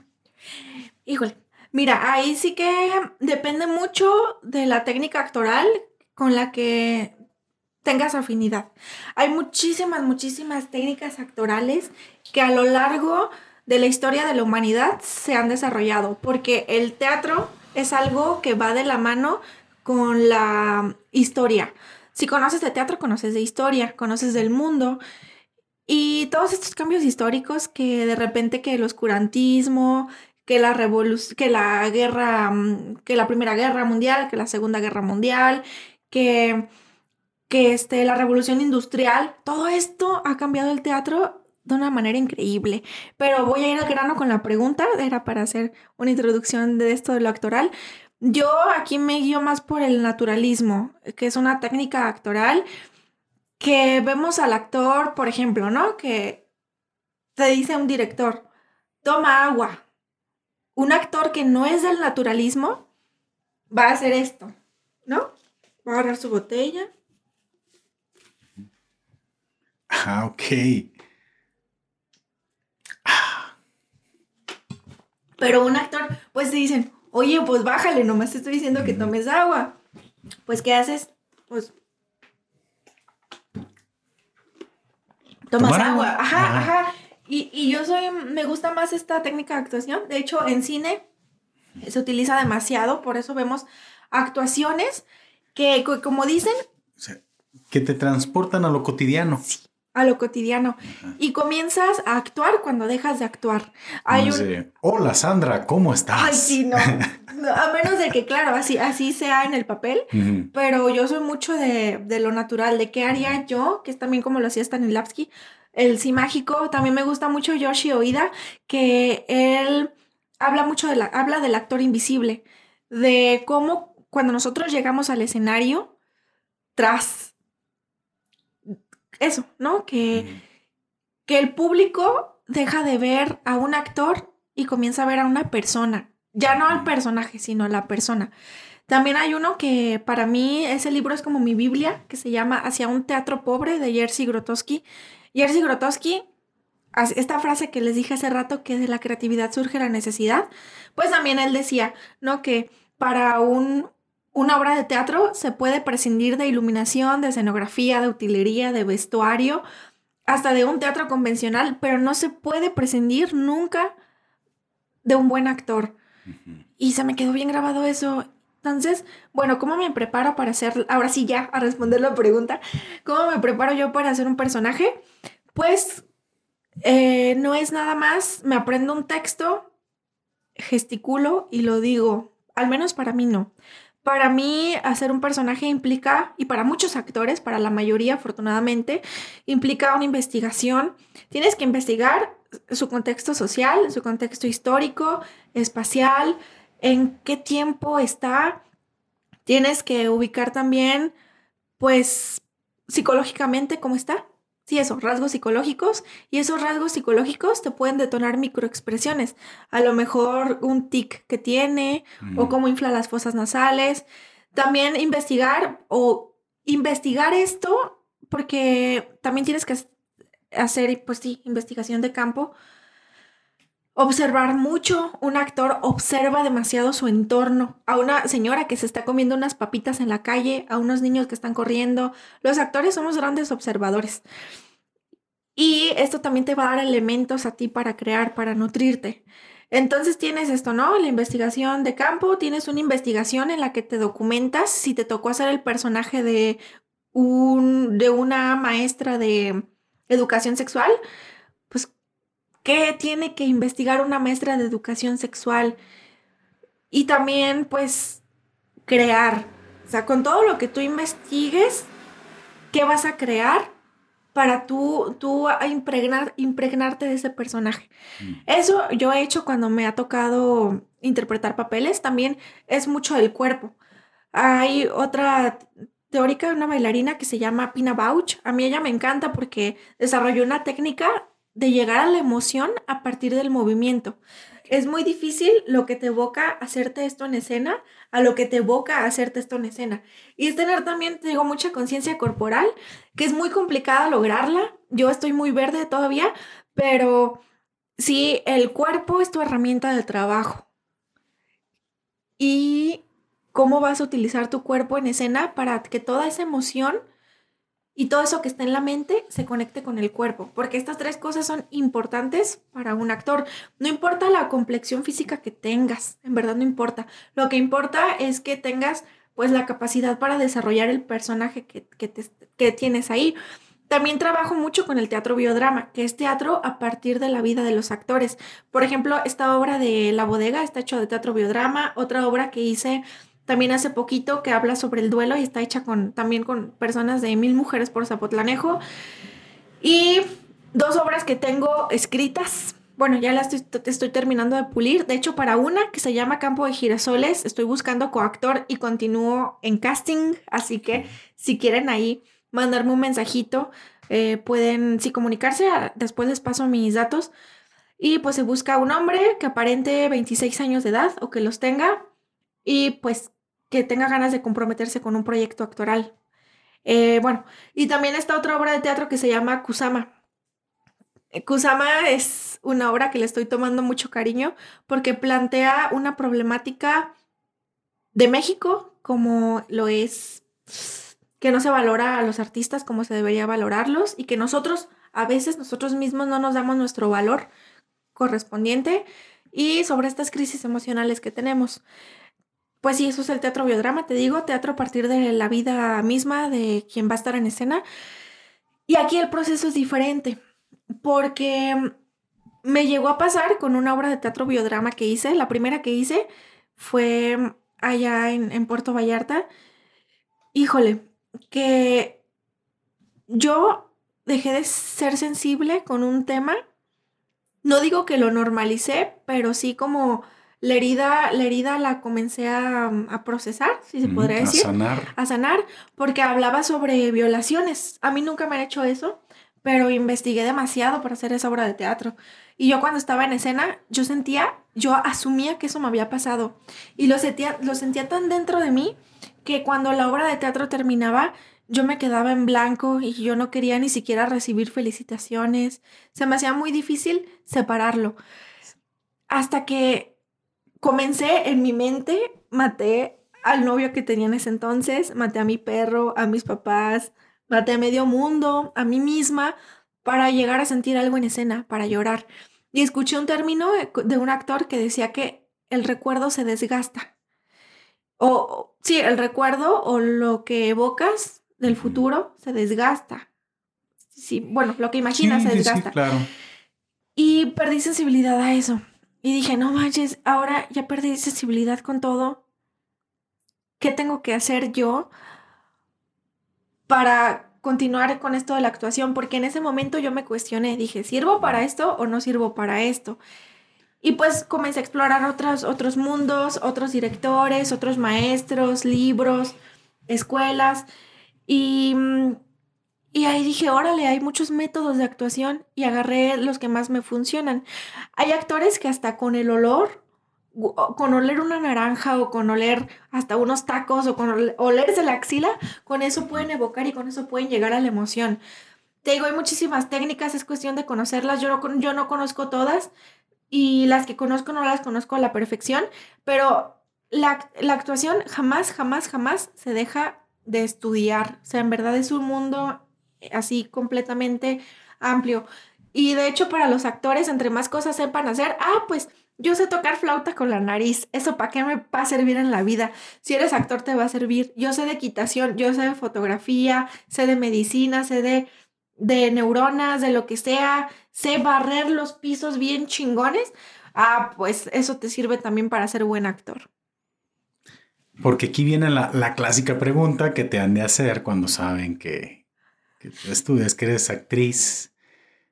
[1.04, 1.36] Híjole,
[1.70, 2.90] mira, ahí sí que
[3.20, 4.10] depende mucho
[4.42, 5.66] de la técnica actoral
[6.14, 7.14] con la que
[7.82, 8.68] tengas afinidad.
[9.14, 11.90] Hay muchísimas, muchísimas técnicas actorales
[12.32, 13.28] que a lo largo
[13.66, 18.54] de la historia de la humanidad se han desarrollado, porque el teatro es algo que
[18.54, 19.40] va de la mano
[19.82, 21.74] con la historia.
[22.12, 24.98] Si conoces de teatro, conoces de historia, conoces del mundo.
[25.86, 30.08] Y todos estos cambios históricos que de repente que el oscurantismo,
[30.44, 34.80] que la revolución, que la guerra, mm, que la Primera Guerra Mundial, que la Segunda
[34.80, 35.62] Guerra Mundial,
[36.10, 36.68] que
[37.54, 42.82] que este, la revolución industrial, todo esto ha cambiado el teatro de una manera increíble.
[43.16, 46.90] Pero voy a ir al grano con la pregunta, era para hacer una introducción de
[46.90, 47.70] esto de lo actoral.
[48.18, 52.64] Yo aquí me guío más por el naturalismo, que es una técnica actoral
[53.58, 55.96] que vemos al actor, por ejemplo, ¿no?
[55.96, 56.48] Que
[57.34, 58.48] te dice un director,
[59.02, 59.84] toma agua.
[60.74, 62.88] Un actor que no es del naturalismo
[63.76, 64.52] va a hacer esto,
[65.06, 65.32] ¿no?
[65.86, 66.90] Va a agarrar su botella,
[70.06, 70.42] Ah, ok.
[75.38, 79.26] Pero un actor, pues te dicen, oye, pues bájale, nomás te estoy diciendo que tomes
[79.28, 79.80] agua.
[80.46, 81.10] Pues, ¿qué haces?
[81.48, 81.72] Pues.
[85.50, 86.16] Tomas agua.
[86.18, 86.94] Ajá, ajá.
[87.26, 90.08] Y, y, yo soy, me gusta más esta técnica de actuación.
[90.08, 91.06] De hecho, en cine
[91.88, 93.64] se utiliza demasiado, por eso vemos
[94.10, 95.04] actuaciones
[95.54, 96.52] que, como dicen...
[97.70, 99.40] que te transportan a lo cotidiano
[99.94, 100.76] a lo cotidiano
[101.18, 103.72] y comienzas a actuar cuando dejas de actuar.
[104.04, 104.72] Hay un...
[104.80, 106.20] Hola Sandra, ¿cómo estás?
[106.20, 106.76] Ay, sí, no.
[106.76, 110.02] a menos de que, claro, así, así sea en el papel,
[110.52, 114.22] pero yo soy mucho de, de, lo natural, de qué haría yo, que es también
[114.22, 115.30] como lo hacía Stanislavski,
[115.72, 116.70] el sí mágico.
[116.70, 118.32] También me gusta mucho Yoshi Oida,
[118.66, 119.94] que él
[120.40, 122.42] habla mucho de la, habla del actor invisible,
[122.90, 125.98] de cómo cuando nosotros llegamos al escenario,
[126.74, 127.33] tras
[129.20, 129.86] eso, ¿no?
[129.86, 130.40] Que,
[131.26, 135.50] que el público deja de ver a un actor y comienza a ver a una
[135.50, 136.10] persona.
[136.32, 138.30] Ya no al personaje, sino a la persona.
[138.86, 142.58] También hay uno que para mí ese libro es como mi Biblia, que se llama
[142.58, 144.84] Hacia un teatro pobre de Jerzy Grotowski.
[145.32, 146.22] Jerzy Grotowski,
[147.16, 150.48] esta frase que les dije hace rato que de la creatividad surge la necesidad,
[150.94, 152.42] pues también él decía, ¿no?
[152.42, 153.90] Que para un,
[154.34, 159.62] una obra de teatro se puede prescindir de iluminación, de escenografía, de utilería, de vestuario,
[160.26, 163.94] hasta de un teatro convencional, pero no se puede prescindir nunca
[165.04, 165.96] de un buen actor.
[166.76, 168.24] Y se me quedó bien grabado eso.
[168.56, 172.60] Entonces, bueno, ¿cómo me preparo para hacer, ahora sí ya, a responder la pregunta,
[173.04, 175.00] ¿cómo me preparo yo para hacer un personaje?
[175.52, 176.06] Pues
[176.82, 179.70] eh, no es nada más, me aprendo un texto,
[180.56, 183.52] gesticulo y lo digo, al menos para mí no.
[184.04, 189.00] Para mí, hacer un personaje implica, y para muchos actores, para la mayoría afortunadamente,
[189.46, 190.94] implica una investigación.
[191.30, 192.36] Tienes que investigar
[192.70, 195.22] su contexto social, su contexto histórico,
[195.54, 196.36] espacial,
[196.82, 198.62] en qué tiempo está.
[199.44, 201.14] Tienes que ubicar también,
[201.78, 202.42] pues,
[202.88, 204.26] psicológicamente cómo está.
[204.64, 206.04] Sí, eso, rasgos psicológicos.
[206.30, 209.36] Y esos rasgos psicológicos te pueden detonar microexpresiones.
[209.70, 212.04] A lo mejor un tic que tiene
[212.36, 214.06] o cómo infla las fosas nasales.
[214.54, 219.76] También investigar o investigar esto porque también tienes que
[220.50, 222.52] hacer, pues sí, investigación de campo.
[223.96, 229.36] Observar mucho, un actor observa demasiado su entorno, a una señora que se está comiendo
[229.36, 232.12] unas papitas en la calle, a unos niños que están corriendo.
[232.42, 234.22] Los actores somos grandes observadores.
[235.54, 239.24] Y esto también te va a dar elementos a ti para crear, para nutrirte.
[239.70, 240.98] Entonces tienes esto, ¿no?
[240.98, 245.28] La investigación de campo, tienes una investigación en la que te documentas si te tocó
[245.28, 246.58] hacer el personaje de,
[247.12, 249.62] un, de una maestra de
[250.08, 250.90] educación sexual,
[252.64, 255.76] ¿qué tiene que investigar una maestra de educación sexual?
[256.90, 258.24] Y también, pues,
[258.84, 259.46] crear.
[259.86, 261.84] O sea, con todo lo que tú investigues,
[262.72, 263.72] ¿qué vas a crear?
[264.34, 267.88] para tú, tú impregnar, impregnarte de ese personaje.
[268.20, 268.32] Mm.
[268.46, 272.36] Eso yo he hecho cuando me ha tocado interpretar papeles, también
[272.66, 273.76] es mucho del cuerpo.
[274.32, 275.60] Hay otra
[276.10, 278.40] teórica, una bailarina que se llama Pina Bauch.
[278.42, 283.02] A mí ella me encanta porque desarrolló una técnica de llegar a la emoción a
[283.02, 284.18] partir del movimiento.
[284.64, 288.56] Es muy difícil lo que te evoca hacerte esto en escena a lo que te
[288.56, 290.02] evoca hacerte esto en escena.
[290.36, 292.66] Y es tener también, te digo, mucha conciencia corporal,
[293.14, 294.74] que es muy complicada lograrla.
[294.88, 296.32] Yo estoy muy verde todavía,
[296.72, 297.40] pero
[297.98, 300.66] sí, el cuerpo es tu herramienta de trabajo.
[302.38, 303.04] Y
[303.52, 307.00] cómo vas a utilizar tu cuerpo en escena para que toda esa emoción
[307.94, 310.98] y todo eso que está en la mente se conecte con el cuerpo, porque estas
[310.98, 313.44] tres cosas son importantes para un actor.
[313.78, 317.06] No importa la complexión física que tengas, en verdad no importa.
[317.34, 321.86] Lo que importa es que tengas pues la capacidad para desarrollar el personaje que,
[322.56, 323.34] que, tienes ahí.
[323.88, 327.62] También trabajo mucho con el teatro biodrama, que es teatro a partir de la vida
[327.62, 328.38] de los actores.
[328.70, 332.60] Por ejemplo, esta obra de La Bodega está hecho de teatro biodrama, otra obra que
[332.60, 333.02] hice
[333.44, 337.20] también hace poquito que habla sobre el duelo y está hecha con, también con personas
[337.20, 338.80] de Mil Mujeres por Zapotlanejo.
[339.82, 340.20] Y
[340.72, 342.74] dos obras que tengo escritas.
[342.96, 345.06] Bueno, ya las estoy, estoy terminando de pulir.
[345.06, 349.58] De hecho, para una que se llama Campo de Girasoles, estoy buscando coactor y continúo
[349.62, 350.34] en casting.
[350.50, 353.70] Así que si quieren ahí mandarme un mensajito,
[354.08, 355.68] eh, pueden sí comunicarse.
[355.96, 357.30] Después les paso mis datos.
[357.98, 361.58] Y pues se busca un hombre que aparente 26 años de edad o que los
[361.58, 362.06] tenga.
[362.64, 363.32] Y pues
[363.74, 366.14] que tenga ganas de comprometerse con un proyecto actoral.
[366.84, 367.44] Eh, bueno,
[367.74, 370.22] y también está otra obra de teatro que se llama Kusama.
[371.30, 374.54] Eh, Kusama es una obra que le estoy tomando mucho cariño
[374.86, 377.14] porque plantea una problemática
[378.12, 380.44] de México como lo es
[381.40, 385.26] que no se valora a los artistas como se debería valorarlos y que nosotros a
[385.26, 387.48] veces nosotros mismos no nos damos nuestro valor
[388.12, 389.04] correspondiente
[389.50, 391.82] y sobre estas crisis emocionales que tenemos.
[392.84, 396.02] Pues sí, eso es el teatro biodrama, te digo, teatro a partir de la vida
[396.02, 397.82] misma de quien va a estar en escena.
[398.86, 400.38] Y aquí el proceso es diferente,
[401.00, 401.94] porque
[402.62, 405.34] me llegó a pasar con una obra de teatro biodrama que hice.
[405.34, 406.28] La primera que hice
[406.76, 409.48] fue allá en, en Puerto Vallarta.
[410.52, 411.08] Híjole,
[411.48, 412.22] que
[413.28, 416.54] yo dejé de ser sensible con un tema.
[417.62, 420.22] No digo que lo normalicé, pero sí como
[420.64, 424.62] la herida, la herida la comencé a, procesar, si se podría decir.
[424.62, 425.12] A sanar.
[425.14, 425.60] A sanar,
[425.94, 427.98] porque hablaba sobre violaciones.
[428.00, 429.20] A mí nunca me han hecho eso,
[429.60, 432.16] pero investigué demasiado para hacer esa obra de teatro.
[432.56, 436.58] Y yo cuando estaba en escena, yo sentía, yo asumía que eso me había pasado.
[436.96, 438.96] Y lo sentía, lo sentía tan dentro de mí
[439.44, 441.34] que cuando la obra de teatro terminaba,
[441.68, 445.82] yo me quedaba en blanco y yo no quería ni siquiera recibir felicitaciones.
[446.14, 448.16] Se me hacía muy difícil separarlo.
[449.28, 450.13] Hasta que
[450.84, 452.20] comencé en mi mente,
[452.50, 457.14] maté al novio que tenía en ese entonces, maté a mi perro, a mis papás,
[457.48, 459.56] maté a medio mundo, a mí misma,
[460.02, 462.26] para llegar a sentir algo en escena, para llorar.
[462.70, 467.16] Y escuché un término de un actor que decía que el recuerdo se desgasta.
[468.18, 473.30] O sí, el recuerdo o lo que evocas del futuro se desgasta.
[474.10, 475.88] Sí, bueno, lo que imaginas se desgasta.
[475.88, 476.18] Sí, claro.
[477.14, 478.82] Y perdí sensibilidad a eso.
[479.24, 482.44] Y dije, no manches, ahora ya perdí sensibilidad con todo.
[483.78, 485.08] ¿Qué tengo que hacer yo
[486.86, 489.14] para continuar con esto de la actuación?
[489.14, 492.82] Porque en ese momento yo me cuestioné, dije, ¿sirvo para esto o no sirvo para
[492.82, 493.18] esto?
[494.02, 499.54] Y pues comencé a explorar otros, otros mundos, otros directores, otros maestros, libros,
[500.06, 500.84] escuelas.
[501.46, 502.32] Y mm,
[503.14, 507.00] y ahí dije, órale, hay muchos métodos de actuación y agarré los que más me
[507.00, 507.64] funcionan.
[508.16, 510.02] Hay actores que hasta con el olor,
[510.96, 515.48] con oler una naranja o con oler hasta unos tacos o con olerse la axila,
[515.84, 518.40] con eso pueden evocar y con eso pueden llegar a la emoción.
[519.04, 521.40] Te digo, hay muchísimas técnicas, es cuestión de conocerlas.
[521.40, 522.90] Yo no, yo no conozco todas
[523.48, 525.84] y las que conozco no las conozco a la perfección,
[526.24, 531.38] pero la, la actuación jamás, jamás, jamás se deja de estudiar.
[531.42, 532.83] O sea, en verdad es un mundo
[533.32, 534.60] así completamente
[535.00, 535.46] amplio.
[535.92, 539.66] Y de hecho para los actores, entre más cosas sepan hacer, ah, pues yo sé
[539.66, 541.08] tocar flauta con la nariz.
[541.12, 542.92] ¿Eso para qué me va a servir en la vida?
[543.20, 544.52] Si eres actor te va a servir.
[544.56, 548.48] Yo sé de equitación, yo sé de fotografía, sé de medicina, sé de,
[548.96, 550.88] de neuronas, de lo que sea.
[551.10, 553.52] Sé barrer los pisos bien chingones.
[553.94, 556.70] Ah, pues eso te sirve también para ser buen actor.
[558.22, 562.43] Porque aquí viene la, clásica pregunta que te han de hacer cuando saben que
[563.28, 564.94] estudias, que eres actriz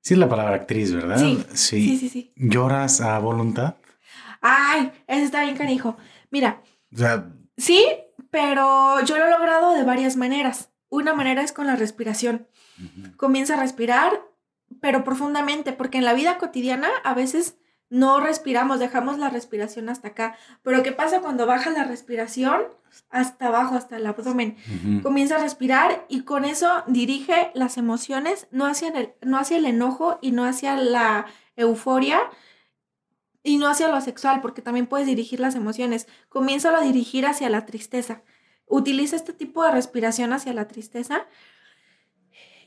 [0.02, 1.16] Sí es la palabra actriz, ¿verdad?
[1.16, 1.44] Sí.
[1.54, 2.32] Sí, sí, sí.
[2.34, 3.76] ¿Lloras a voluntad?
[4.40, 5.96] Ay, eso está bien canijo.
[6.30, 6.60] Mira.
[6.92, 7.86] O sea, sí,
[8.30, 10.70] pero yo lo he logrado de varias maneras.
[10.88, 12.48] Una manera es con la respiración.
[13.16, 14.12] Comienza a respirar,
[14.80, 17.56] pero profundamente, porque en la vida cotidiana a veces
[17.92, 20.34] no respiramos, dejamos la respiración hasta acá.
[20.62, 22.62] Pero ¿qué pasa cuando baja la respiración
[23.10, 24.56] hasta abajo, hasta el abdomen?
[25.02, 29.66] Comienza a respirar y con eso dirige las emociones, no hacia, el, no hacia el
[29.66, 32.18] enojo y no hacia la euforia
[33.42, 36.08] y no hacia lo sexual, porque también puedes dirigir las emociones.
[36.30, 38.22] Comienza a dirigir hacia la tristeza.
[38.64, 41.26] Utiliza este tipo de respiración hacia la tristeza.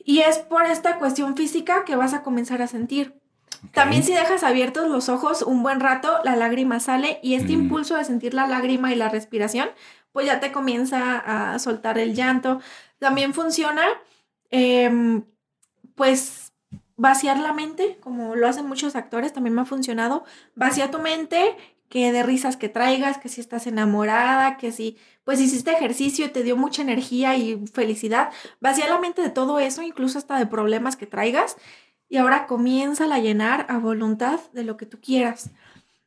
[0.04, 3.25] Y es por esta cuestión física que vas a comenzar a sentir.
[3.72, 7.96] También si dejas abiertos los ojos un buen rato, la lágrima sale y este impulso
[7.96, 9.68] de sentir la lágrima y la respiración,
[10.12, 12.60] pues ya te comienza a soltar el llanto.
[12.98, 13.84] También funciona,
[14.50, 15.24] em,
[15.94, 16.52] pues,
[16.96, 20.24] vaciar la mente, como lo hacen muchos actores, también me ha funcionado.
[20.54, 21.56] Vacía tu mente,
[21.88, 26.30] que de risas que traigas, que si estás enamorada, que si, pues, hiciste ejercicio y
[26.30, 28.30] te dio mucha energía y felicidad.
[28.60, 31.56] Vacía la mente de todo eso, incluso hasta de problemas que traigas
[32.08, 35.50] y ahora comienza a llenar a voluntad de lo que tú quieras.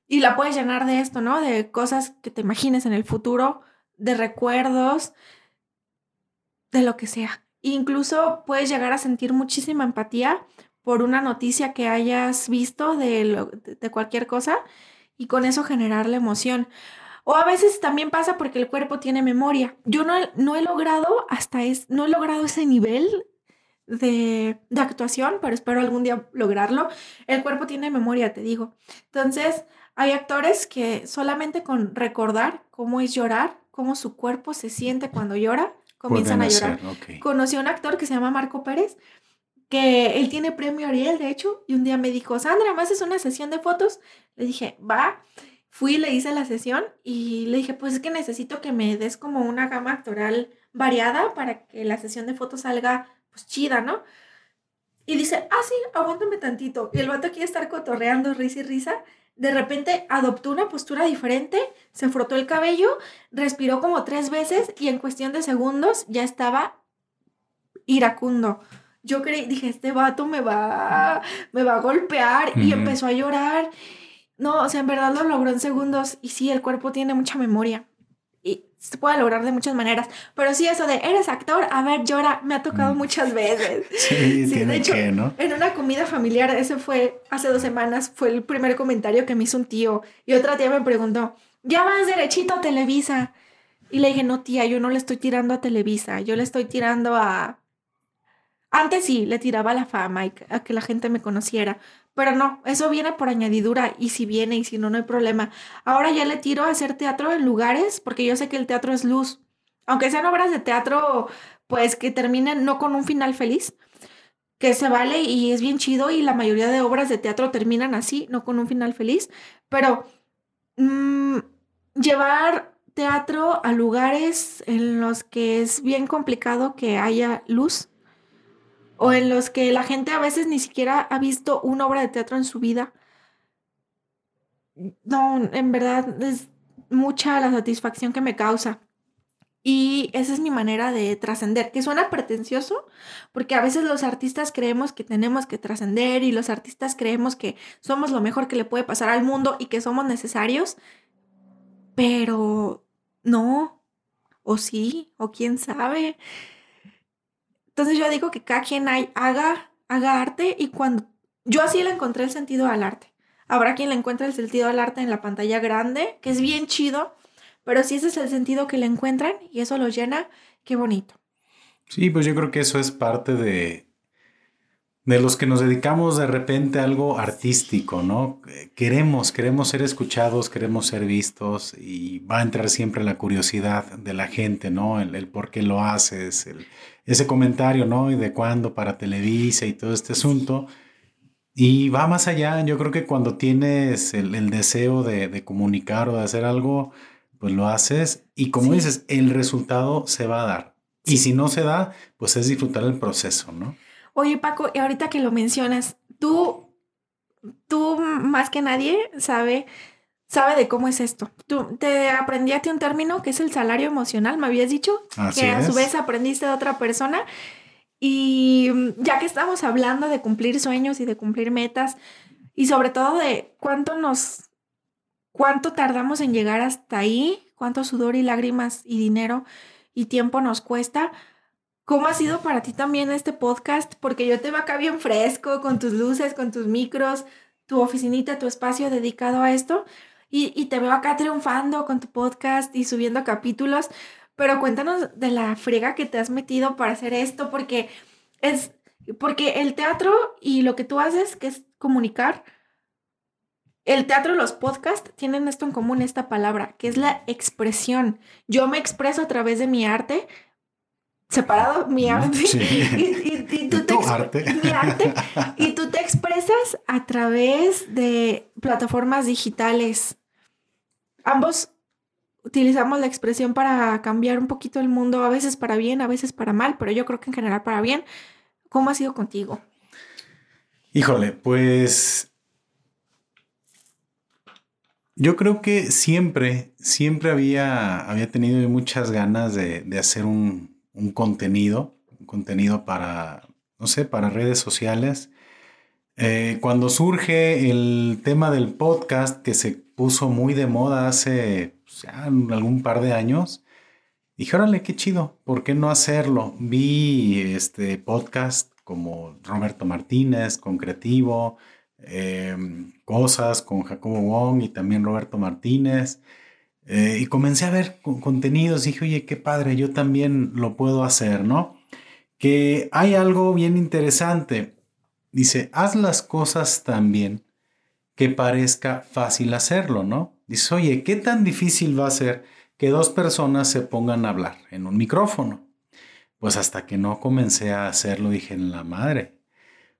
[0.07, 1.41] Y la puedes llenar de esto, ¿no?
[1.41, 3.61] De cosas que te imagines en el futuro,
[3.97, 5.13] de recuerdos,
[6.71, 7.45] de lo que sea.
[7.61, 10.45] Incluso puedes llegar a sentir muchísima empatía
[10.81, 14.59] por una noticia que hayas visto de, de cualquier cosa
[15.17, 16.69] y con eso generar la emoción.
[17.25, 19.75] O a veces también pasa porque el cuerpo tiene memoria.
[19.83, 23.27] Yo no, no he logrado hasta es, no he logrado ese nivel
[23.89, 26.89] de, actuación, pero espero algún día lograrlo.
[27.27, 28.75] El cuerpo tiene memoria, te digo.
[29.05, 29.63] Entonces,
[29.95, 35.35] hay actores que solamente con recordar cómo es llorar, cómo su cuerpo se siente cuando
[35.35, 36.79] llora, comienzan a llorar.
[37.19, 38.97] Conocí a un actor que se llama Marco Pérez,
[39.67, 43.01] que él tiene premio Ariel, de hecho, y un día me dijo, Sandra, ¿me haces
[43.01, 43.99] una sesión de fotos?
[44.35, 45.23] Le dije, va.
[45.71, 49.17] Fui, le hice la sesión y le dije, pues es que necesito que me des
[49.17, 54.03] como una gama actoral variada para que la sesión de fotos salga pues chida, ¿no?
[55.05, 56.91] Y dice, ah, sí, aguántame tantito.
[56.93, 59.03] Y el vato quiere estar cotorreando, risa y risa.
[59.35, 61.59] De repente adoptó una postura diferente,
[61.93, 62.97] se frotó el cabello,
[63.31, 66.75] respiró como tres veces y en cuestión de segundos ya estaba
[67.85, 68.59] iracundo.
[69.01, 71.21] Yo creí, dije, este vato me va,
[71.53, 73.71] me va a golpear y empezó a llorar.
[74.37, 77.37] No, o sea, en verdad lo logró en segundos y sí, el cuerpo tiene mucha
[77.37, 77.85] memoria
[78.79, 80.07] se puede lograr de muchas maneras.
[80.33, 82.97] Pero sí, eso de eres actor, a ver, llora, me ha tocado mm.
[82.97, 83.85] muchas veces.
[83.99, 85.33] Sí, tiene de hecho, que, ¿no?
[85.37, 89.43] En una comida familiar, ese fue hace dos semanas, fue el primer comentario que me
[89.43, 90.01] hizo un tío.
[90.25, 93.33] Y otra tía me preguntó, ¿ya vas derechito a Televisa?
[93.91, 96.65] Y le dije, no, tía, yo no le estoy tirando a Televisa, yo le estoy
[96.65, 97.59] tirando a.
[98.71, 101.79] Antes sí, le tiraba a la fama y a que la gente me conociera.
[102.13, 105.51] Pero no, eso viene por añadidura y si viene y si no, no hay problema.
[105.85, 108.93] Ahora ya le tiro a hacer teatro en lugares porque yo sé que el teatro
[108.93, 109.39] es luz.
[109.85, 111.27] Aunque sean obras de teatro,
[111.67, 113.75] pues que terminen no con un final feliz,
[114.59, 117.95] que se vale y es bien chido y la mayoría de obras de teatro terminan
[117.95, 119.29] así, no con un final feliz,
[119.69, 120.05] pero
[120.77, 121.37] mm,
[121.95, 127.89] llevar teatro a lugares en los que es bien complicado que haya luz
[128.99, 132.09] o en los que la gente a veces ni siquiera ha visto una obra de
[132.09, 132.93] teatro en su vida.
[135.03, 136.49] No, en verdad es
[136.89, 138.81] mucha la satisfacción que me causa.
[139.63, 142.87] Y esa es mi manera de trascender, que suena pretencioso,
[143.31, 147.55] porque a veces los artistas creemos que tenemos que trascender y los artistas creemos que
[147.81, 150.77] somos lo mejor que le puede pasar al mundo y que somos necesarios,
[151.95, 152.85] pero
[153.23, 153.81] no,
[154.43, 156.17] o sí, o quién sabe.
[157.79, 161.05] Entonces yo digo que cada quien haga, haga arte y cuando
[161.45, 163.13] yo así le encontré el sentido al arte.
[163.47, 166.67] Habrá quien le encuentre el sentido al arte en la pantalla grande, que es bien
[166.67, 167.15] chido,
[167.63, 170.27] pero si ese es el sentido que le encuentran y eso lo llena,
[170.65, 171.15] qué bonito.
[171.87, 173.87] Sí, pues yo creo que eso es parte de,
[175.05, 178.41] de los que nos dedicamos de repente a algo artístico, ¿no?
[178.75, 184.13] Queremos, queremos ser escuchados, queremos ser vistos y va a entrar siempre la curiosidad de
[184.13, 184.99] la gente, ¿no?
[184.99, 186.45] El, por qué lo haces,
[187.09, 188.11] ese comentario, ¿no?
[188.11, 190.67] Y de cuándo para Televisa y todo este asunto.
[191.55, 196.23] Y va más allá, yo creo que cuando tienes el, deseo de, comunicar o de
[196.23, 196.91] hacer algo,
[197.39, 200.75] pues lo haces y como dices, el resultado se va a dar.
[201.03, 203.75] Y si no se da, pues es disfrutar el proceso, ¿no?
[204.13, 206.69] Oye, Paco, y ahorita que lo mencionas, tú,
[207.67, 209.65] tú más que nadie sabe,
[210.29, 211.29] sabe de cómo es esto.
[211.47, 215.01] Tú te aprendiste un término que es el salario emocional, me habías dicho,
[215.35, 217.25] que a su vez aprendiste de otra persona.
[217.99, 221.97] Y ya que estamos hablando de cumplir sueños y de cumplir metas,
[222.55, 224.49] y sobre todo de cuánto nos,
[225.33, 229.43] cuánto tardamos en llegar hasta ahí, cuánto sudor y lágrimas y dinero
[229.93, 231.11] y tiempo nos cuesta,
[231.89, 233.95] ¿Cómo ha sido para ti también este podcast?
[233.99, 237.25] Porque yo te veo acá bien fresco, con tus luces, con tus micros,
[237.65, 239.85] tu oficinita, tu espacio dedicado a esto.
[240.31, 243.89] Y, te veo acá triunfando con tu podcast y subiendo capítulos.
[244.35, 247.89] Pero cuéntanos de la frega que te has metido para hacer esto, porque
[248.41, 248.71] es,
[249.19, 252.43] porque el teatro y lo que tú haces, que es comunicar,
[253.85, 258.19] el teatro y los podcasts tienen esto en común, esta palabra, que es la expresión.
[258.47, 260.27] Yo me expreso a través de mi arte,
[261.27, 262.37] separado mi arte,
[262.97, 264.45] y, tú te arte.
[264.63, 265.11] mi arte
[265.57, 270.18] y tú te expresas a través de plataformas digitales.
[271.23, 271.69] Ambos
[272.43, 276.33] utilizamos la expresión para cambiar un poquito el mundo, a veces para bien, a veces
[276.33, 278.03] para mal, pero yo creo que en general para bien.
[278.69, 279.61] ¿Cómo ha sido contigo?
[280.93, 282.31] Híjole, pues
[285.15, 291.97] yo creo que siempre, siempre había, había tenido muchas ganas de hacer un, un contenido,
[292.19, 293.47] un contenido para,
[293.79, 295.31] no sé, para redes sociales.
[296.17, 302.05] Eh, cuando surge el tema del podcast que se puso muy de moda hace pues,
[302.05, 303.65] algún par de años,
[304.37, 306.55] dije, órale, qué chido, ¿por qué no hacerlo?
[306.57, 311.57] Vi este podcast como Roberto Martínez, con Creativo,
[311.97, 316.21] em, Cosas con Jacobo Wong y también Roberto Martínez.
[316.85, 321.43] Eh, y comencé a ver contenidos, dije, oye, qué padre, yo también lo puedo hacer,
[321.43, 321.75] ¿no?
[322.37, 324.75] Que hay algo bien interesante.
[325.33, 327.48] Dice, haz las cosas tan bien
[328.19, 330.33] que parezca fácil hacerlo, ¿no?
[330.45, 332.43] Dice, oye, ¿qué tan difícil va a ser
[332.75, 335.65] que dos personas se pongan a hablar en un micrófono?
[336.37, 339.39] Pues hasta que no comencé a hacerlo, dije, en la madre.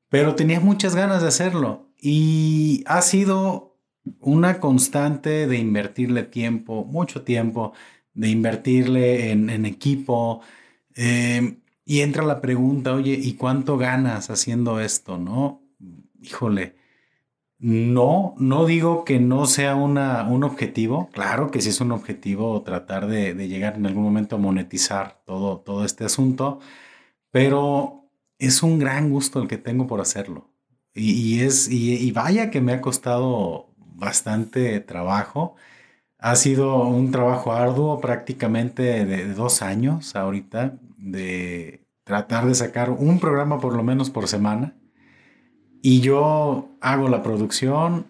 [0.09, 3.77] Pero tenía muchas ganas de hacerlo y ha sido
[4.19, 7.71] una constante de invertirle tiempo, mucho tiempo,
[8.13, 10.41] de invertirle en, equipo.
[10.93, 15.17] Em, y entra la pregunta, oye, ¿y cuánto ganas haciendo esto?
[15.17, 15.63] ¿No?
[16.21, 16.78] Híjole,
[17.59, 21.09] no, no digo que no sea una, un objetivo.
[21.11, 25.59] Claro que sí es un objetivo tratar de, llegar en algún momento a monetizar todo,
[25.59, 26.59] todo este asunto,
[27.31, 28.09] pero
[28.39, 30.49] es un gran gusto el que tengo por hacerlo.
[30.93, 33.69] Y, es, y vaya que me ha costado
[33.99, 35.55] bastante trabajo.
[36.17, 43.19] Ha sido un trabajo arduo, prácticamente de, dos años ahorita, de tratar de sacar un
[43.19, 44.75] programa por lo menos por semana.
[45.81, 48.05] Y yo hago la producción,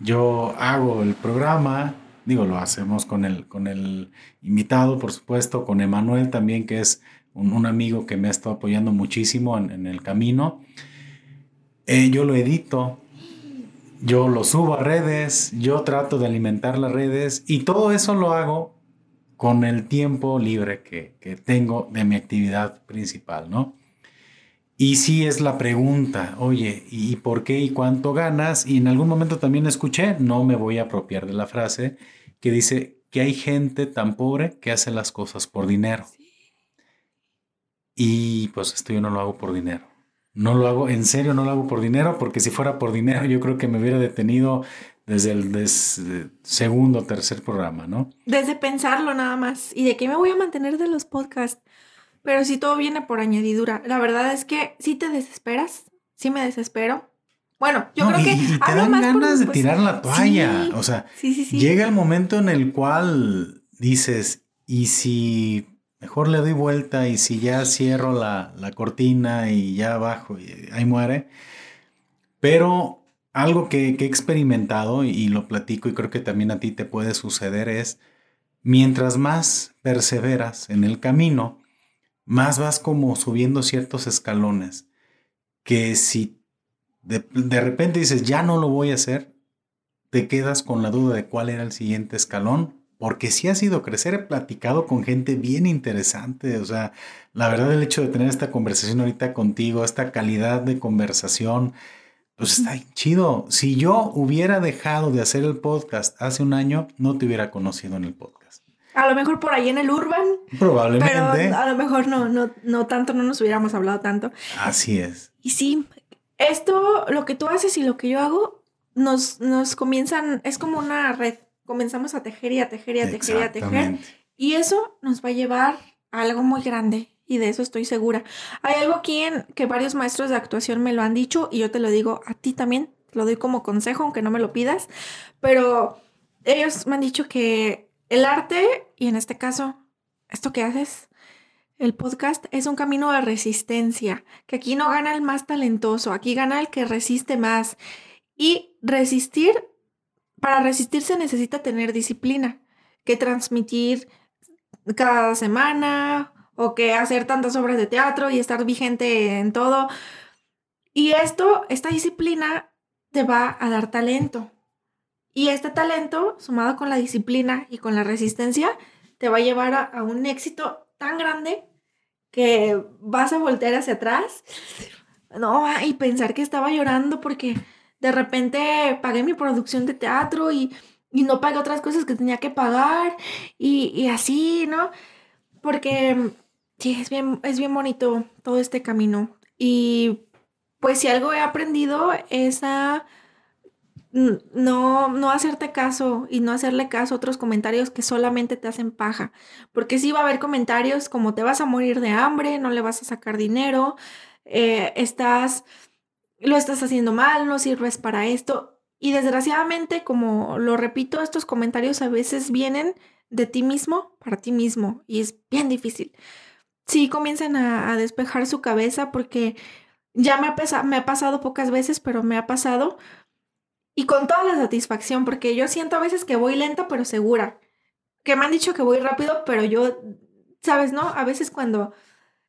[0.00, 4.10] yo hago el programa, digo, lo hacemos con el, con el
[4.42, 7.02] invitado, por supuesto, con Emanuel también, que es
[7.34, 10.60] un, amigo que me ha estado apoyando muchísimo en, el camino.
[11.86, 13.00] Eh, yo lo edito,
[14.00, 18.32] yo lo subo a redes, yo trato de alimentar las redes y todo eso lo
[18.32, 18.74] hago
[19.36, 23.74] con el tiempo libre que, tengo de mi actividad principal, ¿no?
[24.82, 28.66] Y sí es la pregunta, oye, ¿y por qué y cuánto ganas?
[28.66, 31.98] Y en algún momento también escuché, no me voy a apropiar de la frase,
[32.40, 36.04] que dice que hay gente tan pobre que hace las cosas por dinero.
[37.94, 39.86] Y pues esto yo no lo hago por dinero.
[40.34, 43.24] No lo hago, en serio no lo hago por dinero, porque si fuera por dinero
[43.26, 44.64] yo creo que me hubiera detenido
[45.06, 48.10] desde el segundo o tercer programa, ¿no?
[48.26, 49.70] Desde pensarlo nada más.
[49.76, 51.62] ¿Y de qué me voy a mantener de los podcasts?
[52.22, 53.82] Pero si todo viene por añadidura.
[53.86, 55.84] La verdad es que si te desesperas,
[56.14, 57.10] sí me desespero.
[57.58, 58.32] Bueno, yo creo que...
[58.32, 60.70] Y te dan ganas de pues, tirar la toalla.
[60.74, 65.72] o sea, llega el momento en el cual dices, ¿y si
[66.02, 70.84] Mejor le doy vuelta y si ya cierro la, cortina y ya bajo y ahí
[70.84, 71.28] muere.
[72.40, 76.84] Pero algo que, he experimentado y, lo platico y creo que también a ti te
[76.84, 78.00] puede suceder es,
[78.62, 81.61] mientras más perseveras en el camino,
[82.24, 84.88] más vas como subiendo ciertos escalones.
[85.64, 86.42] que si
[87.02, 89.34] de, de repente dices, ya no lo voy a hacer,
[90.10, 93.82] te quedas con la duda de cuál era el siguiente escalón porque sí ha sido
[93.82, 94.14] crecer.
[94.14, 96.58] He platicado con gente bien interesante.
[96.58, 96.92] O sea,
[97.32, 101.72] la verdad, el hecho de tener esta conversación ahorita contigo, esta calidad de conversación,
[102.36, 103.46] pues está chido.
[103.48, 107.96] Si yo hubiera dejado de hacer el podcast hace un año, no te hubiera conocido
[107.96, 108.61] en el podcast.
[108.94, 110.26] A lo mejor por ahí en el Urban.
[110.58, 111.14] Probablemente.
[111.14, 114.32] Pero a lo mejor no, no, no tanto, no nos hubiéramos hablado tanto.
[114.58, 115.32] Así es.
[115.40, 115.86] Y sí,
[116.38, 118.62] esto, lo que tú haces y lo que yo hago,
[118.94, 121.36] nos, nos comienzan, es como una red
[121.72, 123.98] comenzamos a tejer y a tejer y a tejer y a tejer.
[124.36, 125.78] Y eso nos va a llevar
[126.10, 127.08] a algo muy grande.
[127.26, 128.24] Y de eso estoy segura.
[128.60, 131.70] Hay algo aquí en que varios maestros de actuación me lo han dicho y yo
[131.70, 132.90] te lo digo a ti también.
[133.10, 134.88] Te lo doy como consejo, aunque no me lo pidas.
[135.40, 135.98] Pero
[136.44, 139.74] ellos me han dicho que el arte, y en este caso,
[140.28, 141.08] esto que haces,
[141.78, 144.22] el podcast, es un camino de resistencia.
[144.46, 147.78] Que aquí no gana el más talentoso, aquí gana el que resiste más.
[148.36, 149.66] Y resistir
[150.42, 152.60] para resistirse necesita tener disciplina,
[153.04, 154.10] que transmitir
[154.94, 159.88] cada semana o que hacer tantas obras de teatro y estar vigente en todo.
[160.92, 162.74] Y esto, esta disciplina
[163.10, 164.51] te va a dar talento.
[165.34, 168.76] Y este talento, sumado con la disciplina y con la resistencia,
[169.18, 171.64] te va a llevar a, un éxito tan grande
[172.30, 174.44] que vas a voltear hacia atrás.
[175.38, 177.56] No, y pensar que estaba llorando porque
[178.00, 180.74] de repente pagué mi producción de teatro y,
[181.12, 183.16] no pagué otras cosas que tenía que pagar
[183.58, 184.90] y, así, ¿no?
[185.60, 186.32] Porque
[186.78, 189.38] sí, es bien, es bien bonito todo este camino.
[189.58, 190.26] Y
[190.80, 193.06] pues si algo he aprendido es a
[194.12, 198.92] no, no hacerte caso y no hacerle caso a otros comentarios que solamente te hacen
[198.92, 199.32] paja.
[199.72, 202.82] Porque sí va a haber comentarios como te vas a morir de hambre, no le
[202.82, 203.96] vas a sacar dinero,
[204.44, 205.64] eh, estás
[206.38, 208.80] lo estás haciendo mal, no sirves para esto.
[208.98, 212.94] Y desgraciadamente, como lo repito, estos comentarios a veces vienen
[213.30, 216.12] de ti mismo para ti mismo y es bien difícil.
[216.86, 219.56] Sí, comienzan a, despejar su cabeza porque
[220.14, 222.98] ya me ha, me ha pasado pocas veces, pero me ha pasado
[223.94, 227.58] y con toda la satisfacción porque yo siento a veces que voy lenta pero segura.
[228.22, 230.00] Que me han dicho que voy rápido, pero yo,
[230.62, 231.02] sabes, ¿no?
[231.02, 231.92] A veces cuando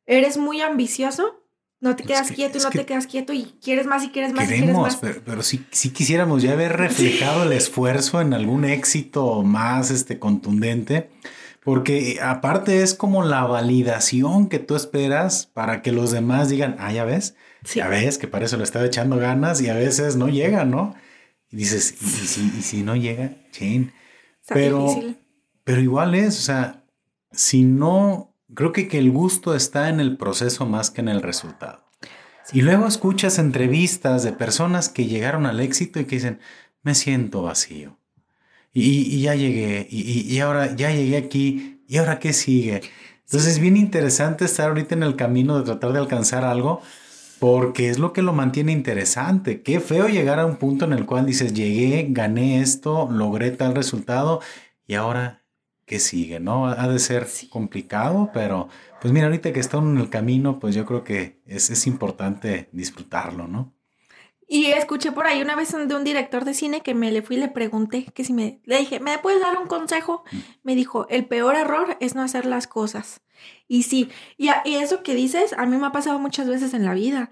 [0.06, 1.42] eres muy ambicioso,
[1.80, 4.50] no te quedas quieto y no te quedas quieto y quieres más y quieres más
[4.50, 4.96] y quieres más.
[4.96, 5.58] Pero, pero sí,
[5.92, 11.10] quisiéramos ya haber reflejado el esfuerzo en algún éxito más este, contundente.
[11.62, 16.92] Porque aparte es como la validación que tú esperas para que los demás digan, ah,
[16.92, 17.36] ya ves,
[17.74, 20.94] ya ves que para eso le estaba echando ganas y a veces no llega, ¿no?
[21.54, 23.32] Y dices, ¿y, si, no llega?
[23.52, 23.92] Chin.
[24.48, 24.88] pero,
[25.62, 26.84] pero igual es, o sea,
[27.30, 31.22] si no creo que, que el gusto está en el proceso más que en el
[31.22, 31.84] resultado.
[32.52, 36.40] Y luego escuchas entrevistas de personas que llegaron al éxito y que dicen,
[36.82, 37.98] me siento vacío.
[38.72, 42.82] Y, ya llegué, y, ahora ya llegué aquí, y ahora qué sigue.
[43.26, 46.82] Entonces es bien interesante estar ahorita en el camino de tratar de alcanzar algo,
[47.38, 49.62] porque es lo que lo mantiene interesante.
[49.62, 53.74] Qué feo llegar a un punto en el cual dices, llegué, gané esto, logré tal
[53.74, 54.40] resultado,
[54.86, 55.42] y ahora
[55.86, 56.66] que sigue, ¿no?
[56.66, 58.68] Ha de ser complicado, pero
[59.00, 62.68] pues mira, ahorita que está en el camino, pues yo creo que es, es importante
[62.72, 63.74] disfrutarlo, ¿no?
[64.46, 67.36] Y escuché por ahí una vez de un director de cine que me le fui
[67.36, 70.24] y le pregunté que si me, le dije, ¿me puedes dar un consejo?
[70.30, 70.38] Mm.
[70.62, 73.22] Me dijo, el peor error es no hacer las cosas.
[73.68, 76.84] Y sí, y, y eso que dices, a mí me ha pasado muchas veces en
[76.84, 77.30] la vida,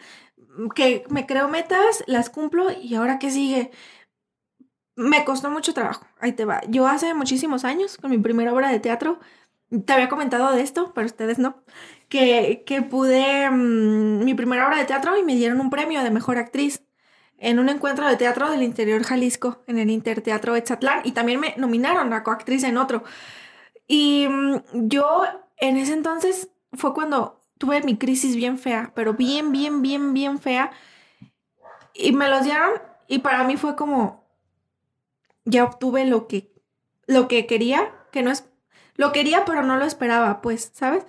[0.74, 3.70] que me creo metas, las cumplo y ahora qué sigue
[4.96, 6.06] me costó mucho trabajo.
[6.20, 6.60] Ahí te va.
[6.68, 9.20] Yo hace muchísimos años, con mi primera obra de teatro,
[9.86, 11.62] te había comentado de esto, pero ustedes no,
[12.08, 16.10] que, que pude mm, mi primera obra de teatro y me dieron un premio de
[16.10, 16.82] mejor actriz
[17.42, 21.54] en un encuentro de teatro del interior Jalisco, en el Interteatro Etzatlán, y también me
[21.56, 23.02] nominaron a coactriz en otro.
[23.88, 25.24] Y mm, yo
[25.56, 30.38] en ese entonces fue cuando tuve mi crisis bien fea, pero bien, bien, bien, bien
[30.38, 30.70] fea.
[31.94, 32.70] Y me los dieron
[33.08, 34.24] y para mí fue como,
[35.44, 36.52] ya obtuve lo que,
[37.06, 38.48] lo que quería, que no es,
[38.96, 41.04] lo quería pero no lo esperaba, pues, ¿sabes?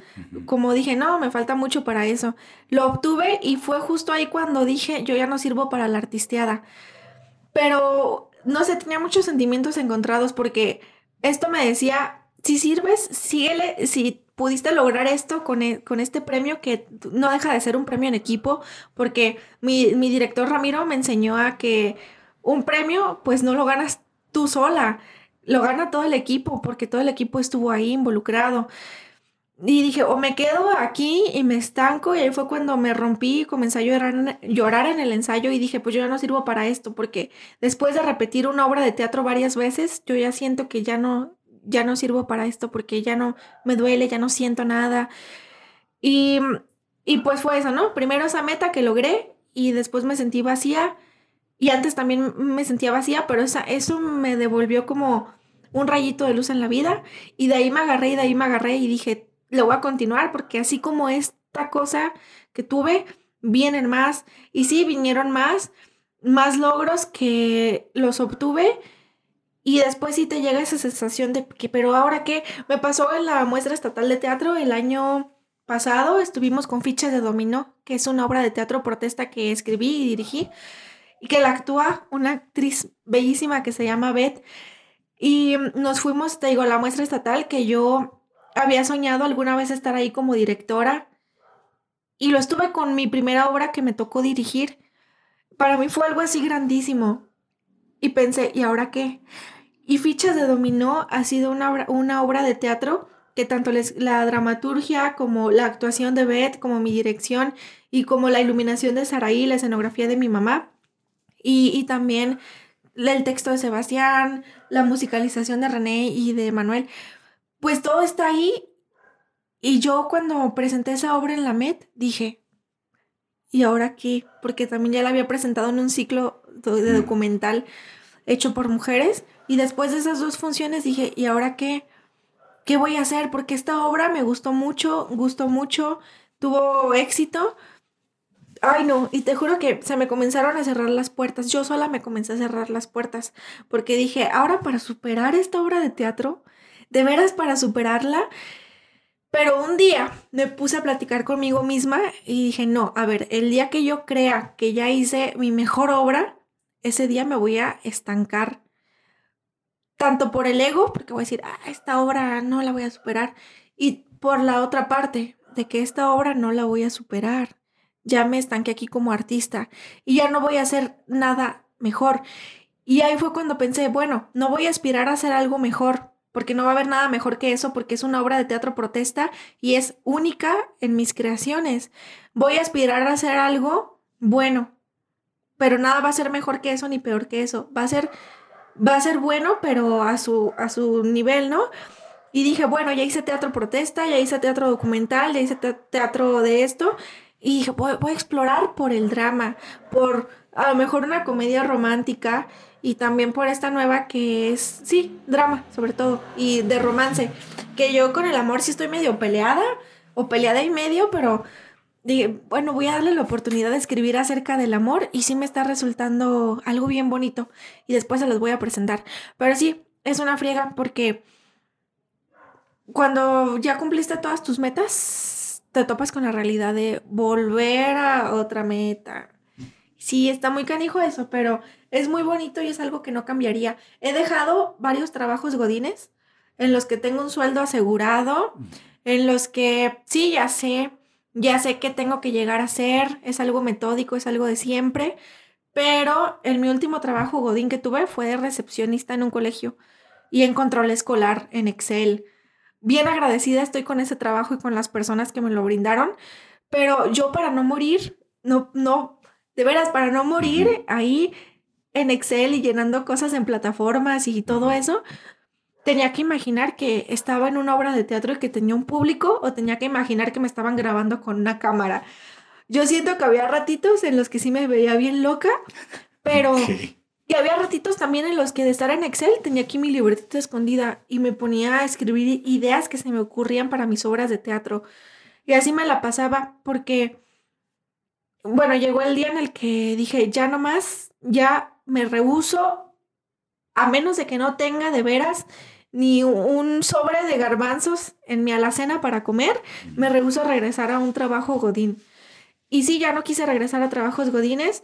[0.46, 2.36] Como dije, no, me falta mucho para eso.
[2.70, 6.64] Lo obtuve y fue justo ahí cuando dije, yo ya no sirvo para la artisteada.
[7.52, 10.82] Pero, no sé, tenía muchos sentimientos encontrados porque
[11.22, 16.62] esto me decía, si sirves, síguele, si pudiste lograr esto con, e, con, este premio
[16.62, 18.62] que no deja de ser un premio en equipo,
[18.94, 21.98] porque mi, mi director Ramiro me enseñó a que
[22.42, 24.02] un premio pues no lo ganas
[24.32, 25.00] tú sola.
[25.46, 28.68] Lo gana todo el equipo porque todo el equipo estuvo ahí involucrado.
[29.66, 33.42] y dije, o me quedo aquí y me estanco, y ahí fue cuando me rompí
[33.42, 36.44] y comencé a llorar, llorar en el ensayo y dije, pues yo ya no sirvo
[36.44, 40.68] para esto, porque después de repetir una obra de teatro varias veces, yo ya siento
[40.68, 41.34] que ya no,
[41.64, 45.10] ya no sirvo para esto, porque ya no me duele, ya no siento nada.
[46.02, 46.40] Y,
[47.06, 47.94] y pues fue eso, ¿no?
[47.94, 50.98] Primero esa meta que logré y después me sentí vacía
[51.64, 55.30] y antes también me sentía vacía, pero esa, eso me devolvió como
[55.72, 57.04] un rayito de luz en la vida.
[57.38, 59.80] Y de ahí me agarré y de ahí me agarré y dije, lo voy a
[59.80, 62.12] continuar porque así como esta cosa
[62.52, 63.06] que tuve,
[63.40, 64.26] vienen más.
[64.52, 65.72] Y sí, vinieron más,
[66.22, 68.82] más logros que los obtuve.
[69.64, 73.26] Y después sí te llega esa sensación de que, pero ahora qué, me pasó en
[73.26, 75.32] la muestra estatal de teatro el año
[75.66, 80.04] pasado, estuvimos con Fichas de Dominó, que es una obra de teatro protesta que escribí
[80.04, 80.50] y dirigí
[81.28, 84.44] que la actúa una actriz bellísima que se llama Beth.
[85.18, 88.22] Y nos fuimos, te digo, la muestra estatal que yo
[88.56, 91.10] había soñado alguna vez estar ahí como directora
[92.18, 94.80] y lo estuve con mi primera obra que me tocó dirigir.
[95.58, 97.28] Para mí fue algo así grandísimo.
[98.00, 99.22] Y pensé, ¿y ahora qué?
[99.86, 104.26] Y Fichas de Dominó ha sido una obra, una obra de teatro que tanto la
[104.26, 107.54] dramaturgia como la actuación de Beth, como mi dirección
[107.90, 110.73] y como la iluminación de Saraí, la escenografía de mi mamá
[111.44, 112.40] y, y también
[112.96, 116.88] el texto de Sebastián, la musicalización de René y de Manuel,
[117.60, 118.66] pues todo está ahí.
[119.62, 122.44] Y yo cuando presenté esa obra en la MET dije,
[123.52, 124.26] ¿y ahora qué?
[124.42, 127.66] Porque también ya la había presentado en un ciclo de documental
[128.26, 129.24] hecho por mujeres.
[129.48, 131.86] Y después de esas dos funciones dije, ¿y ahora qué?
[132.66, 133.30] ¿Qué voy a hacer?
[133.32, 136.00] Porque esta obra me gustó mucho, gustó mucho,
[136.40, 137.56] tuvo éxito.
[138.66, 141.52] Ay, no, y te juro que se me comenzaron a cerrar las puertas.
[141.52, 143.34] Yo sola me comencé a cerrar las puertas
[143.68, 146.46] porque dije, ahora para superar esta obra de teatro,
[146.90, 148.30] de veras para superarla.
[149.32, 153.50] Pero un día me puse a platicar conmigo misma y dije, no, a ver, el
[153.50, 156.40] día que yo crea que ya hice mi mejor obra,
[156.84, 158.64] ese día me voy a estancar.
[159.98, 162.92] Tanto por el ego, porque voy a decir, ah, esta obra no la voy a
[162.92, 163.36] superar.
[163.76, 167.63] Y por la otra parte, de que esta obra no la voy a superar.
[168.04, 169.70] Ya me estanqué aquí como artista
[170.06, 172.22] y ya no voy a hacer nada mejor.
[172.86, 176.54] Y ahí fue cuando pensé, bueno, no voy a aspirar a hacer algo mejor, porque
[176.54, 179.32] no va a haber nada mejor que eso, porque es una obra de teatro protesta
[179.62, 181.92] y es única en mis creaciones.
[182.34, 184.72] Voy a aspirar a hacer algo bueno,
[185.58, 187.70] pero nada va a ser mejor que eso ni peor que eso.
[187.78, 188.10] Va a ser,
[188.76, 191.66] va a ser bueno, pero a su, a su nivel, ¿no?
[192.32, 196.64] Y dije, bueno, ya hice teatro protesta, ya hice teatro documental, ya hice teatro de
[196.64, 196.98] esto.
[197.44, 199.58] Y dije, voy, voy a explorar por el drama,
[199.92, 202.48] por a lo mejor una comedia romántica
[202.82, 207.30] y también por esta nueva que es, sí, drama sobre todo, y de romance,
[207.76, 209.64] que yo con el amor sí estoy medio peleada,
[210.14, 211.44] o peleada y medio, pero
[212.04, 215.46] dije, bueno, voy a darle la oportunidad de escribir acerca del amor y sí me
[215.46, 217.50] está resultando algo bien bonito
[217.88, 219.04] y después se los voy a presentar.
[219.38, 221.24] Pero sí, es una friega porque
[222.92, 224.92] cuando ya cumpliste todas tus metas,
[225.74, 229.30] te topas con la realidad de volver a otra meta.
[229.98, 233.78] Sí, está muy canijo eso, pero es muy bonito y es algo que no cambiaría.
[234.00, 236.12] He dejado varios trabajos godines
[236.58, 238.54] en los que tengo un sueldo asegurado,
[239.04, 240.92] en los que sí, ya sé,
[241.34, 245.18] ya sé que tengo que llegar a ser, es algo metódico, es algo de siempre,
[245.74, 249.76] pero en mi último trabajo godín que tuve fue de recepcionista en un colegio
[250.30, 252.26] y en control escolar en Excel.
[252.86, 256.12] Bien agradecida estoy con ese trabajo y con las personas que me lo brindaron,
[256.70, 259.22] pero yo para no morir, no, no,
[259.56, 261.34] de veras, para no morir ahí
[261.94, 265.02] en Excel y llenando cosas en plataformas y todo eso,
[265.86, 269.40] tenía que imaginar que estaba en una obra de teatro y que tenía un público
[269.42, 272.04] o tenía que imaginar que me estaban grabando con una cámara.
[272.68, 275.50] Yo siento que había ratitos en los que sí me veía bien loca,
[276.22, 276.58] pero...
[277.26, 280.38] Y había ratitos también en los que de estar en Excel tenía aquí mi libretita
[280.38, 284.38] escondida y me ponía a escribir ideas que se me ocurrían para mis obras de
[284.38, 284.84] teatro.
[285.46, 287.24] Y así me la pasaba porque,
[288.44, 292.94] bueno, llegó el día en el que dije, ya no más, ya me rehuso,
[293.74, 295.46] a menos de que no tenga de veras
[295.92, 299.62] ni un sobre de garbanzos en mi alacena para comer,
[299.96, 302.02] me rehuso a regresar a un trabajo godín.
[302.70, 304.84] Y sí, ya no quise regresar a trabajos godines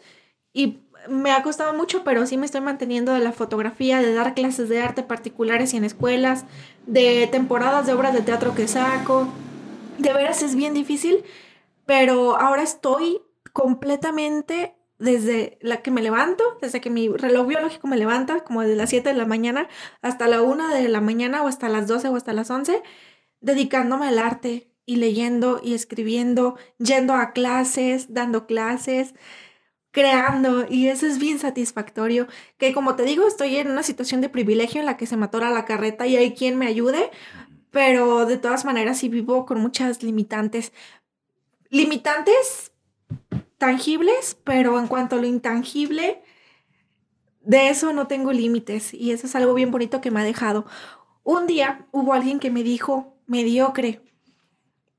[0.54, 4.34] y me ha costado mucho, pero sí me estoy manteniendo de la fotografía, de dar
[4.34, 6.46] clases de arte particulares y en escuelas,
[6.86, 9.28] de temporadas de obras de teatro que saco.
[9.98, 11.24] De veras es bien difícil,
[11.86, 13.22] pero ahora estoy
[13.54, 18.76] completamente desde la que me levanto, desde que mi reloj biológico me levanta, como desde
[18.76, 19.68] las 7 de la mañana
[20.02, 22.84] hasta la 1 de la mañana o hasta las 12 o hasta las 11,
[23.40, 29.14] dedicándome al arte y leyendo y escribiendo, yendo a clases, dando clases,
[29.92, 34.30] creando y eso es bien satisfactorio, que como te digo, estoy en una situación de
[34.30, 37.10] privilegio en la que se me atora la carreta y hay quien me ayude,
[37.72, 40.74] pero de todas maneras sí vivo con muchas limitantes.
[41.70, 42.72] Limitantes
[43.58, 46.22] tangibles, pero en cuanto a lo intangible,
[47.42, 50.66] de eso no tengo límites y eso es algo bien bonito que me ha dejado.
[51.24, 54.02] Un día hubo alguien que me dijo mediocre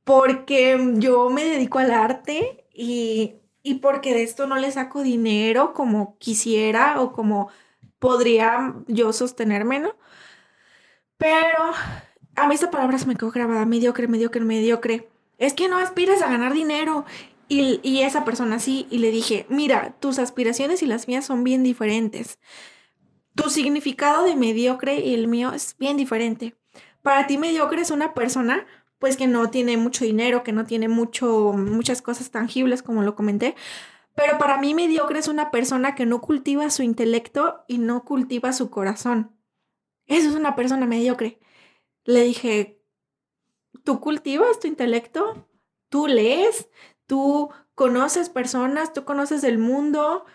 [0.05, 5.73] porque yo me dedico al arte y, y porque de esto no le saco dinero
[5.75, 7.51] como quisiera o como
[7.99, 9.95] podría yo sostenerme, ¿no?
[11.19, 11.73] Pero
[12.37, 15.09] a mí esta palabra se me quedó grabada, mediocre, mediocre, mediocre.
[15.39, 17.05] Es que no aspiras a ganar dinero.
[17.49, 21.43] Y, y, esa persona sí, y le dije, mira, tus aspiraciones y las mías son
[21.43, 22.39] bien diferentes.
[23.35, 26.55] Tu significado de mediocre y el mío es bien diferente.
[27.03, 28.67] Para ti mediocre es una persona
[29.01, 33.17] pues que no tiene mucho dinero, que no tiene mucho, muchas cosas tangibles, como lo
[33.17, 33.57] comenté.
[34.15, 38.53] Pero para mí mediocre es una persona que no cultiva su intelecto y no cultiva
[38.53, 39.35] su corazón.
[40.07, 41.41] Eso es una persona mediocre.
[42.05, 42.83] Le dije,
[43.85, 45.49] ¿tú cultivas tu intelecto?
[45.89, 46.69] ¿Tú lees?
[47.07, 48.93] ¿Tú conoces personas?
[48.93, 50.27] ¿Tú conoces el mundo?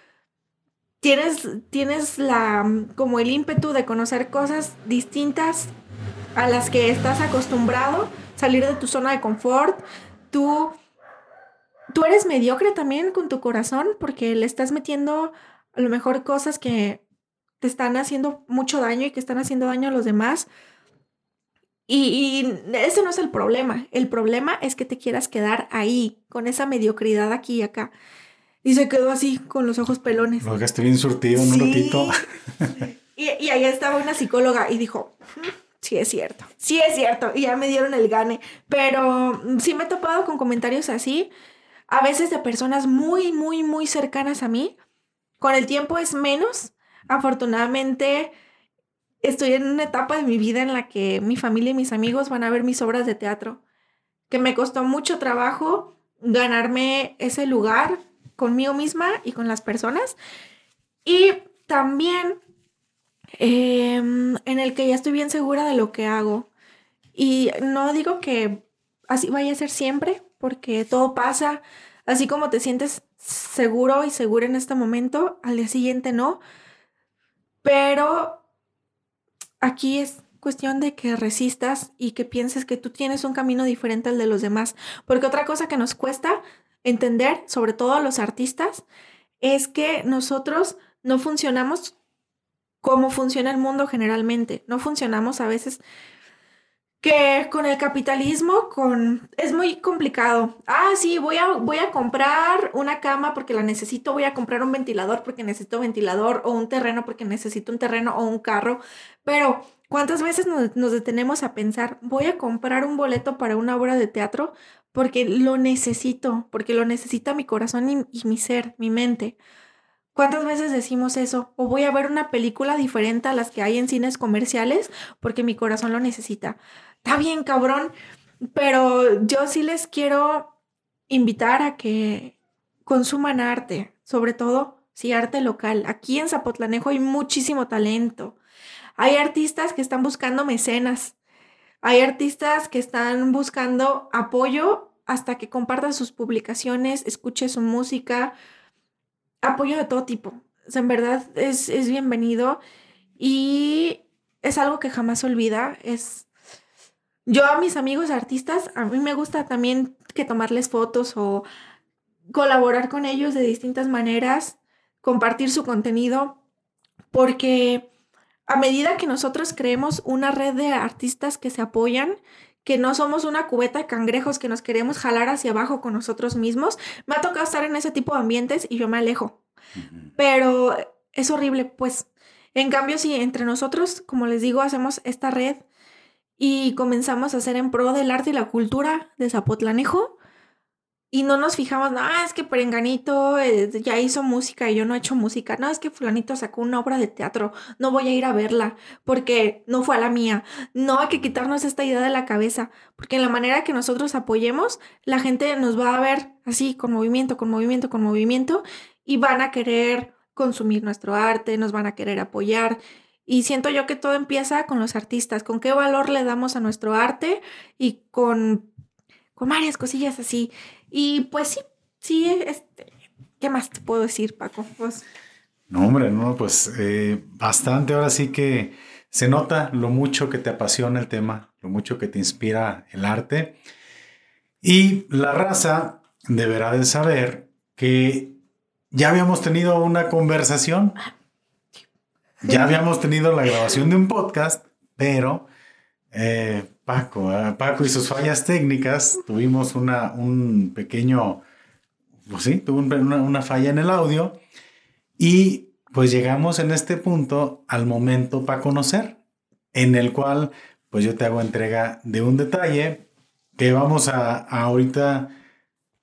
[1.01, 2.65] Tienes, tienes la,
[2.95, 5.67] como el ímpetu de conocer cosas distintas
[6.35, 9.79] a las que estás acostumbrado, salir de tu zona de confort.
[10.31, 10.71] Tú,
[11.93, 15.31] tú eres mediocre también con tu corazón porque le estás metiendo
[15.73, 17.05] a lo mejor cosas que
[17.59, 20.47] te están haciendo mucho daño y que están haciendo daño a los demás.
[21.87, 23.87] Y, ese no es el problema.
[23.91, 27.91] El problema es que te quieras quedar ahí, con esa mediocridad aquí y acá.
[28.63, 30.43] Y se quedó así, con los ojos pelones.
[30.43, 32.07] Lo dejaste bien surtido en un ratito.
[33.15, 35.15] y, y ahí estaba una psicóloga y dijo,
[35.85, 37.31] sí es cierto, sí es cierto.
[37.35, 38.39] Y ya me dieron el gane.
[38.67, 41.29] Pero sí me he topado con comentarios así,
[41.87, 44.77] a veces de personas muy, muy, muy cercanas a mí.
[45.39, 46.73] Con el tiempo es menos.
[47.07, 48.31] Afortunadamente
[49.21, 52.29] estoy en una etapa de mi vida en la que mi familia y mis amigos
[52.29, 53.61] van a ver mis obras de teatro,
[54.29, 57.99] que me costó mucho trabajo ganarme ese lugar
[58.35, 60.17] conmigo misma y con las personas.
[61.03, 61.33] Y
[61.67, 62.39] también
[63.39, 66.49] em, en el que ya estoy bien segura de lo que hago.
[67.13, 68.67] Y no digo que
[69.07, 71.61] así vaya a ser siempre, porque todo pasa,
[72.05, 76.39] así como te sientes seguro y segura en este momento, al día siguiente no.
[77.61, 78.43] Pero
[79.59, 84.09] aquí es cuestión de que resistas y que pienses que tú tienes un camino diferente
[84.09, 84.75] al de los demás.
[85.05, 86.43] Porque otra cosa que nos cuesta
[86.83, 88.83] entender, sobre todo a los artistas,
[89.41, 91.97] es que nosotros no funcionamos
[92.85, 94.63] como funciona el mundo generalmente.
[94.67, 95.81] No funcionamos a veces
[97.01, 100.57] que con el capitalismo con es muy complicado.
[100.67, 104.63] Ah, sí, voy a voy a comprar una cama porque la necesito, voy a comprar
[104.63, 108.79] un ventilador porque necesito ventilador o un terreno porque necesito un terreno o un carro,
[109.23, 113.75] pero ¿cuántas veces nos, nos detenemos a pensar, voy a comprar un boleto para una
[113.75, 114.53] obra de teatro
[114.91, 119.37] porque lo necesito, porque lo necesita mi corazón y, y mi ser, mi mente?
[120.15, 121.51] ¿Cuántas veces decimos eso?
[121.57, 124.89] O voy a ver una película diferente a las que hay en cines comerciales
[125.19, 126.55] porque mi corazón lo necesita.
[127.03, 127.91] Está bien, cabrón,
[128.53, 130.55] pero yo sí les quiero
[131.09, 132.39] invitar a que
[132.85, 135.83] consuman arte, sobre todo si arte local.
[135.85, 138.37] Aquí en Zapotlanejo hay muchísimo talento.
[138.95, 141.17] Hay artistas que están buscando mecenas.
[141.81, 148.33] Hay artistas que están buscando apoyo hasta que compartan sus publicaciones, escuche su música,
[149.45, 150.33] apoyo de todo tipo.
[150.73, 152.59] En verdad es, es bienvenido
[153.17, 154.01] y
[154.41, 155.77] es algo que jamás olvida.
[155.83, 156.27] Es
[157.25, 161.43] yo a mis amigos artistas, a mí me gusta también que tomarles fotos o
[162.31, 164.59] colaborar con ellos de distintas maneras,
[165.01, 166.37] compartir su contenido,
[167.09, 167.91] porque
[168.45, 172.15] a medida que nosotros creemos una red de artistas que se apoyan,
[172.65, 176.35] que no somos una cubeta de cangrejos que nos queremos jalar hacia abajo con nosotros
[176.35, 176.77] mismos.
[177.05, 179.41] Me ha tocado estar en ese tipo de ambientes y yo me alejo.
[180.17, 180.75] Pero
[181.13, 182.07] es horrible, pues.
[182.53, 185.57] En cambio, si entre nosotros, como les digo, hacemos esta red
[186.37, 190.17] y comenzamos a hacer en pro del arte y la cultura de Zapotlanejo,
[191.15, 194.95] y no nos fijamos, no, es que Perenganito eh, ya hizo música y yo no
[194.95, 195.55] he hecho música.
[195.57, 198.75] No, es que fulanito sacó una obra de teatro, no voy a ir a verla
[199.05, 200.43] porque no fue a la mía.
[200.73, 204.13] No hay que quitarnos esta idea de la cabeza, porque en la manera que nosotros
[204.13, 208.63] apoyemos, la gente nos va a ver así, con movimiento, con movimiento, con movimiento,
[209.05, 212.77] y van a querer consumir nuestro arte, nos van a querer apoyar.
[213.25, 216.59] Y siento yo que todo empieza con los artistas, con qué valor le damos a
[216.59, 217.41] nuestro arte
[217.77, 218.69] y con,
[219.33, 220.51] con varias cosillas así.
[220.97, 221.59] Y pues sí,
[221.99, 222.85] sí, este,
[223.41, 224.65] ¿qué más te puedo decir, Paco?
[224.77, 225.03] Pues...
[225.67, 227.93] No, hombre, no, pues eh, bastante.
[227.93, 228.77] Ahora sí que
[229.09, 233.03] se nota lo mucho que te apasiona el tema, lo mucho que te inspira el
[233.03, 233.57] arte.
[234.61, 238.31] Y la raza deberá de saber que
[238.89, 240.93] ya habíamos tenido una conversación,
[242.41, 244.65] ya habíamos tenido la grabación de un podcast,
[244.95, 245.47] pero
[246.13, 251.41] eh, Paco, eh, Paco y sus fallas técnicas, tuvimos una, un pequeño,
[252.29, 254.39] pues sí, tuvo una, una falla en el audio
[255.17, 259.17] y pues llegamos en este punto al momento para conocer,
[259.73, 260.51] en el cual
[260.89, 263.09] pues yo te hago entrega de un detalle
[263.57, 265.29] que vamos a, a ahorita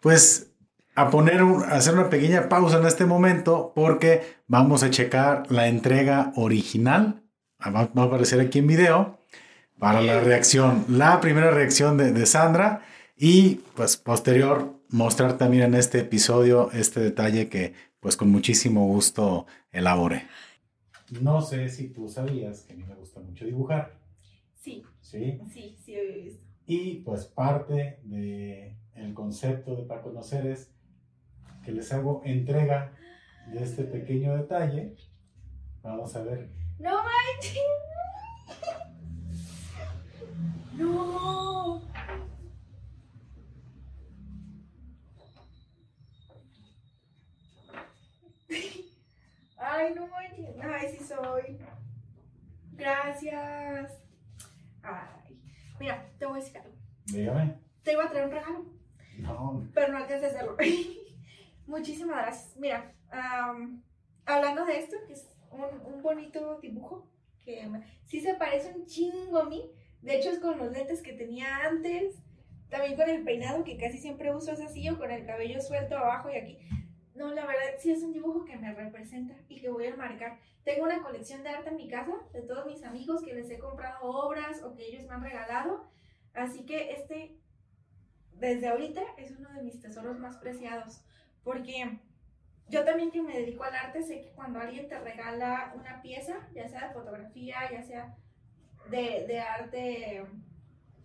[0.00, 0.52] pues
[0.94, 5.68] a poner, a hacer una pequeña pausa en este momento porque vamos a checar la
[5.68, 7.22] entrega original.
[7.58, 9.21] Ah, va, a aparecer aquí en video
[9.82, 12.82] para la reacción, la primera reacción de, de Sandra
[13.16, 19.46] y pues posterior mostrar también en este episodio este detalle que pues con muchísimo gusto
[19.72, 20.28] elaboré.
[21.20, 23.98] No sé si tú sabías que a mí me gusta mucho dibujar.
[24.54, 24.84] Sí.
[25.00, 25.40] Sí.
[25.52, 26.44] Sí, sí he visto.
[26.64, 30.70] Y pues parte de el concepto de para conocer es
[31.64, 32.92] que les hago entrega
[33.52, 34.94] de este pequeño detalle.
[35.82, 36.52] Vamos a ver.
[36.78, 37.58] No manches.
[40.78, 41.82] No.
[49.58, 50.56] Ay, no manches.
[50.62, 51.58] Ay, sí soy.
[52.72, 53.92] Gracias.
[54.82, 55.40] Ay.
[55.78, 56.74] Mira, te voy a decir algo.
[57.06, 57.54] Dígame.
[57.82, 58.64] Te iba a traer un regalo.
[59.18, 59.68] No.
[59.74, 60.56] Pero no alcancé a hacerlo.
[61.66, 62.56] Muchísimas gracias.
[62.56, 62.92] Mira,
[64.26, 67.08] hablando de esto, que es un, un, bonito dibujo,
[67.44, 67.68] que
[68.04, 69.70] sí se parece un chingo a mí.
[70.02, 72.16] De hecho, es con los lentes que tenía antes.
[72.68, 75.96] También con el peinado que casi siempre uso es así, o con el cabello suelto
[75.96, 76.58] abajo y aquí.
[77.14, 80.38] No, la verdad, sí es un dibujo que me representa y que voy a marcar.
[80.64, 83.58] Tengo una colección de arte en mi casa de todos mis amigos que les he
[83.58, 85.90] comprado obras o que ellos me han regalado.
[86.32, 87.36] Así que este,
[88.34, 91.04] desde ahorita, es uno de mis tesoros más preciados.
[91.44, 91.98] Porque
[92.68, 96.48] yo también que me dedico al arte, sé que cuando alguien te regala una pieza,
[96.54, 98.16] ya sea de fotografía, ya sea
[98.90, 100.24] de, de arte,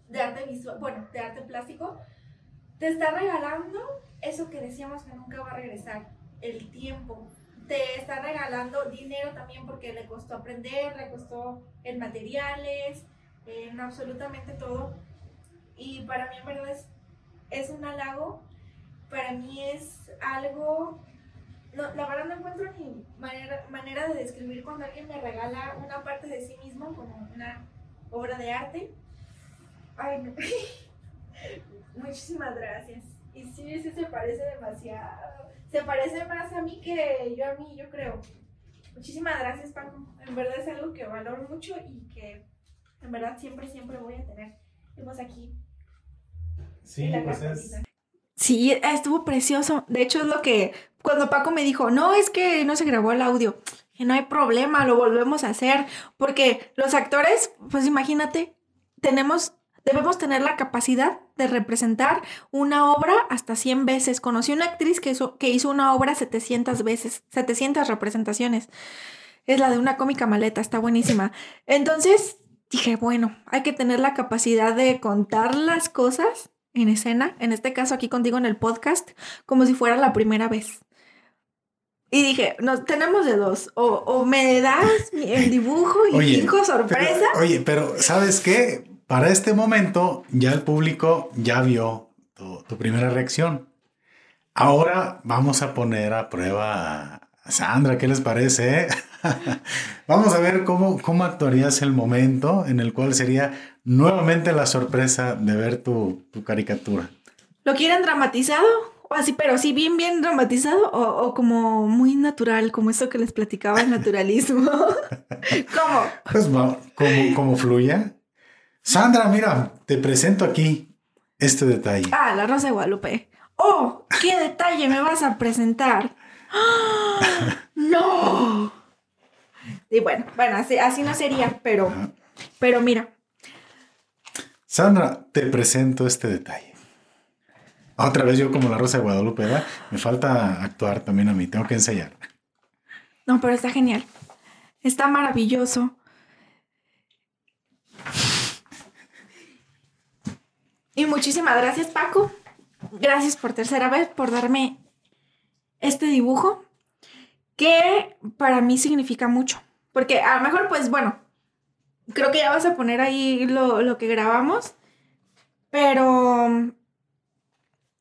[0.10, 1.98] de arte visual, bueno, de arte plástico,
[2.80, 3.80] te está regalando
[4.22, 6.08] eso que decíamos que nunca va a regresar,
[6.42, 7.28] el tiempo.
[7.68, 13.06] Te está regalando dinero también porque le costó aprender, le costó en materiales,
[13.46, 14.96] en absolutamente todo.
[15.76, 16.88] Y para mí en verdad es,
[17.50, 18.42] es un halago
[19.10, 21.00] para mí es algo,
[21.78, 26.04] no, la verdad no encuentro ni manera, manera de describir cuando alguien me regala una
[26.04, 27.68] parte de sí mismo como una
[28.10, 28.92] obra de arte.
[29.96, 30.34] Ay, no.
[32.04, 33.04] Muchísimas gracias.
[33.34, 35.52] Y sí, sí se parece demasiado.
[35.70, 38.20] Se parece más a mí que yo a mí, yo creo.
[38.96, 40.04] Muchísimas gracias, Paco.
[40.26, 42.44] En verdad es algo que valoro mucho y que
[43.02, 44.56] en verdad siempre, siempre voy a tener.
[44.96, 45.54] Vemos aquí.
[46.84, 47.87] Sí, pues es,
[48.38, 49.84] Sí, estuvo precioso.
[49.88, 53.12] De hecho, es lo que cuando Paco me dijo, no, es que no se grabó
[53.12, 53.60] el audio,
[53.96, 55.88] que no hay problema, lo volvemos a hacer,
[56.18, 58.56] porque los actores, pues imagínate,
[59.02, 59.54] tenemos,
[59.86, 64.22] debemos tener la capacidad de representar una obra hasta 100 veces.
[64.22, 68.70] Conocí una actriz que hizo, que hizo una obra 700 veces, 700 representaciones.
[69.48, 71.32] Es la de una cómica maleta, está buenísima.
[71.66, 72.38] Entonces
[72.70, 76.52] dije, bueno, hay que tener la capacidad de contar las cosas
[76.84, 79.12] en escena, en este caso aquí contigo en el podcast,
[79.46, 80.80] como si fuera la primera vez.
[82.10, 87.26] Y dije, nos tenemos de dos, o, me das el dibujo y dijo sorpresa.
[87.40, 88.90] oye, pero ¿sabes qué?
[89.08, 93.68] Para este momento ya el público ya vio tu, tu primera reacción.
[94.54, 98.88] Ahora vamos a poner a prueba Sandra, ¿qué les parece?
[100.08, 103.54] Vamos a ver cómo, cómo actuarías el momento en el cual sería
[103.84, 107.10] nuevamente la sorpresa de ver tu, tu caricatura.
[107.64, 108.66] ¿Lo quieren dramatizado?
[109.10, 113.18] O así, pero así bien, bien dramatizado o, o, como muy natural, como eso que
[113.18, 114.70] les platicaba el naturalismo.
[114.70, 116.04] ¿Cómo?
[116.30, 118.14] Pues como, como fluya.
[118.82, 120.94] Sandra, mira, te presento aquí
[121.40, 122.10] este detalle.
[122.12, 123.30] Ah, la Rosa de Guadalupe.
[123.56, 124.06] ¡Oh!
[124.22, 126.16] ¿Qué detalle me vas a presentar?
[127.76, 128.72] ¡No!
[129.90, 131.92] Y bueno, bueno, así, así no sería, pero,
[132.60, 133.10] pero mira.
[134.66, 136.74] Sandra, te presento este detalle.
[137.96, 139.66] Otra vez yo como la Rosa de Guadalupe, ¿verdad?
[139.90, 142.16] Me falta actuar también a mí, tengo que ensayar.
[143.26, 144.04] No, pero está genial.
[144.82, 145.96] Está maravilloso.
[150.96, 152.32] Y muchísimas gracias, Paco.
[152.92, 154.78] Gracias por tercera vez por darme
[155.80, 156.64] este dibujo
[157.56, 159.62] que para mí significa mucho.
[159.92, 161.18] Porque a lo mejor, pues bueno,
[162.14, 164.76] creo que ya vas a poner ahí lo, lo que grabamos,
[165.70, 166.72] pero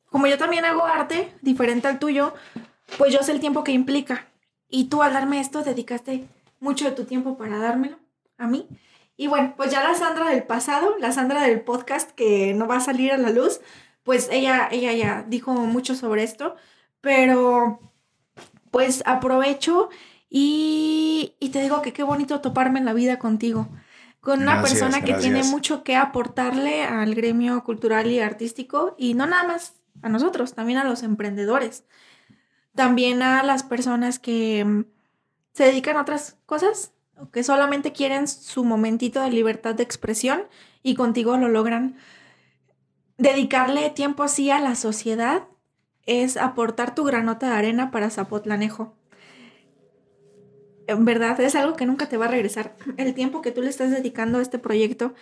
[0.09, 2.33] como yo también hago arte diferente al tuyo,
[2.97, 4.27] pues yo sé el tiempo que implica.
[4.69, 6.27] Y tú al darme esto dedicaste
[6.59, 7.97] mucho de tu tiempo para dármelo
[8.37, 8.67] a mí.
[9.15, 12.77] Y bueno, pues ya la Sandra del pasado, la Sandra del podcast que no va
[12.77, 13.61] a salir a la luz,
[14.03, 16.55] pues ella, ella ya dijo mucho sobre esto,
[17.07, 17.79] pero
[18.69, 19.87] pues aprovecho
[20.29, 23.69] y, y te digo que qué bonito toparme en la vida contigo,
[24.19, 29.25] con una persona que tiene mucho que aportarle al gremio cultural y artístico y no
[29.25, 31.85] nada más a nosotros, también a los emprendedores,
[32.75, 34.83] también a las personas que mm,
[35.53, 40.43] se dedican a otras cosas o que solamente quieren su momentito de libertad de expresión
[40.83, 41.95] y contigo lo logran.
[43.17, 45.47] Dedicarle tiempo así a la sociedad
[46.07, 48.95] es aportar tu granota de arena para Zapotlanejo.
[50.87, 52.75] En verdad, es algo que nunca te va a regresar.
[52.95, 55.13] El tiempo que tú le estás dedicando a este proyecto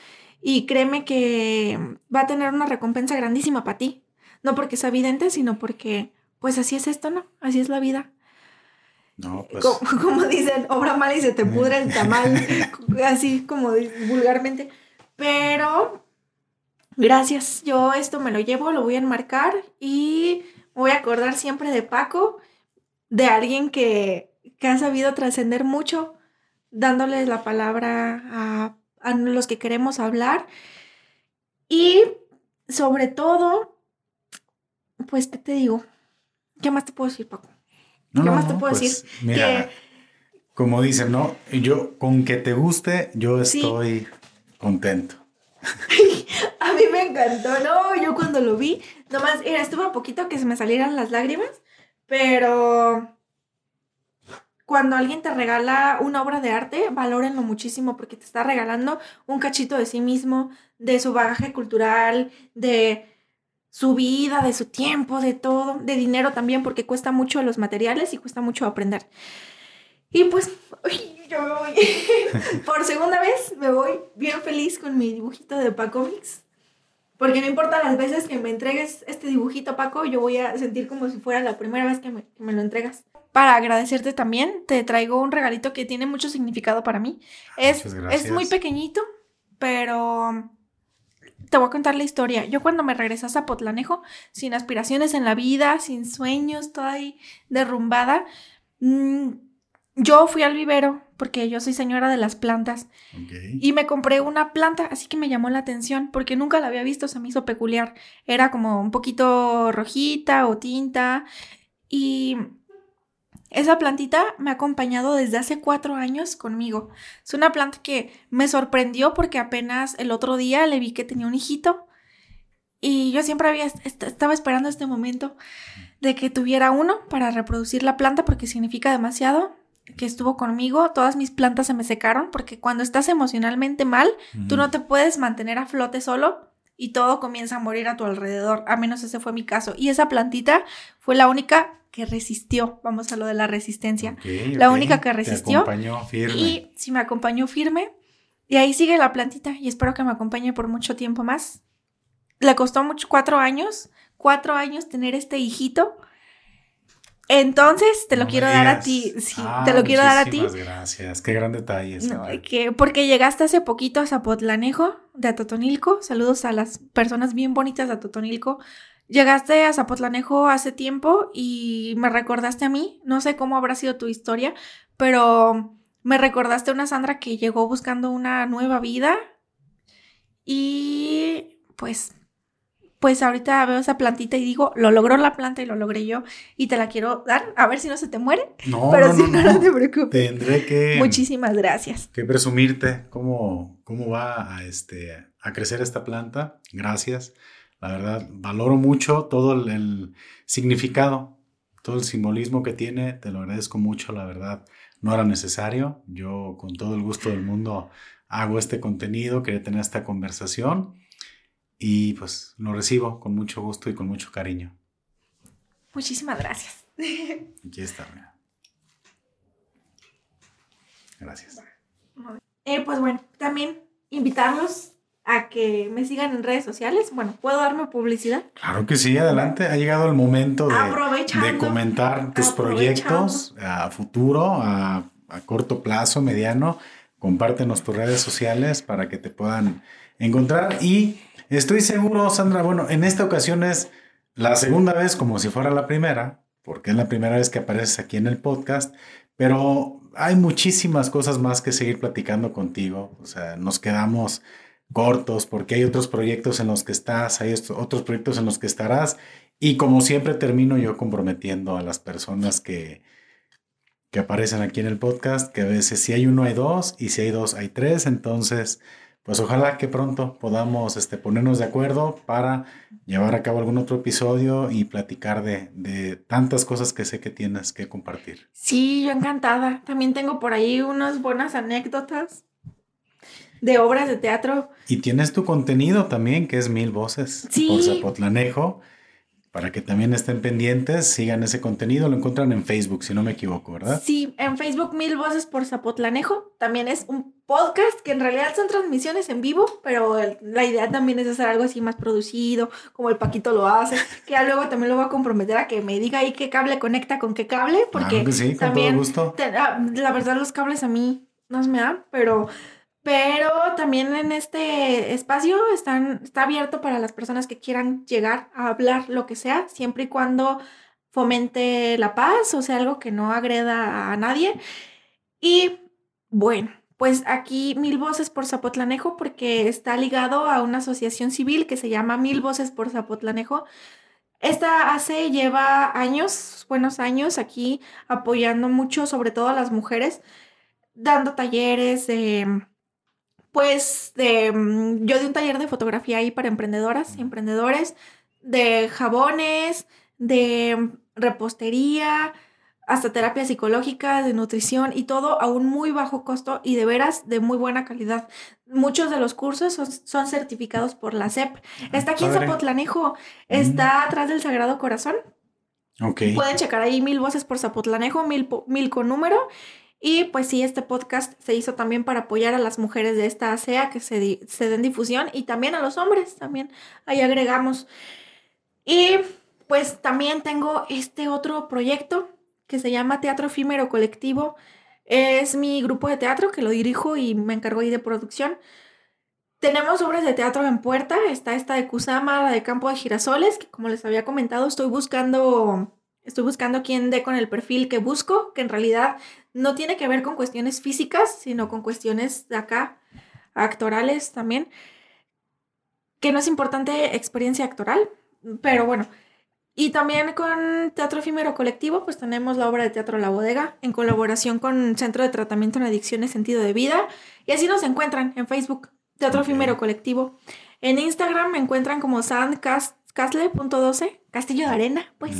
[0.41, 1.80] y créeme que
[2.16, 4.03] va a tener una recompensa grandísima para ti.
[4.44, 7.26] No porque sea evidente, sino porque, pues así es esto, ¿no?
[7.41, 8.12] Así es la vida.
[9.18, 9.66] No, pues.
[10.02, 12.36] Como, dicen, obra mal y se te pudre el tamal,
[13.03, 13.72] así como
[14.07, 14.70] vulgarmente.
[15.16, 16.06] Pero,
[16.95, 17.64] gracias.
[17.64, 20.44] Yo esto me lo llevo, lo voy a enmarcar y
[20.76, 22.38] voy a acordar siempre de Paco,
[23.10, 26.14] de alguien que, que ha sabido trascender mucho,
[26.70, 30.46] dándoles la palabra a, a los que queremos hablar.
[31.70, 32.04] Y
[32.68, 33.80] sobre todo,
[35.08, 35.84] pues, ¿qué te digo?
[36.62, 37.50] ¿Qué más te puedo decir, Paco?
[38.14, 39.10] ¿Qué más te puedo pues, decir?
[39.22, 39.70] Mira,
[40.54, 41.36] como dicen, ¿no?
[41.52, 44.08] Yo, con que te guste, yo estoy
[44.58, 45.16] contento.
[46.60, 48.02] a mí me encantó, ¿no?
[48.02, 51.49] Yo cuando lo vi, nomás, era, estuvo a poquito que se me salieran las lágrimas,
[52.06, 53.15] pero
[54.65, 59.40] cuando alguien te regala una obra de arte, valórenlo muchísimo porque te está regalando un
[59.40, 60.49] cachito de sí mismo,
[60.80, 63.06] de su bagaje cultural, de
[63.69, 68.14] su vida, de su tiempo, de todo, de dinero también, porque cuesta mucho los materiales
[68.14, 69.06] y cuesta mucho aprender.
[70.11, 70.49] Y pues,
[71.30, 71.73] yo me voy.
[72.65, 76.45] Por segunda vez me voy bien feliz con mi dibujito de Paco Mix.
[77.18, 80.88] Porque no importa las veces que me entregues este dibujito, Paco, yo voy a sentir
[80.88, 83.04] como si fuera la primera vez que me, que me lo entregas.
[83.32, 87.20] Para agradecerte también, te traigo un regalito que tiene mucho significado para mí.
[87.58, 89.02] Es, es muy pequeñito,
[89.60, 90.50] pero
[91.50, 92.46] te voy a contar la historia.
[92.46, 94.02] Yo cuando me regresé a Zapotlanejo,
[94.32, 97.20] sin aspiraciones en la vida, sin sueños, toda ahí
[97.50, 98.26] derrumbada,
[98.80, 99.32] mm,
[99.96, 102.88] yo fui al vivero porque yo soy señora de las plantas
[103.62, 106.84] y me compré una planta, así que me llamó la atención porque nunca la había
[106.84, 107.94] visto, se me hizo peculiar.
[108.26, 111.26] Era como un poquito rojita o tinta
[111.88, 112.36] y
[113.50, 116.90] esa plantita me ha acompañado desde hace cuatro años conmigo.
[117.24, 121.28] Es una planta que me sorprendió porque apenas el otro día le vi que tenía
[121.28, 121.88] un hijito
[122.82, 125.38] y yo siempre había estaba esperando este momento
[126.02, 129.56] de que tuviera uno para reproducir la planta porque significa demasiado
[129.98, 130.91] que estuvo conmigo.
[130.91, 134.10] Todas mis plantas se me secaron porque cuando estás emocionalmente mal,
[134.48, 138.06] tú no te puedes mantener a flote solo y todo comienza a morir a tu
[138.06, 138.64] alrededor.
[138.68, 139.74] A menos ese fue mi caso.
[139.78, 140.66] Y esa plantita
[140.99, 144.18] fue la única que resistió, vamos a lo de la resistencia,
[144.52, 145.60] la única que resistió.
[145.60, 146.36] acompañó firme.
[146.36, 147.94] Y sí, me acompañó firme.
[148.48, 151.62] Y ahí sigue la plantita y espero que me acompañe por mucho tiempo más.
[152.40, 155.95] Le costó mucho, cuatro años, cuatro años tener este hijito.
[157.28, 159.14] Entonces te lo quiero dar a ti.
[159.20, 160.42] Sí, te lo quiero dar a ti.
[160.54, 161.22] gracias.
[161.22, 162.00] Qué gran detalle.
[162.42, 166.02] que, porque llegaste hace poquito a Zapotlanejo de Atotonilco.
[166.02, 168.60] Saludos a las personas bien bonitas de Atotonilco.
[169.08, 173.98] Llegaste a Zapotlanejo hace tiempo y me recordaste a mí, no sé cómo habrá sido
[173.98, 174.56] tu historia,
[174.98, 179.16] pero me recordaste a una Sandra que llegó buscando una nueva vida
[180.44, 182.16] y pues
[183.06, 186.23] pues ahorita veo esa plantita y digo, lo logró la planta y lo logré yo
[186.57, 188.41] y te la quiero dar, a ver si no se te muere.
[188.65, 190.10] No, pero si no, no, te preocupes.
[190.10, 192.10] Tendré que Muchísimas gracias.
[192.11, 196.60] Que presumirte cómo cómo va a este a crecer esta planta.
[196.73, 197.36] Gracias.
[197.80, 200.15] La verdad, valoro mucho todo el,
[200.48, 201.38] significado,
[201.84, 203.14] todo el simbolismo que tiene.
[203.14, 204.65] Te lo agradezco mucho, la verdad.
[204.99, 206.02] No era necesario.
[206.07, 207.91] Yo con todo el gusto del mundo
[208.30, 210.95] hago este contenido, quería tener esta conversación
[211.78, 214.76] y pues lo recibo con mucho gusto y con mucho cariño.
[215.94, 216.86] Muchísimas gracias.
[217.68, 218.36] Aquí está, mira.
[221.20, 221.60] Gracias.
[222.66, 223.80] Eh, pues bueno, también
[224.10, 224.92] invitarlos
[225.24, 227.10] a que me sigan en redes sociales.
[227.14, 228.44] Bueno, ¿puedo darme publicidad?
[228.54, 229.66] Claro que sí, adelante.
[229.66, 236.22] Ha llegado el momento de, de comentar tus proyectos a futuro, a, a corto plazo,
[236.22, 236.78] mediano.
[237.18, 239.82] Compártenos tus redes sociales para que te puedan
[240.20, 240.78] encontrar.
[240.82, 241.20] Y
[241.50, 243.90] estoy seguro, Sandra, bueno, en esta ocasión es
[244.36, 248.00] la segunda vez como si fuera la primera, porque es la primera vez que apareces
[248.00, 248.94] aquí en el podcast,
[249.36, 253.18] pero hay muchísimas cosas más que seguir platicando contigo.
[253.22, 254.42] O sea, nos quedamos
[254.94, 258.68] cortos porque hay otros proyectos en los que estás, hay otros proyectos en los que
[258.68, 259.18] estarás.
[259.60, 263.04] Y como siempre termino yo comprometiendo a las personas que,
[264.12, 267.10] que aparecen aquí en el podcast, que a veces si hay uno hay dos y
[267.10, 268.06] si hay dos hay tres.
[268.06, 268.80] Entonces,
[269.26, 272.66] pues ojalá que pronto podamos este, ponernos de acuerdo para
[273.08, 277.32] llevar a cabo algún otro episodio y platicar de, de, tantas cosas que sé que
[277.32, 278.48] tienes que compartir.
[278.54, 279.82] Sí, yo encantada.
[279.84, 282.44] También tengo por ahí unas buenas anécdotas
[283.62, 284.70] de obras de teatro.
[284.88, 287.68] Y tienes tu contenido también, que es Mil Voces sí.
[287.68, 288.82] por Zapotlanejo
[289.56, 293.32] para que también estén pendientes, sigan ese contenido, lo encuentran en Facebook, si no me
[293.32, 294.02] equivoco, ¿verdad?
[294.03, 298.68] Sí, en Facebook Mil Voces por Zapotlanejo, también es un podcast que en realidad son
[298.68, 303.15] transmisiones en vivo, pero la idea también es hacer algo así más producido, como el
[303.15, 303.95] Paquito lo hace,
[304.26, 306.77] que ya luego también lo voy a comprometer a que me diga ahí qué cable
[306.77, 309.36] conecta con qué cable, porque claro que sí, con también, todo gusto.
[309.57, 312.49] Ah, la verdad los cables a mí no se me dan, pero
[313.06, 318.69] pero también en este espacio están, está abierto para las personas que quieran llegar a
[318.69, 320.60] hablar lo que sea, siempre y cuando
[321.11, 324.60] fomente la paz, o sea, algo que no agreda a nadie.
[325.40, 325.80] Y
[326.30, 331.77] bueno, pues aquí Mil Voces por Zapotlanejo, porque está ligado a una asociación civil que
[331.77, 333.65] se llama Mil Voces por Zapotlanejo.
[334.40, 340.23] Esta hace, lleva años, buenos años aquí apoyando mucho, sobre todo a las mujeres,
[340.95, 342.65] dando talleres de
[343.56, 347.95] pues de, mm, yo di un taller de fotografía ahí para emprendedoras y emprendedores,
[348.41, 349.88] de jabones,
[350.18, 352.34] de repostería,
[352.86, 357.30] hasta terapia psicológica, de nutrición y todo a un muy bajo costo y de veras
[357.30, 358.27] de muy buena calidad.
[358.68, 361.56] Muchos de los cursos son, certificados por la SEP.
[361.94, 363.15] Está aquí en Zapotlanejo,
[363.48, 365.15] está atrás del Sagrado Corazón.
[366.02, 366.36] Okay.
[366.36, 369.48] Pueden checar ahí mil voces por Zapotlanejo, mil, mil con número.
[370.00, 373.54] Y pues sí, este podcast se hizo también para apoyar a las mujeres de esta
[373.54, 376.72] ASEA que se, se den difusión y también a los hombres, también
[377.06, 377.88] ahí agregamos.
[378.84, 379.18] Y
[379.68, 382.30] pues también tengo este otro proyecto
[382.68, 384.56] que se llama Teatro Efímero Colectivo.
[385.06, 388.58] Es mi grupo de teatro que lo dirijo y me encargo ahí de producción.
[389.60, 391.16] Tenemos obras de teatro en puerta.
[391.30, 394.88] Está esta de Kusama, la de Campo de Girasoles, que como les había comentado, estoy
[394.88, 395.96] buscando
[396.26, 399.18] Estoy buscando quién dé con el perfil que busco, que en realidad
[399.56, 402.99] no tiene que ver con cuestiones físicas, sino con cuestiones de acá,
[403.53, 404.68] actorales también.
[406.19, 408.10] Que no es importante experiencia actoral,
[408.61, 409.07] pero bueno.
[409.73, 413.94] Y también con Teatro Efímero Colectivo, pues tenemos la obra de Teatro La Bodega, en
[413.94, 417.07] colaboración con Centro de Tratamiento en Adicciones Sentido de Vida.
[417.45, 420.38] Y así nos encuentran en Facebook, Teatro Efímero Colectivo.
[420.82, 425.38] En Instagram me encuentran como Sandcast Castle.12, Castillo de Arena, pues,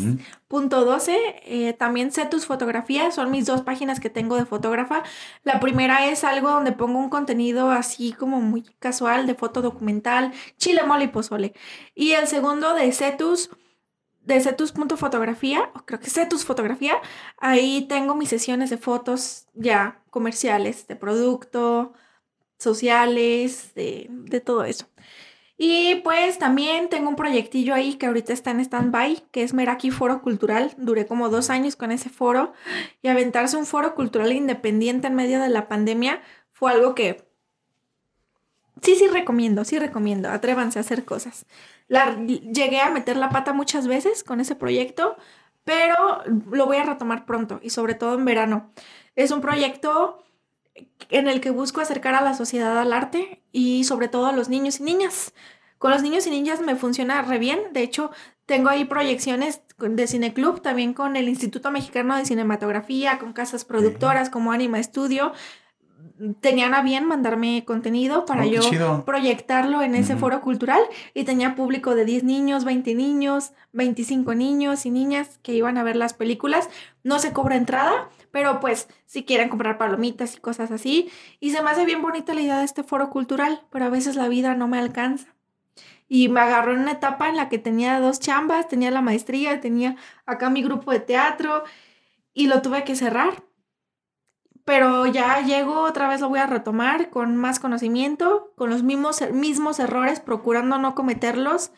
[0.48, 1.42] punto 12.
[1.44, 5.04] Eh, también sé tus fotografías, son mis dos páginas que tengo de fotógrafa.
[5.44, 10.32] La primera es algo donde pongo un contenido así como muy casual de foto documental,
[10.58, 11.54] chile, mole y pozole.
[11.96, 13.50] Y el segundo de Cetus,
[14.22, 16.96] de Cetus.fotografía, o creo que Cetus Fotografía,
[17.38, 21.92] ahí tengo mis sesiones de fotos ya comerciales, de producto,
[22.58, 24.88] sociales, de, de todo eso.
[25.58, 29.90] Y pues también tengo un proyectillo ahí que ahorita está en stand-by, que es Meraki
[29.90, 30.74] Foro Cultural.
[30.78, 32.54] Duré como dos años con ese foro
[33.02, 36.22] y aventarse un foro cultural independiente en medio de la pandemia
[36.52, 37.26] fue algo que
[38.82, 40.30] sí, sí recomiendo, sí recomiendo.
[40.30, 41.46] Atrévanse a hacer cosas.
[41.88, 45.16] Llegué a meter la pata muchas veces con ese proyecto,
[45.64, 46.22] pero
[46.52, 48.72] lo voy a retomar pronto y sobre todo en verano.
[49.16, 50.25] Es un proyecto
[51.10, 54.50] en el que busco acercar a la sociedad al arte y sobre todo a los
[54.50, 55.34] niños y niñas.
[55.78, 57.60] Con los niños y niñas me funciona re bien.
[57.74, 58.12] De hecho,
[58.46, 64.30] tengo ahí proyecciones de Cineclub, también con el Instituto Mexicano de Cinematografía, con casas productoras
[64.30, 65.34] como Anima Studio.
[66.40, 69.04] Tenían a bien mandarme contenido para Oh, yo chido.
[69.06, 70.80] proyectarlo en ese foro cultural
[71.14, 75.84] y tenía público de 10 niños, 20 niños, 25 niños y niñas que iban a
[75.84, 76.70] ver las películas.
[77.04, 81.10] No se cobra entrada, pero pues si quieren comprar palomitas y cosas así.
[81.40, 84.18] Y se me hace bien bonita la idea de este foro cultural, pero a veces
[84.18, 85.34] la vida no me alcanza.
[86.10, 89.62] Y me agarró en una etapa en la que tenía dos chambas, tenía la maestría,
[89.62, 89.96] tenía
[90.26, 91.64] acá mi grupo de teatro
[92.34, 93.42] y lo tuve que cerrar.
[94.66, 99.22] pero ya llego, otra vez lo voy a retomar con más conocimiento, con los mismos,
[99.32, 101.72] mismos errores, procurando no cometerlos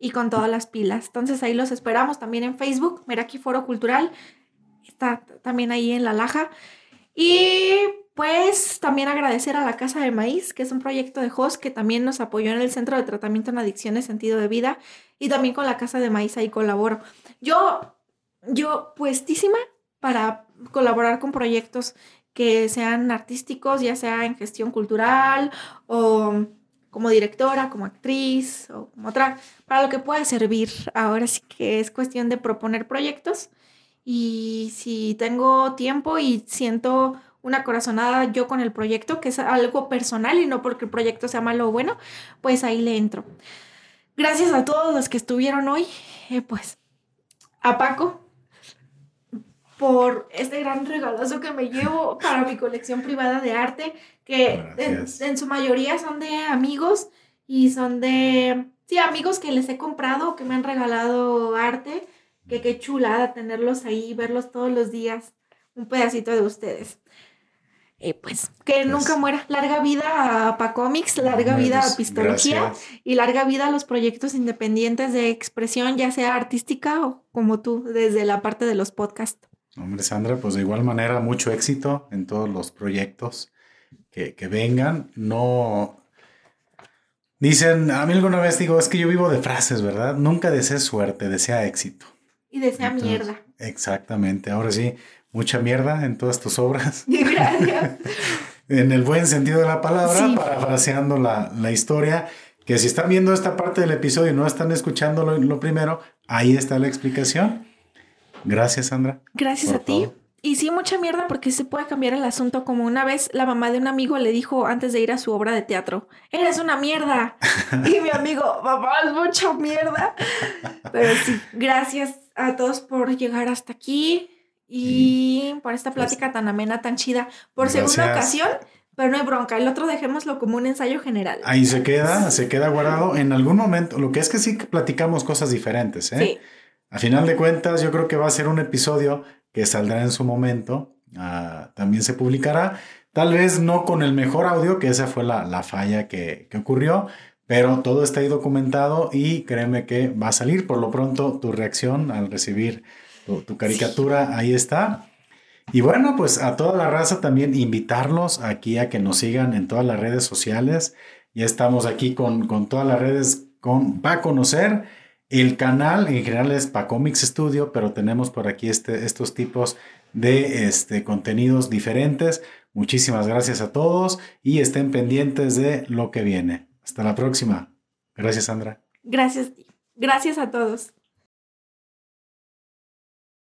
[0.00, 1.06] y con todas las pilas.
[1.06, 4.10] Entonces ahí los esperamos también en Facebook, Meraki Foro Cultural,
[4.86, 6.50] está también ahí en La Laja.
[7.14, 7.72] Y
[8.14, 11.70] pues también agradecer a la Casa de Maíz, que es un proyecto de host que
[11.70, 14.78] también nos apoyó en el Centro de Tratamiento en Adicciones Sentido de Vida
[15.18, 17.00] y también con la Casa de Maíz ahí colaboro.
[17.40, 17.94] Yo,
[18.46, 19.58] yo puestísima
[20.00, 21.94] para colaborar con proyectos
[22.32, 25.50] que sean artísticos, ya sea en gestión cultural
[25.86, 26.46] o
[26.90, 30.70] como directora, como actriz o como otra, para lo que pueda servir.
[30.94, 33.50] Ahora sí que es cuestión de proponer proyectos
[34.12, 39.88] y si tengo tiempo y siento una corazonada yo con el proyecto, que es algo
[39.88, 41.96] personal y no porque el proyecto sea malo o bueno,
[42.40, 43.22] pues ahí le entro.
[44.16, 45.86] Gracias a todos los que estuvieron hoy,
[46.28, 46.76] eh, pues
[47.60, 48.20] a Paco
[49.78, 55.38] por este gran regalazo que me llevo para mi colección privada de arte, que en,
[55.38, 57.10] su mayoría son de amigos
[57.46, 62.08] y son de, sí, amigos que les he comprado, que me han regalado arte,
[62.50, 65.32] que qué chulada tenerlos ahí, verlos todos los días,
[65.74, 66.98] un pedacito de ustedes.
[68.02, 69.44] Eh, pues que nunca muera.
[69.48, 72.72] Larga vida a Pacomics, larga vida a Pistología
[73.04, 77.84] y larga vida a los proyectos independientes de expresión, ya sea artística o como tú,
[77.84, 79.48] desde la parte de los podcasts.
[79.76, 83.52] Hombre, Sandra, pues de igual manera, mucho éxito en todos los proyectos
[84.10, 85.10] que, vengan.
[85.14, 86.02] No.
[87.38, 90.16] Dicen, a mí alguna vez digo, es que yo vivo de frases, ¿verdad?
[90.16, 92.06] Nunca desea suerte, desea éxito.
[92.50, 93.40] Y desea mierda.
[93.58, 94.50] Exactamente.
[94.50, 94.96] Ahora sí,
[95.32, 97.04] mucha mierda en todas tus obras.
[97.06, 97.98] Gracias.
[98.68, 102.28] en el buen sentido de la palabra, parafraseando la, la, historia,
[102.64, 106.56] que si están viendo esta parte del episodio y no están escuchando lo primero, ahí
[106.56, 107.66] está la explicación.
[108.44, 109.20] Gracias, Sandra.
[109.34, 110.08] Gracias a ti.
[110.42, 112.64] Y sí, mucha mierda porque se puede cambiar el asunto.
[112.64, 115.32] Como una vez la mamá de un amigo le dijo antes de ir a su
[115.32, 117.36] obra de teatro, eres una mierda.
[117.84, 120.14] y mi amigo, mamá, es mucha mierda.
[120.92, 124.30] Pero sí, gracias a todos por llegar hasta aquí
[124.66, 127.28] y por esta pues plática tan amena, tan chida.
[127.54, 128.48] Por segunda ocasión,
[128.94, 129.56] pero no hay bronca.
[129.56, 131.40] El otro dejémoslo como un ensayo general.
[131.44, 133.16] Ahí se queda, se queda guardado.
[133.16, 136.18] En algún momento, lo que es que sí platicamos cosas diferentes, ¿eh?
[136.18, 136.38] Sí.
[136.90, 140.10] A final de cuentas, yo creo que va a ser un episodio que saldrá en
[140.10, 140.96] su momento.
[141.16, 142.80] Ah, también se publicará.
[143.12, 147.08] Tal vez no con el mejor audio, que esa fue la, falla que, ocurrió,
[147.50, 150.68] pero todo está ahí documentado y créeme que va a salir.
[150.68, 152.84] Por lo pronto, tu reacción al recibir
[153.26, 155.10] tu, caricatura, ahí está.
[155.72, 159.66] Y bueno, pues a toda la raza también invitarlos aquí a que nos sigan en
[159.66, 160.94] todas las redes sociales.
[161.34, 164.84] Ya estamos aquí con, con todas las redes con, para conocer
[165.28, 169.76] el canal en general es Pacomics Studio, pero tenemos por aquí este, estos tipos
[170.12, 172.44] de este, contenidos diferentes.
[172.74, 176.69] Muchísimas gracias a todos y estén pendientes de lo que viene.
[176.82, 177.72] Hasta la próxima.
[178.14, 178.82] Gracias, Sandra.
[179.02, 179.52] Gracias.
[179.94, 180.92] Gracias a todos.